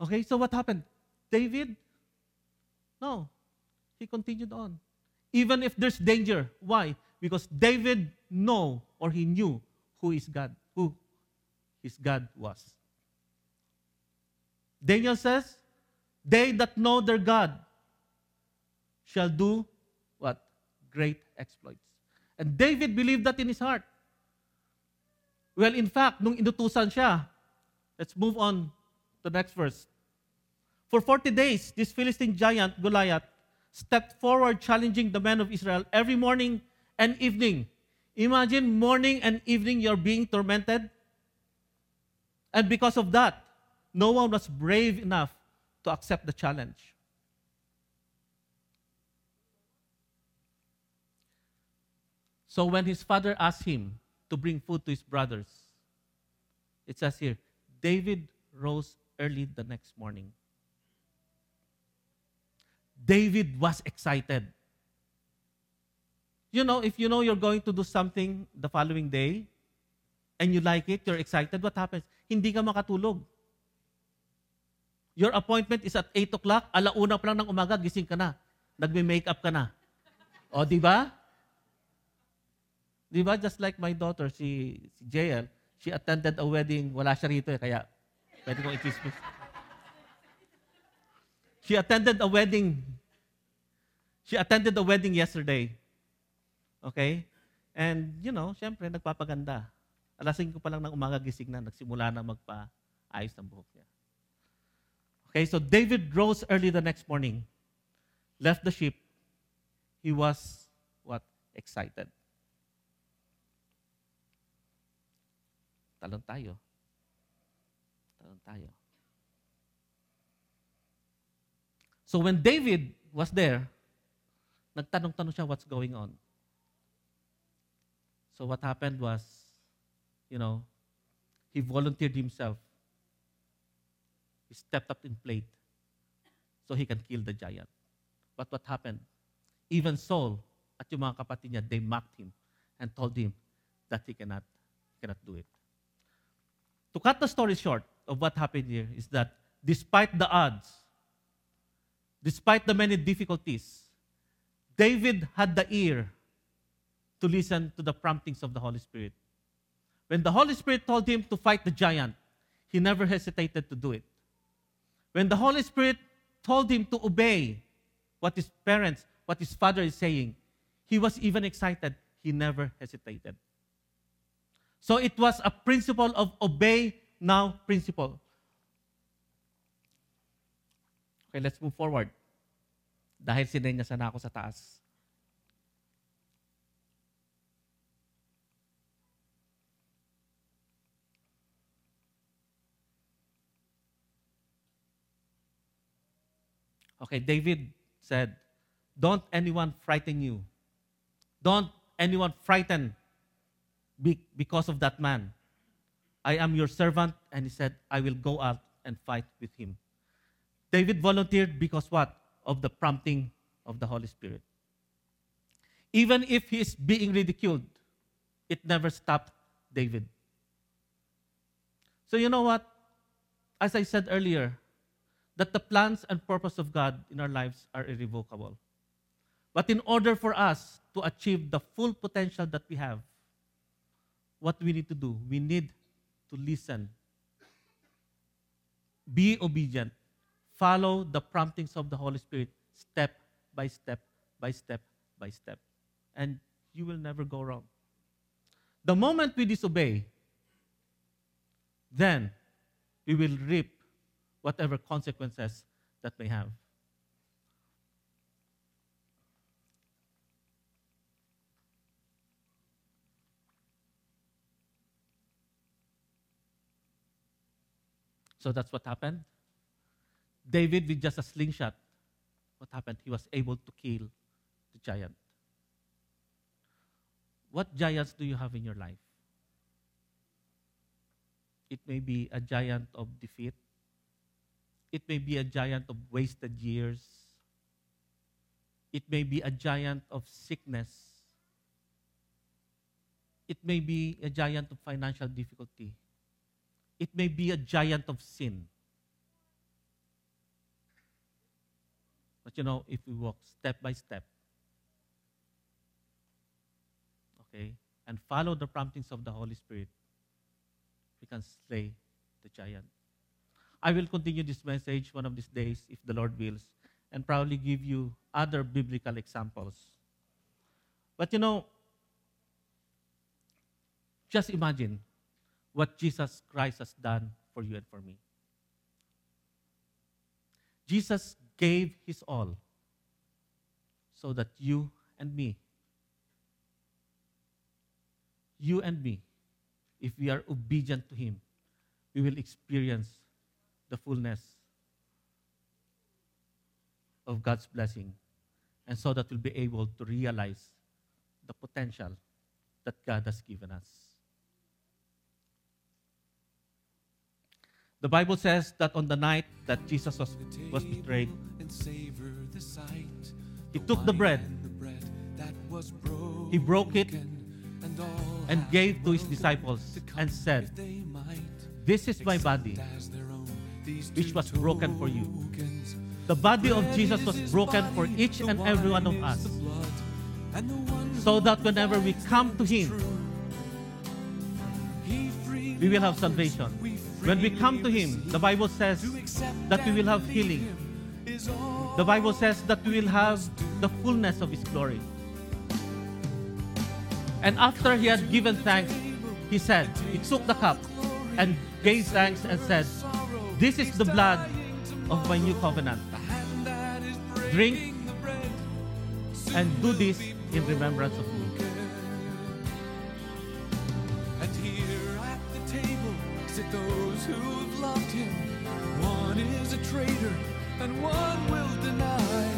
Okay, 0.00 0.24
so 0.24 0.40
what 0.40 0.50
happened? 0.50 0.82
David? 1.30 1.76
No. 3.00 3.28
He 4.00 4.06
continued 4.08 4.50
on. 4.50 4.80
Even 5.32 5.62
if 5.62 5.76
there's 5.76 5.98
danger. 5.98 6.50
Why? 6.58 6.96
Because 7.20 7.46
David 7.46 8.10
know 8.30 8.82
or 8.98 9.12
he 9.12 9.24
knew 9.24 9.60
who 10.00 10.10
is 10.10 10.26
God, 10.26 10.56
who 10.74 10.92
his 11.82 12.00
God 12.00 12.26
was. 12.34 12.74
Daniel 14.82 15.14
says, 15.14 15.58
they 16.24 16.50
that 16.52 16.76
know 16.76 17.00
their 17.00 17.18
God 17.18 17.54
shall 19.12 19.28
do 19.28 19.66
what? 20.18 20.40
Great 20.90 21.20
exploits. 21.36 21.84
And 22.38 22.56
David 22.56 22.96
believed 22.96 23.24
that 23.24 23.38
in 23.38 23.48
his 23.48 23.58
heart. 23.58 23.82
Well, 25.54 25.74
in 25.74 25.86
fact, 25.86 26.20
nung 26.20 26.36
inutusan 26.36 26.88
siya, 26.88 27.28
let's 27.98 28.16
move 28.16 28.38
on 28.38 28.72
to 29.20 29.20
the 29.28 29.30
next 29.30 29.52
verse. 29.52 29.86
For 30.88 31.00
40 31.00 31.30
days, 31.30 31.72
this 31.76 31.92
Philistine 31.92 32.36
giant, 32.36 32.80
Goliath, 32.80 33.24
stepped 33.72 34.20
forward 34.20 34.60
challenging 34.60 35.12
the 35.12 35.20
men 35.20 35.40
of 35.40 35.52
Israel 35.52 35.84
every 35.92 36.16
morning 36.16 36.60
and 36.98 37.16
evening. 37.20 37.68
Imagine 38.16 38.78
morning 38.78 39.22
and 39.22 39.40
evening 39.44 39.80
you're 39.80 39.96
being 39.96 40.26
tormented. 40.26 40.88
And 42.52 42.68
because 42.68 42.96
of 42.96 43.12
that, 43.12 43.44
no 43.94 44.12
one 44.12 44.30
was 44.30 44.48
brave 44.48 45.00
enough 45.00 45.32
to 45.84 45.90
accept 45.90 46.26
the 46.26 46.32
challenge. 46.32 46.91
So 52.52 52.68
when 52.68 52.84
his 52.84 53.00
father 53.00 53.32
asked 53.40 53.64
him 53.64 53.96
to 54.28 54.36
bring 54.36 54.60
food 54.60 54.84
to 54.84 54.92
his 54.92 55.00
brothers, 55.00 55.48
it 56.84 57.00
says 57.00 57.16
here, 57.16 57.40
David 57.80 58.28
rose 58.52 59.00
early 59.16 59.48
the 59.48 59.64
next 59.64 59.96
morning. 59.96 60.28
David 63.00 63.56
was 63.56 63.80
excited. 63.88 64.44
You 66.52 66.60
know, 66.68 66.84
if 66.84 67.00
you 67.00 67.08
know 67.08 67.24
you're 67.24 67.40
going 67.40 67.64
to 67.64 67.72
do 67.72 67.80
something 67.80 68.44
the 68.52 68.68
following 68.68 69.08
day 69.08 69.48
and 70.36 70.52
you 70.52 70.60
like 70.60 70.84
it, 70.92 71.00
you're 71.08 71.16
excited, 71.16 71.56
what 71.56 71.72
happens? 71.72 72.04
Hindi 72.28 72.52
ka 72.52 72.60
makatulog. 72.60 73.24
Your 75.16 75.32
appointment 75.32 75.88
is 75.88 75.96
at 75.96 76.12
8 76.12 76.36
o'clock, 76.36 76.68
alauna 76.68 77.16
pa 77.16 77.32
lang 77.32 77.40
ng 77.40 77.48
umaga, 77.48 77.80
gising 77.80 78.04
ka 78.04 78.12
na. 78.12 78.36
Nagme-makeup 78.76 79.40
ka 79.40 79.48
na. 79.48 79.72
O, 80.52 80.68
di 80.68 80.76
ba? 80.76 81.21
Di 83.12 83.20
ba? 83.20 83.36
Just 83.36 83.60
like 83.60 83.76
my 83.76 83.92
daughter, 83.92 84.32
si, 84.32 84.80
si 84.96 85.04
JL, 85.04 85.44
she 85.76 85.92
attended 85.92 86.40
a 86.40 86.46
wedding, 86.48 86.96
wala 86.96 87.12
siya 87.12 87.28
rito 87.28 87.52
eh, 87.52 87.60
kaya 87.60 87.84
pwede 88.48 88.64
kong 88.64 88.72
i-chismis. 88.80 89.16
She 91.68 91.76
attended 91.76 92.16
a 92.18 92.26
wedding. 92.26 92.80
She 94.24 94.40
attended 94.40 94.72
a 94.72 94.82
wedding 94.82 95.12
yesterday. 95.12 95.76
Okay? 96.80 97.28
And, 97.76 98.16
you 98.24 98.32
know, 98.32 98.56
syempre, 98.56 98.88
nagpapaganda. 98.88 99.68
Alas 100.16 100.40
5 100.40 100.56
pa 100.56 100.72
lang 100.72 100.80
ng 100.80 100.94
umaga 100.96 101.20
gising 101.20 101.52
na, 101.52 101.60
nagsimula 101.60 102.08
na 102.08 102.24
magpa-ayos 102.24 103.36
ng 103.36 103.46
buhok 103.46 103.68
niya. 103.76 103.86
Okay, 105.28 105.44
so 105.44 105.60
David 105.60 106.12
rose 106.16 106.44
early 106.48 106.68
the 106.68 106.80
next 106.80 107.08
morning, 107.08 107.44
left 108.40 108.64
the 108.64 108.70
ship. 108.70 108.94
He 110.00 110.12
was, 110.12 110.68
what? 111.04 111.24
Excited. 111.56 112.08
Talon 116.02 116.22
tayo. 116.26 116.58
Talon 118.18 118.40
tayo. 118.42 118.68
So 122.02 122.18
when 122.18 122.42
David 122.42 122.90
was 123.14 123.30
there, 123.30 123.70
nagtanong-tanong 124.74 125.30
siya 125.30 125.46
what's 125.46 125.62
going 125.62 125.94
on. 125.94 126.10
So 128.34 128.50
what 128.50 128.58
happened 128.58 128.98
was, 128.98 129.22
you 130.26 130.42
know, 130.42 130.66
he 131.54 131.62
volunteered 131.62 132.18
himself. 132.18 132.58
He 134.50 134.58
stepped 134.58 134.90
up 134.90 134.98
in 135.06 135.14
plate 135.22 135.46
so 136.66 136.74
he 136.74 136.84
can 136.84 136.98
kill 137.06 137.22
the 137.22 137.32
giant. 137.32 137.70
But 138.36 138.50
what 138.50 138.66
happened? 138.66 138.98
Even 139.70 139.96
Saul 139.96 140.42
at 140.80 140.90
yung 140.90 141.06
mga 141.06 141.22
kapatid 141.22 141.54
niya, 141.54 141.62
they 141.62 141.78
mocked 141.78 142.18
him 142.18 142.34
and 142.80 142.90
told 142.90 143.14
him 143.14 143.30
that 143.88 144.02
he 144.04 144.12
cannot, 144.12 144.42
cannot 144.98 145.20
do 145.22 145.38
it. 145.38 145.46
To 146.94 147.00
cut 147.00 147.20
the 147.20 147.26
story 147.26 147.54
short 147.54 147.84
of 148.06 148.20
what 148.20 148.36
happened 148.36 148.68
here 148.68 148.88
is 148.96 149.06
that 149.08 149.34
despite 149.64 150.18
the 150.18 150.28
odds, 150.28 150.68
despite 152.22 152.66
the 152.66 152.74
many 152.74 152.96
difficulties, 152.96 153.82
David 154.76 155.28
had 155.34 155.56
the 155.56 155.66
ear 155.70 156.10
to 157.20 157.28
listen 157.28 157.72
to 157.76 157.82
the 157.82 157.92
promptings 157.92 158.42
of 158.42 158.52
the 158.52 158.60
Holy 158.60 158.78
Spirit. 158.78 159.12
When 160.08 160.22
the 160.22 160.32
Holy 160.32 160.54
Spirit 160.54 160.86
told 160.86 161.08
him 161.08 161.24
to 161.30 161.36
fight 161.36 161.64
the 161.64 161.70
giant, 161.70 162.14
he 162.68 162.80
never 162.80 163.06
hesitated 163.06 163.68
to 163.68 163.76
do 163.76 163.92
it. 163.92 164.02
When 165.12 165.28
the 165.28 165.36
Holy 165.36 165.62
Spirit 165.62 165.96
told 166.42 166.70
him 166.70 166.84
to 166.86 167.00
obey 167.04 167.62
what 168.20 168.34
his 168.34 168.50
parents, 168.64 169.04
what 169.26 169.38
his 169.38 169.54
father 169.54 169.82
is 169.82 169.94
saying, 169.94 170.34
he 170.84 170.98
was 170.98 171.18
even 171.20 171.44
excited. 171.44 171.94
He 172.22 172.32
never 172.32 172.72
hesitated. 172.80 173.36
So 174.82 174.98
it 174.98 175.14
was 175.14 175.38
a 175.46 175.50
principle 175.50 176.10
of 176.18 176.34
obey 176.42 176.98
now 177.22 177.54
principle. 177.70 178.18
Okay, 181.30 181.38
let's 181.38 181.62
move 181.62 181.70
forward. 181.78 182.10
Dahil 183.22 183.46
sinenyasan 183.46 184.02
na 184.02 184.10
ako 184.10 184.18
sa 184.18 184.26
taas. 184.26 184.82
Okay, 196.98 197.22
David 197.22 197.70
said, 198.02 198.34
Don't 198.98 199.22
anyone 199.30 199.78
frighten 199.86 200.18
you. 200.18 200.42
Don't 201.38 201.70
anyone 202.02 202.34
frighten 202.42 202.98
because 204.36 204.68
of 204.68 204.80
that 204.80 205.00
man. 205.00 205.32
I 206.24 206.36
am 206.36 206.54
your 206.54 206.68
servant. 206.68 207.14
And 207.32 207.44
he 207.44 207.50
said, 207.50 207.74
I 207.90 208.00
will 208.00 208.14
go 208.14 208.40
out 208.40 208.60
and 208.84 208.96
fight 209.06 209.24
with 209.40 209.50
him. 209.56 209.76
David 210.70 211.00
volunteered 211.00 211.58
because 211.58 211.90
what? 211.90 212.16
Of 212.44 212.62
the 212.62 212.70
prompting 212.70 213.30
of 213.66 213.78
the 213.78 213.86
Holy 213.86 214.06
Spirit. 214.06 214.40
Even 215.92 216.24
if 216.28 216.48
he 216.48 216.60
is 216.60 216.74
being 216.74 217.12
ridiculed, 217.12 217.62
it 218.48 218.64
never 218.64 218.90
stopped 218.90 219.32
David. 219.72 220.08
So, 222.06 222.16
you 222.16 222.28
know 222.28 222.42
what? 222.42 222.66
As 223.60 223.74
I 223.74 223.82
said 223.84 224.08
earlier, 224.10 224.58
that 225.36 225.52
the 225.52 225.60
plans 225.60 226.04
and 226.08 226.26
purpose 226.26 226.58
of 226.58 226.72
God 226.72 227.04
in 227.10 227.20
our 227.20 227.28
lives 227.28 227.66
are 227.74 227.84
irrevocable. 227.86 228.58
But 229.54 229.70
in 229.70 229.80
order 229.84 230.16
for 230.16 230.36
us 230.36 230.80
to 230.94 231.00
achieve 231.02 231.50
the 231.50 231.60
full 231.60 231.94
potential 231.94 232.46
that 232.46 232.62
we 232.68 232.76
have, 232.76 233.00
what 234.42 234.60
we 234.60 234.72
need 234.72 234.88
to 234.88 234.94
do, 234.94 235.16
we 235.30 235.38
need 235.38 235.70
to 236.28 236.36
listen, 236.36 236.88
be 239.14 239.38
obedient, 239.40 239.92
follow 240.58 241.04
the 241.04 241.20
promptings 241.20 241.76
of 241.76 241.88
the 241.88 241.96
Holy 241.96 242.18
Spirit 242.18 242.48
step 242.74 243.12
by 243.54 243.68
step 243.68 244.00
by 244.40 244.50
step 244.50 244.80
by 245.16 245.30
step. 245.30 245.60
And 246.16 246.40
you 246.74 246.84
will 246.84 246.96
never 246.96 247.22
go 247.22 247.42
wrong. 247.42 247.62
The 248.84 248.96
moment 248.96 249.36
we 249.36 249.44
disobey, 249.44 250.04
then 251.92 252.32
we 253.06 253.14
will 253.14 253.38
reap 253.46 253.70
whatever 254.40 254.76
consequences 254.76 255.62
that 256.02 256.14
may 256.18 256.26
have. 256.26 256.48
So 268.42 268.50
that's 268.50 268.72
what 268.72 268.82
happened. 268.84 269.20
David, 270.50 270.88
with 270.88 271.00
just 271.00 271.16
a 271.16 271.22
slingshot, 271.22 271.74
what 272.58 272.68
happened? 272.72 272.98
He 273.04 273.10
was 273.10 273.28
able 273.32 273.54
to 273.54 273.72
kill 273.80 274.08
the 274.74 274.80
giant. 274.82 275.14
What 277.52 277.72
giants 277.76 278.12
do 278.18 278.24
you 278.24 278.34
have 278.34 278.56
in 278.56 278.64
your 278.64 278.74
life? 278.74 278.98
It 281.70 281.78
may 281.86 282.00
be 282.00 282.28
a 282.32 282.40
giant 282.40 282.88
of 282.96 283.06
defeat, 283.20 283.54
it 284.90 285.02
may 285.08 285.18
be 285.18 285.38
a 285.38 285.44
giant 285.44 285.84
of 285.88 285.96
wasted 286.10 286.60
years, 286.60 287.00
it 288.92 289.04
may 289.08 289.22
be 289.22 289.40
a 289.40 289.50
giant 289.50 290.02
of 290.10 290.24
sickness, 290.26 290.90
it 293.48 293.58
may 293.62 293.78
be 293.78 294.18
a 294.20 294.28
giant 294.28 294.70
of 294.72 294.78
financial 294.84 295.28
difficulty 295.28 295.92
it 297.02 297.08
may 297.16 297.26
be 297.26 297.50
a 297.50 297.56
giant 297.56 298.04
of 298.08 298.22
sin. 298.22 298.64
But 302.44 302.56
you 302.56 302.62
know, 302.62 302.84
if 302.86 303.00
we 303.08 303.14
walk 303.14 303.36
step 303.44 303.76
by 303.82 303.92
step, 303.92 304.22
okay, 307.42 307.72
and 308.06 308.20
follow 308.28 308.54
the 308.54 308.68
promptings 308.68 309.10
of 309.10 309.24
the 309.24 309.32
Holy 309.32 309.56
Spirit, 309.56 309.88
we 311.20 311.26
can 311.26 311.42
slay 311.66 311.90
the 312.44 312.50
giant. 312.50 312.84
I 313.82 313.90
will 313.90 314.06
continue 314.06 314.44
this 314.44 314.64
message 314.64 315.12
one 315.12 315.26
of 315.26 315.34
these 315.34 315.48
days, 315.48 315.82
if 315.88 315.98
the 316.04 316.14
Lord 316.14 316.38
wills, 316.38 316.66
and 317.10 317.26
probably 317.26 317.56
give 317.56 317.82
you 317.82 318.12
other 318.32 318.62
biblical 318.62 319.16
examples. 319.16 319.74
But 321.18 321.32
you 321.32 321.40
know, 321.40 321.64
just 324.30 324.50
imagine 324.50 325.00
what 325.72 325.98
Jesus 325.98 326.42
Christ 326.48 326.78
has 326.78 326.92
done 326.94 327.30
for 327.54 327.62
you 327.62 327.76
and 327.76 327.86
for 327.90 328.00
me. 328.00 328.16
Jesus 330.86 331.36
gave 331.56 331.94
his 332.04 332.22
all 332.28 332.56
so 334.14 334.32
that 334.32 334.48
you 334.58 334.90
and 335.18 335.34
me, 335.34 335.56
you 338.58 338.80
and 338.82 339.02
me, 339.02 339.20
if 340.00 340.12
we 340.18 340.30
are 340.30 340.44
obedient 340.50 341.08
to 341.08 341.14
him, 341.14 341.40
we 342.14 342.20
will 342.20 342.36
experience 342.36 343.08
the 343.88 343.96
fullness 343.96 344.40
of 347.26 347.42
God's 347.42 347.66
blessing. 347.66 348.12
And 348.86 348.98
so 348.98 349.12
that 349.14 349.30
we'll 349.30 349.38
be 349.38 349.56
able 349.56 349.86
to 349.86 350.04
realize 350.04 350.70
the 351.46 351.54
potential 351.54 352.10
that 352.84 352.94
God 353.06 353.22
has 353.26 353.40
given 353.42 353.70
us. 353.70 354.11
The 358.02 358.08
Bible 358.08 358.36
says 358.36 358.74
that 358.78 358.90
on 358.96 359.06
the 359.06 359.14
night 359.14 359.46
that 359.66 359.86
Jesus 359.86 360.18
was, 360.18 360.36
was 360.72 360.82
betrayed, 360.82 361.30
he 363.72 363.78
took 363.78 364.04
the 364.04 364.12
bread. 364.12 364.42
He 366.50 366.58
broke 366.58 366.96
it 366.96 367.14
and 368.48 368.70
gave 368.70 369.04
to 369.04 369.12
his 369.12 369.22
disciples 369.22 370.00
and 370.18 370.30
said, 370.30 370.74
This 371.86 372.08
is 372.08 372.24
my 372.24 372.38
body, 372.38 372.76
which 374.14 374.34
was 374.34 374.50
broken 374.50 374.98
for 374.98 375.06
you. 375.06 375.22
The 376.26 376.34
body 376.34 376.72
of 376.72 376.82
Jesus 376.94 377.24
was 377.24 377.38
broken 377.52 377.86
for 377.94 378.06
each 378.16 378.40
and 378.40 378.60
every 378.62 378.90
one 378.90 379.06
of 379.06 379.22
us, 379.22 379.46
so 381.22 381.38
that 381.38 381.62
whenever 381.62 382.00
we 382.00 382.14
come 382.26 382.56
to 382.58 382.64
Him, 382.64 382.90
we 385.78 385.88
will 385.88 386.00
have 386.00 386.18
salvation. 386.18 386.66
When 387.24 387.40
we 387.40 387.50
come 387.50 387.82
to 387.82 387.90
Him, 387.90 388.22
the 388.28 388.38
Bible 388.38 388.68
says 388.68 389.02
that 389.68 389.84
we 389.86 389.92
will 389.92 390.06
have 390.06 390.26
healing. 390.28 390.74
The 391.96 392.04
Bible 392.04 392.32
says 392.32 392.62
that 392.62 392.82
we 392.84 393.00
will 393.00 393.08
have 393.08 393.40
the 393.80 393.88
fullness 394.02 394.40
of 394.40 394.50
His 394.50 394.64
glory. 394.64 395.00
And 397.42 397.58
after 397.58 397.96
He 397.96 398.06
had 398.06 398.30
given 398.30 398.56
thanks, 398.56 398.92
He 399.50 399.58
said, 399.58 399.88
He 400.10 400.18
took 400.18 400.46
the 400.46 400.54
cup 400.54 400.78
and 401.36 401.56
gave 401.84 402.06
thanks 402.06 402.44
and 402.44 402.58
said, 402.60 402.86
This 403.58 403.78
is 403.78 403.96
the 403.98 404.04
blood 404.04 404.48
of 405.10 405.28
my 405.28 405.38
new 405.38 405.54
covenant. 405.60 406.00
hand 406.28 406.66
that 406.66 407.02
is 407.02 407.16
Drink 407.52 407.76
breaking 407.76 408.06
the 408.06 408.12
bread. 408.24 408.50
and 409.54 409.68
do 409.82 409.92
this 409.92 410.18
in 410.52 410.66
remembrance 410.66 411.16
of 411.18 411.26
and 420.82 421.00
one 421.00 421.40
will 421.48 421.74
deny. 421.80 422.48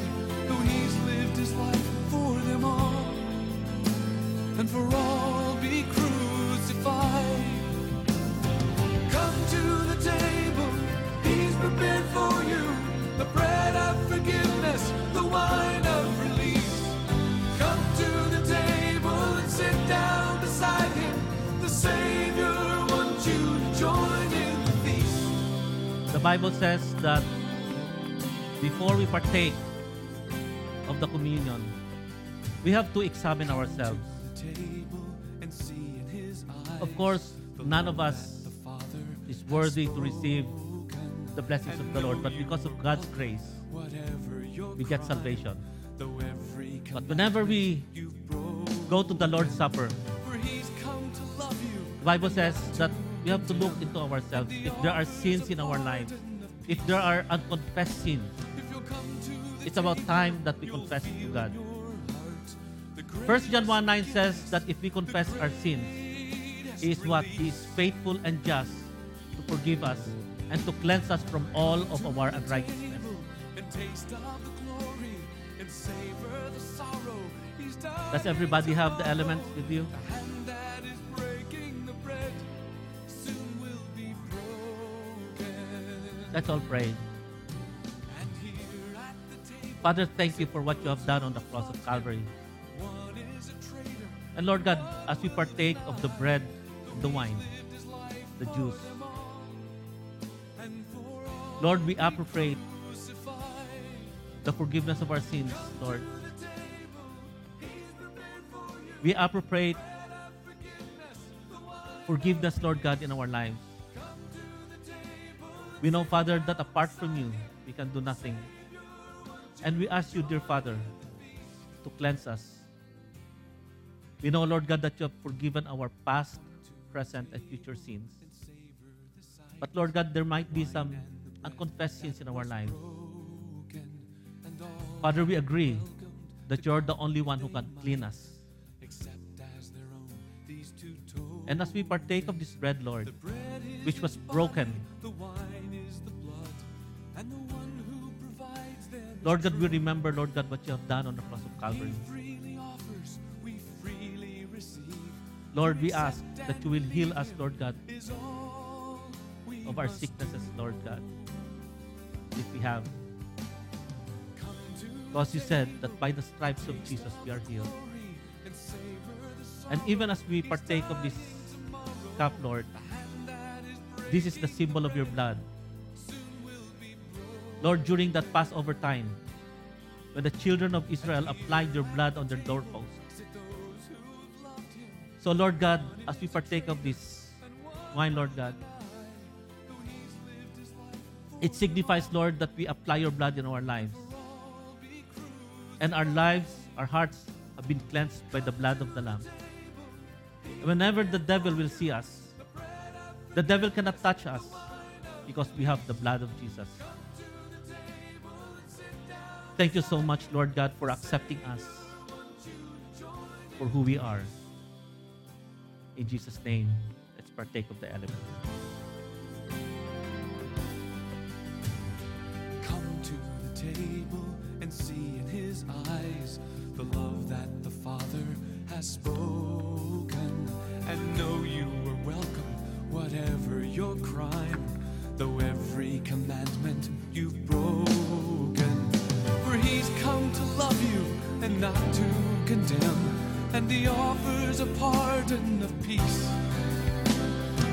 Though 0.49 0.65
he's 0.71 0.97
lived 1.05 1.37
his 1.37 1.53
life 1.57 1.87
for 2.09 2.33
them 2.49 2.65
all, 2.65 3.05
and 4.59 4.69
for 4.71 4.85
all 4.97 5.57
be 5.57 5.85
crucified. 5.97 7.45
Come 9.11 9.37
to 9.57 9.63
the 9.91 9.99
table, 10.13 10.71
he's 11.23 11.55
prepared 11.57 12.07
for 12.17 12.33
you 12.45 12.65
the 13.19 13.27
bread 13.37 13.77
of 13.77 13.95
forgiveness, 14.09 14.91
the 15.13 15.25
wine 15.25 15.87
of 15.87 16.07
release. 16.27 16.77
Come 17.59 17.83
to 18.03 18.11
the 18.37 18.43
table 18.59 19.23
and 19.41 19.51
sit 19.51 19.77
down 19.87 20.41
beside 20.41 20.93
him. 20.93 21.17
The 21.61 21.69
Savior 21.69 22.55
wants 22.89 23.27
you 23.27 23.59
to 23.59 23.79
join 23.79 24.33
in 24.33 24.65
the 24.65 24.77
feast. 24.85 26.13
The 26.13 26.21
Bible 26.21 26.53
says 26.53 26.95
that 27.07 27.23
before 28.85 28.99
we 28.99 29.07
partake 29.07 29.55
of 30.89 31.01
the 31.01 31.07
communion, 31.07 31.65
we 32.65 32.71
have 32.71 32.93
to 32.93 33.01
examine 33.01 33.49
ourselves. 33.49 33.97
Of 36.83 36.95
course, 36.95 37.33
none 37.65 37.89
of 37.89 37.99
us 37.99 38.45
is 39.27 39.43
worthy 39.49 39.87
to 39.87 39.99
receive 39.99 40.45
the 41.35 41.41
blessings 41.41 41.81
of 41.81 41.95
the 41.95 42.03
Lord, 42.03 42.23
but 42.23 42.37
because 42.37 42.67
of 42.67 42.77
God's 42.83 43.07
grace, 43.17 43.57
we 44.77 44.85
get 44.85 45.03
salvation. 45.07 45.57
But 46.93 47.05
whenever 47.09 47.47
we 47.47 47.83
go 48.91 49.03
to 49.03 49.15
the 49.15 49.27
Lord's 49.27 49.57
Supper, 49.57 49.89
the 50.29 52.05
Bible 52.05 52.29
says 52.29 52.55
that 52.77 52.91
we 53.25 53.31
have 53.31 53.47
to 53.47 53.55
look 53.55 53.73
into 53.81 53.99
ourselves. 53.99 54.53
If 54.53 54.77
there 54.83 54.93
are 54.93 55.07
sins 55.07 55.49
in 55.49 55.59
our 55.59 55.79
lives, 55.79 56.13
if 56.69 56.87
there 56.87 57.01
are 57.01 57.25
unconfessed 57.31 58.05
sins, 58.05 58.21
It's 59.65 59.77
about 59.77 59.99
time 60.07 60.41
that 60.45 60.61
we 60.61 60.69
confess 60.69 61.03
to 61.03 61.29
God. 61.33 61.55
your 61.55 61.65
heart, 61.65 62.49
the 62.97 63.03
great 63.03 63.29
1 63.29 63.41
John 63.51 63.67
1 63.67 63.87
9 63.87 64.05
says 64.05 64.51
that 64.51 64.63
if 64.69 64.81
we 64.83 64.91
confess 64.91 65.29
our 65.41 65.51
sins, 65.65 65.83
He 66.81 66.93
is 66.93 67.07
what? 67.07 67.25
He 67.25 67.49
is 67.49 67.67
faithful 67.75 68.21
and 68.25 68.45
just 68.45 68.73
to 69.37 69.43
forgive 69.49 69.83
us 69.83 69.99
and 70.51 70.61
to 70.67 70.73
cleanse 70.85 71.11
us 71.11 71.23
from 71.25 71.49
all 71.55 71.81
of 71.91 72.19
our 72.19 72.29
unrighteousness. 72.29 73.03
Does 78.13 78.27
everybody 78.27 78.73
have 78.75 78.99
the 78.99 79.07
elements 79.09 79.49
with 79.57 79.71
you? 79.71 79.87
Let's 86.33 86.49
all 86.49 86.61
pray. 86.61 86.93
Father, 89.85 90.09
thank 90.17 90.41
you 90.41 90.49
for 90.49 90.65
what 90.65 90.81
you 90.81 90.89
have 90.89 91.05
done 91.05 91.21
on 91.21 91.37
the 91.37 91.45
cross 91.53 91.69
of 91.69 91.77
Calvary. 91.85 92.25
And 94.33 94.47
Lord 94.49 94.65
God, 94.65 94.81
as 95.07 95.21
we 95.21 95.29
partake 95.29 95.77
of 95.85 96.01
the 96.01 96.09
bread, 96.09 96.41
the 97.05 97.09
wine, 97.13 97.37
the 98.41 98.49
juice, 98.57 98.81
Lord, 101.61 101.85
we 101.85 101.95
appropriate 102.01 102.57
the 104.43 104.53
forgiveness 104.57 105.05
of 105.05 105.13
our 105.13 105.21
sins, 105.21 105.53
Lord. 105.81 106.01
We 109.05 109.13
appropriate 109.13 109.77
Forgiveness, 112.07 112.61
Lord 112.63 112.83
God, 112.83 113.01
in 113.01 113.13
our 113.13 113.27
lives. 113.27 113.57
We 115.81 115.89
know, 115.89 116.05
Father, 116.05 116.39
that 116.45 116.61
apart 116.61 116.91
from 116.93 117.17
you, 117.17 117.33
we 117.67 117.73
can 117.73 117.89
do 117.89 118.01
nothing. 118.01 118.37
And 119.65 119.81
we 119.81 119.89
ask 119.89 120.15
you, 120.15 120.21
dear 120.21 120.41
Father, 120.41 120.77
to 121.83 121.91
cleanse 121.97 122.27
us. 122.27 122.61
We 124.21 124.29
know, 124.29 124.45
Lord 124.45 124.69
God, 124.69 124.83
that 124.83 124.93
you 125.01 125.05
have 125.05 125.17
forgiven 125.25 125.67
our 125.67 125.91
past, 126.05 126.39
present, 126.93 127.33
and 127.33 127.43
future 127.49 127.75
sins. 127.75 128.13
But 129.59 129.71
Lord 129.73 129.95
God, 129.95 130.13
there 130.13 130.25
might 130.25 130.53
be 130.53 130.67
some 130.67 130.95
unconfessed 131.43 132.01
sins 132.01 132.21
in 132.21 132.29
our 132.29 132.45
lives. 132.45 132.73
Father, 135.01 135.25
we 135.25 135.37
agree 135.37 135.81
that 136.49 136.67
you're 136.67 136.83
the 136.83 136.97
only 136.97 137.23
one 137.23 137.41
who 137.41 137.49
can 137.49 137.65
clean 137.81 138.05
us. 138.05 138.37
And 141.47 141.61
as 141.61 141.73
we 141.73 141.83
partake 141.83 142.29
of 142.29 142.39
this 142.39 142.53
bread, 142.53 142.85
Lord, 142.85 143.15
which 143.85 144.01
was 144.01 144.17
broken, 144.17 144.73
Lord 149.25 149.41
God, 149.41 149.57
we 149.59 149.69
remember, 149.69 150.13
Lord 150.13 150.35
God, 150.35 150.51
what 150.51 150.61
you 150.67 150.73
have 150.73 150.87
done 150.87 151.07
on 151.07 151.17
the 151.17 151.23
cross 151.33 151.41
of 151.41 151.53
Calvary. 151.59 151.93
freely 152.05 152.59
offers, 152.61 153.19
we 153.43 153.57
freely 153.81 154.45
receive. 154.53 155.01
Lord, 155.55 155.81
we 155.81 155.93
ask 155.97 156.23
that 156.47 156.61
you 156.63 156.69
will 156.69 156.85
heal 156.93 157.09
us, 157.17 157.33
Lord 157.39 157.59
God, 157.59 157.75
Is 157.89 158.11
all 158.11 159.01
we 159.49 159.65
of 159.67 159.79
our 159.79 159.89
sicknesses, 159.89 160.45
Lord 160.59 160.77
God, 160.85 161.01
if 162.37 162.45
we 162.53 162.61
have. 162.61 162.85
Because 165.09 165.33
you 165.33 165.41
said 165.41 165.73
that 165.81 165.99
by 165.99 166.13
the 166.13 166.21
stripes 166.21 166.69
of 166.69 166.77
Jesus 166.85 167.13
we 167.25 167.31
are 167.31 167.41
healed. 167.49 167.71
and 168.45 168.53
savor 168.53 169.17
the 169.41 169.45
song 169.47 169.73
And 169.73 169.81
even 169.89 170.11
as 170.11 170.21
we 170.29 170.43
partake 170.43 170.85
of 170.91 171.01
this 171.03 171.17
cup, 172.19 172.35
Lord, 172.43 172.67
this 174.11 174.27
is 174.27 174.37
the 174.37 174.49
symbol 174.49 174.85
of 174.85 174.95
your 174.95 175.07
blood. 175.07 175.39
Lord, 177.65 177.83
during 177.85 178.13
that 178.13 178.31
Passover 178.31 178.75
time, 178.75 179.09
when 180.13 180.23
the 180.23 180.31
children 180.31 180.75
of 180.75 180.85
Israel 180.93 181.25
applied 181.29 181.75
your 181.75 181.85
blood 181.97 182.19
on 182.19 182.29
their 182.29 182.37
doorposts. 182.37 183.23
So, 185.21 185.33
Lord 185.33 185.59
God, 185.59 185.81
as 186.07 186.21
we 186.21 186.29
partake 186.29 186.69
of 186.69 186.83
this 186.85 187.31
wine, 187.97 188.15
Lord 188.15 188.37
God, 188.37 188.55
it 191.41 191.55
signifies, 191.55 192.07
Lord, 192.13 192.39
that 192.39 192.51
we 192.55 192.67
apply 192.67 192.97
your 192.99 193.11
blood 193.11 193.39
in 193.39 193.47
our 193.47 193.63
lives. 193.63 193.97
And 195.81 195.95
our 195.95 196.05
lives, 196.05 196.53
our 196.77 196.85
hearts 196.85 197.25
have 197.57 197.67
been 197.67 197.81
cleansed 197.89 198.31
by 198.31 198.41
the 198.41 198.53
blood 198.53 198.83
of 198.83 198.95
the 198.95 199.01
Lamb. 199.01 199.25
Whenever 200.65 201.03
the 201.03 201.19
devil 201.19 201.55
will 201.55 201.71
see 201.71 201.91
us, 201.91 202.29
the 203.35 203.43
devil 203.43 203.71
cannot 203.71 204.03
touch 204.03 204.27
us 204.27 204.45
because 205.27 205.49
we 205.57 205.65
have 205.65 205.81
the 205.87 205.95
blood 205.95 206.21
of 206.21 206.29
Jesus. 206.39 206.69
Thank 209.57 209.77
you 209.77 209.83
so 209.83 210.03
much, 210.03 210.27
Lord 210.33 210.55
God, 210.57 210.73
for 210.81 210.91
accepting 210.91 211.39
us 211.45 211.65
for 213.57 213.67
who 213.67 213.83
we 213.83 213.97
are. 213.97 214.21
In 215.97 216.09
Jesus' 216.09 216.41
name, 216.45 216.73
let's 217.17 217.31
partake 217.31 217.71
of 217.71 217.81
the 217.81 217.89
element. 217.89 218.13
Come 222.65 223.01
to 223.05 223.13
the 223.47 223.73
table 223.73 224.27
and 224.61 224.73
see 224.73 224.95
in 224.95 225.29
his 225.29 225.65
eyes 225.87 226.41
the 226.75 226.83
love 226.99 227.29
that 227.29 227.63
the 227.63 227.71
Father 227.71 228.27
has 228.71 228.89
spoken. 228.89 230.49
And 230.89 231.17
know 231.17 231.45
you 231.45 231.69
are 231.89 232.05
welcome, 232.05 232.55
whatever 232.91 233.65
your 233.65 233.95
crime, 233.97 234.67
though 235.17 235.39
every 235.39 236.01
commandment 236.05 236.91
you've 237.13 237.47
broken. 237.47 238.34
He's 239.65 239.89
come 240.03 240.31
to 240.33 240.45
love 240.59 240.79
you 240.93 241.05
and 241.43 241.61
not 241.61 241.75
to 241.95 242.05
condemn, 242.47 243.51
and 243.55 243.71
He 243.71 243.87
offers 243.87 244.61
a 244.61 244.67
pardon 244.67 245.63
of 245.63 245.73
peace. 245.83 246.29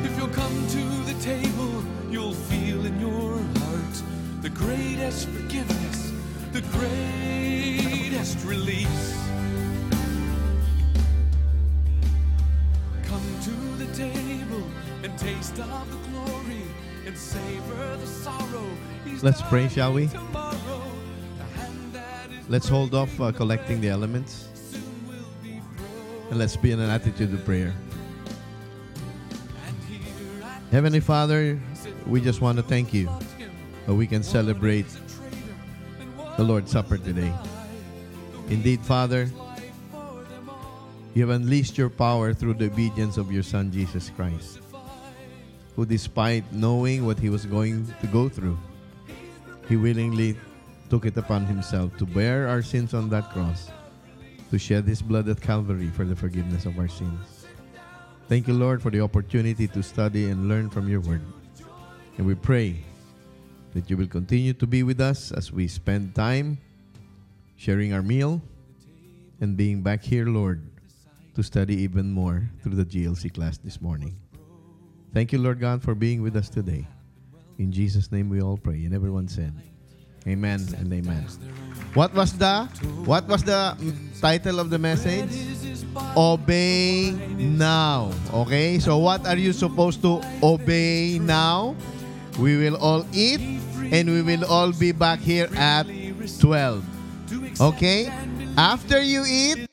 If 0.03 0.17
you'll 0.17 0.29
come 0.29 0.67
to 0.69 1.13
the 1.13 1.19
table, 1.21 1.83
you'll 2.09 2.33
feel 2.33 2.85
in 2.85 2.99
your 2.99 3.37
heart 3.59 4.03
the 4.41 4.49
greatest 4.49 5.27
forgiveness, 5.29 6.11
the 6.53 6.61
greatest 6.61 8.43
release. 8.45 9.15
Come 13.03 13.27
to 13.43 13.85
the 13.85 13.93
table 13.93 14.63
and 15.03 15.17
taste 15.17 15.59
of 15.59 15.91
the 15.91 16.09
glory 16.09 16.63
and 17.05 17.17
savor 17.17 17.97
the 17.97 18.07
sorrow. 18.07 18.65
He's 19.05 19.23
Let's 19.23 19.41
pray, 19.43 19.67
shall 19.67 19.93
we? 19.93 20.09
Let's 22.51 22.67
hold 22.67 22.93
off 22.93 23.21
uh, 23.21 23.31
collecting 23.31 23.79
the 23.79 23.87
elements 23.87 24.49
and 26.29 26.37
let's 26.37 26.57
be 26.57 26.73
in 26.73 26.81
an 26.81 26.89
attitude 26.89 27.33
of 27.33 27.45
prayer. 27.45 27.73
Heavenly 30.69 30.99
Father, 30.99 31.57
we 32.05 32.19
just 32.19 32.41
want 32.41 32.57
to 32.57 32.63
thank 32.63 32.93
you 32.93 33.09
that 33.85 33.93
we 33.95 34.05
can 34.05 34.21
celebrate 34.21 34.85
the 36.35 36.43
Lord's 36.43 36.69
Supper 36.69 36.97
today. 36.97 37.31
Indeed, 38.49 38.81
Father, 38.81 39.29
you 41.13 41.25
have 41.25 41.29
unleashed 41.29 41.77
your 41.77 41.89
power 41.89 42.33
through 42.33 42.55
the 42.55 42.65
obedience 42.65 43.15
of 43.15 43.31
your 43.31 43.43
Son, 43.43 43.71
Jesus 43.71 44.09
Christ, 44.09 44.59
who, 45.77 45.85
despite 45.85 46.43
knowing 46.51 47.05
what 47.05 47.17
he 47.17 47.29
was 47.29 47.45
going 47.45 47.87
to 48.01 48.07
go 48.07 48.27
through, 48.27 48.59
he 49.69 49.77
willingly 49.77 50.35
took 50.91 51.05
it 51.05 51.15
upon 51.15 51.45
himself 51.45 51.95
to 51.95 52.05
bear 52.05 52.49
our 52.49 52.61
sins 52.61 52.93
on 52.93 53.07
that 53.07 53.31
cross, 53.31 53.71
to 54.49 54.59
shed 54.59 54.83
his 54.83 55.01
blood 55.01 55.29
at 55.29 55.39
Calvary 55.39 55.87
for 55.87 56.03
the 56.03 56.13
forgiveness 56.13 56.65
of 56.65 56.77
our 56.77 56.89
sins. 56.89 57.47
Thank 58.27 58.45
you, 58.49 58.53
Lord, 58.53 58.81
for 58.81 58.91
the 58.91 58.99
opportunity 58.99 59.69
to 59.69 59.81
study 59.81 60.27
and 60.27 60.49
learn 60.49 60.69
from 60.69 60.89
your 60.89 60.99
word. 60.99 61.23
And 62.17 62.27
we 62.27 62.35
pray 62.35 62.83
that 63.73 63.89
you 63.89 63.95
will 63.95 64.07
continue 64.11 64.51
to 64.51 64.67
be 64.67 64.83
with 64.83 64.99
us 64.99 65.31
as 65.31 65.49
we 65.49 65.65
spend 65.69 66.13
time 66.13 66.57
sharing 67.55 67.93
our 67.93 68.03
meal 68.03 68.41
and 69.39 69.55
being 69.55 69.81
back 69.81 70.03
here, 70.03 70.25
Lord, 70.25 70.61
to 71.35 71.41
study 71.41 71.87
even 71.87 72.11
more 72.11 72.51
through 72.61 72.75
the 72.75 72.83
GLC 72.83 73.33
class 73.33 73.57
this 73.57 73.79
morning. 73.79 74.13
Thank 75.13 75.31
you, 75.31 75.39
Lord 75.39 75.61
God, 75.61 75.81
for 75.81 75.95
being 75.95 76.21
with 76.21 76.35
us 76.35 76.49
today. 76.49 76.85
In 77.59 77.71
Jesus' 77.71 78.11
name 78.11 78.27
we 78.27 78.41
all 78.41 78.57
pray. 78.57 78.83
And 78.83 78.93
everyone 78.93 79.29
said, 79.29 79.53
Amen 80.27 80.61
and 80.77 80.93
Amen. 80.93 81.25
What 81.93 82.13
was 82.13 82.33
the 82.37 82.69
what 83.03 83.27
was 83.27 83.43
the 83.43 83.75
title 84.21 84.59
of 84.59 84.69
the 84.69 84.77
message? 84.77 85.33
Obey 86.15 87.11
now. 87.35 88.11
Okay? 88.33 88.79
So 88.79 88.97
what 88.97 89.25
are 89.27 89.35
you 89.35 89.51
supposed 89.51 90.01
to 90.03 90.21
obey 90.43 91.19
now? 91.19 91.75
We 92.39 92.55
will 92.55 92.77
all 92.77 93.05
eat 93.11 93.41
and 93.91 94.07
we 94.07 94.21
will 94.21 94.45
all 94.45 94.71
be 94.71 94.91
back 94.93 95.19
here 95.19 95.49
at 95.57 95.83
12. 96.39 97.59
Okay? 97.59 98.07
After 98.57 99.01
you 99.01 99.25
eat, 99.27 99.70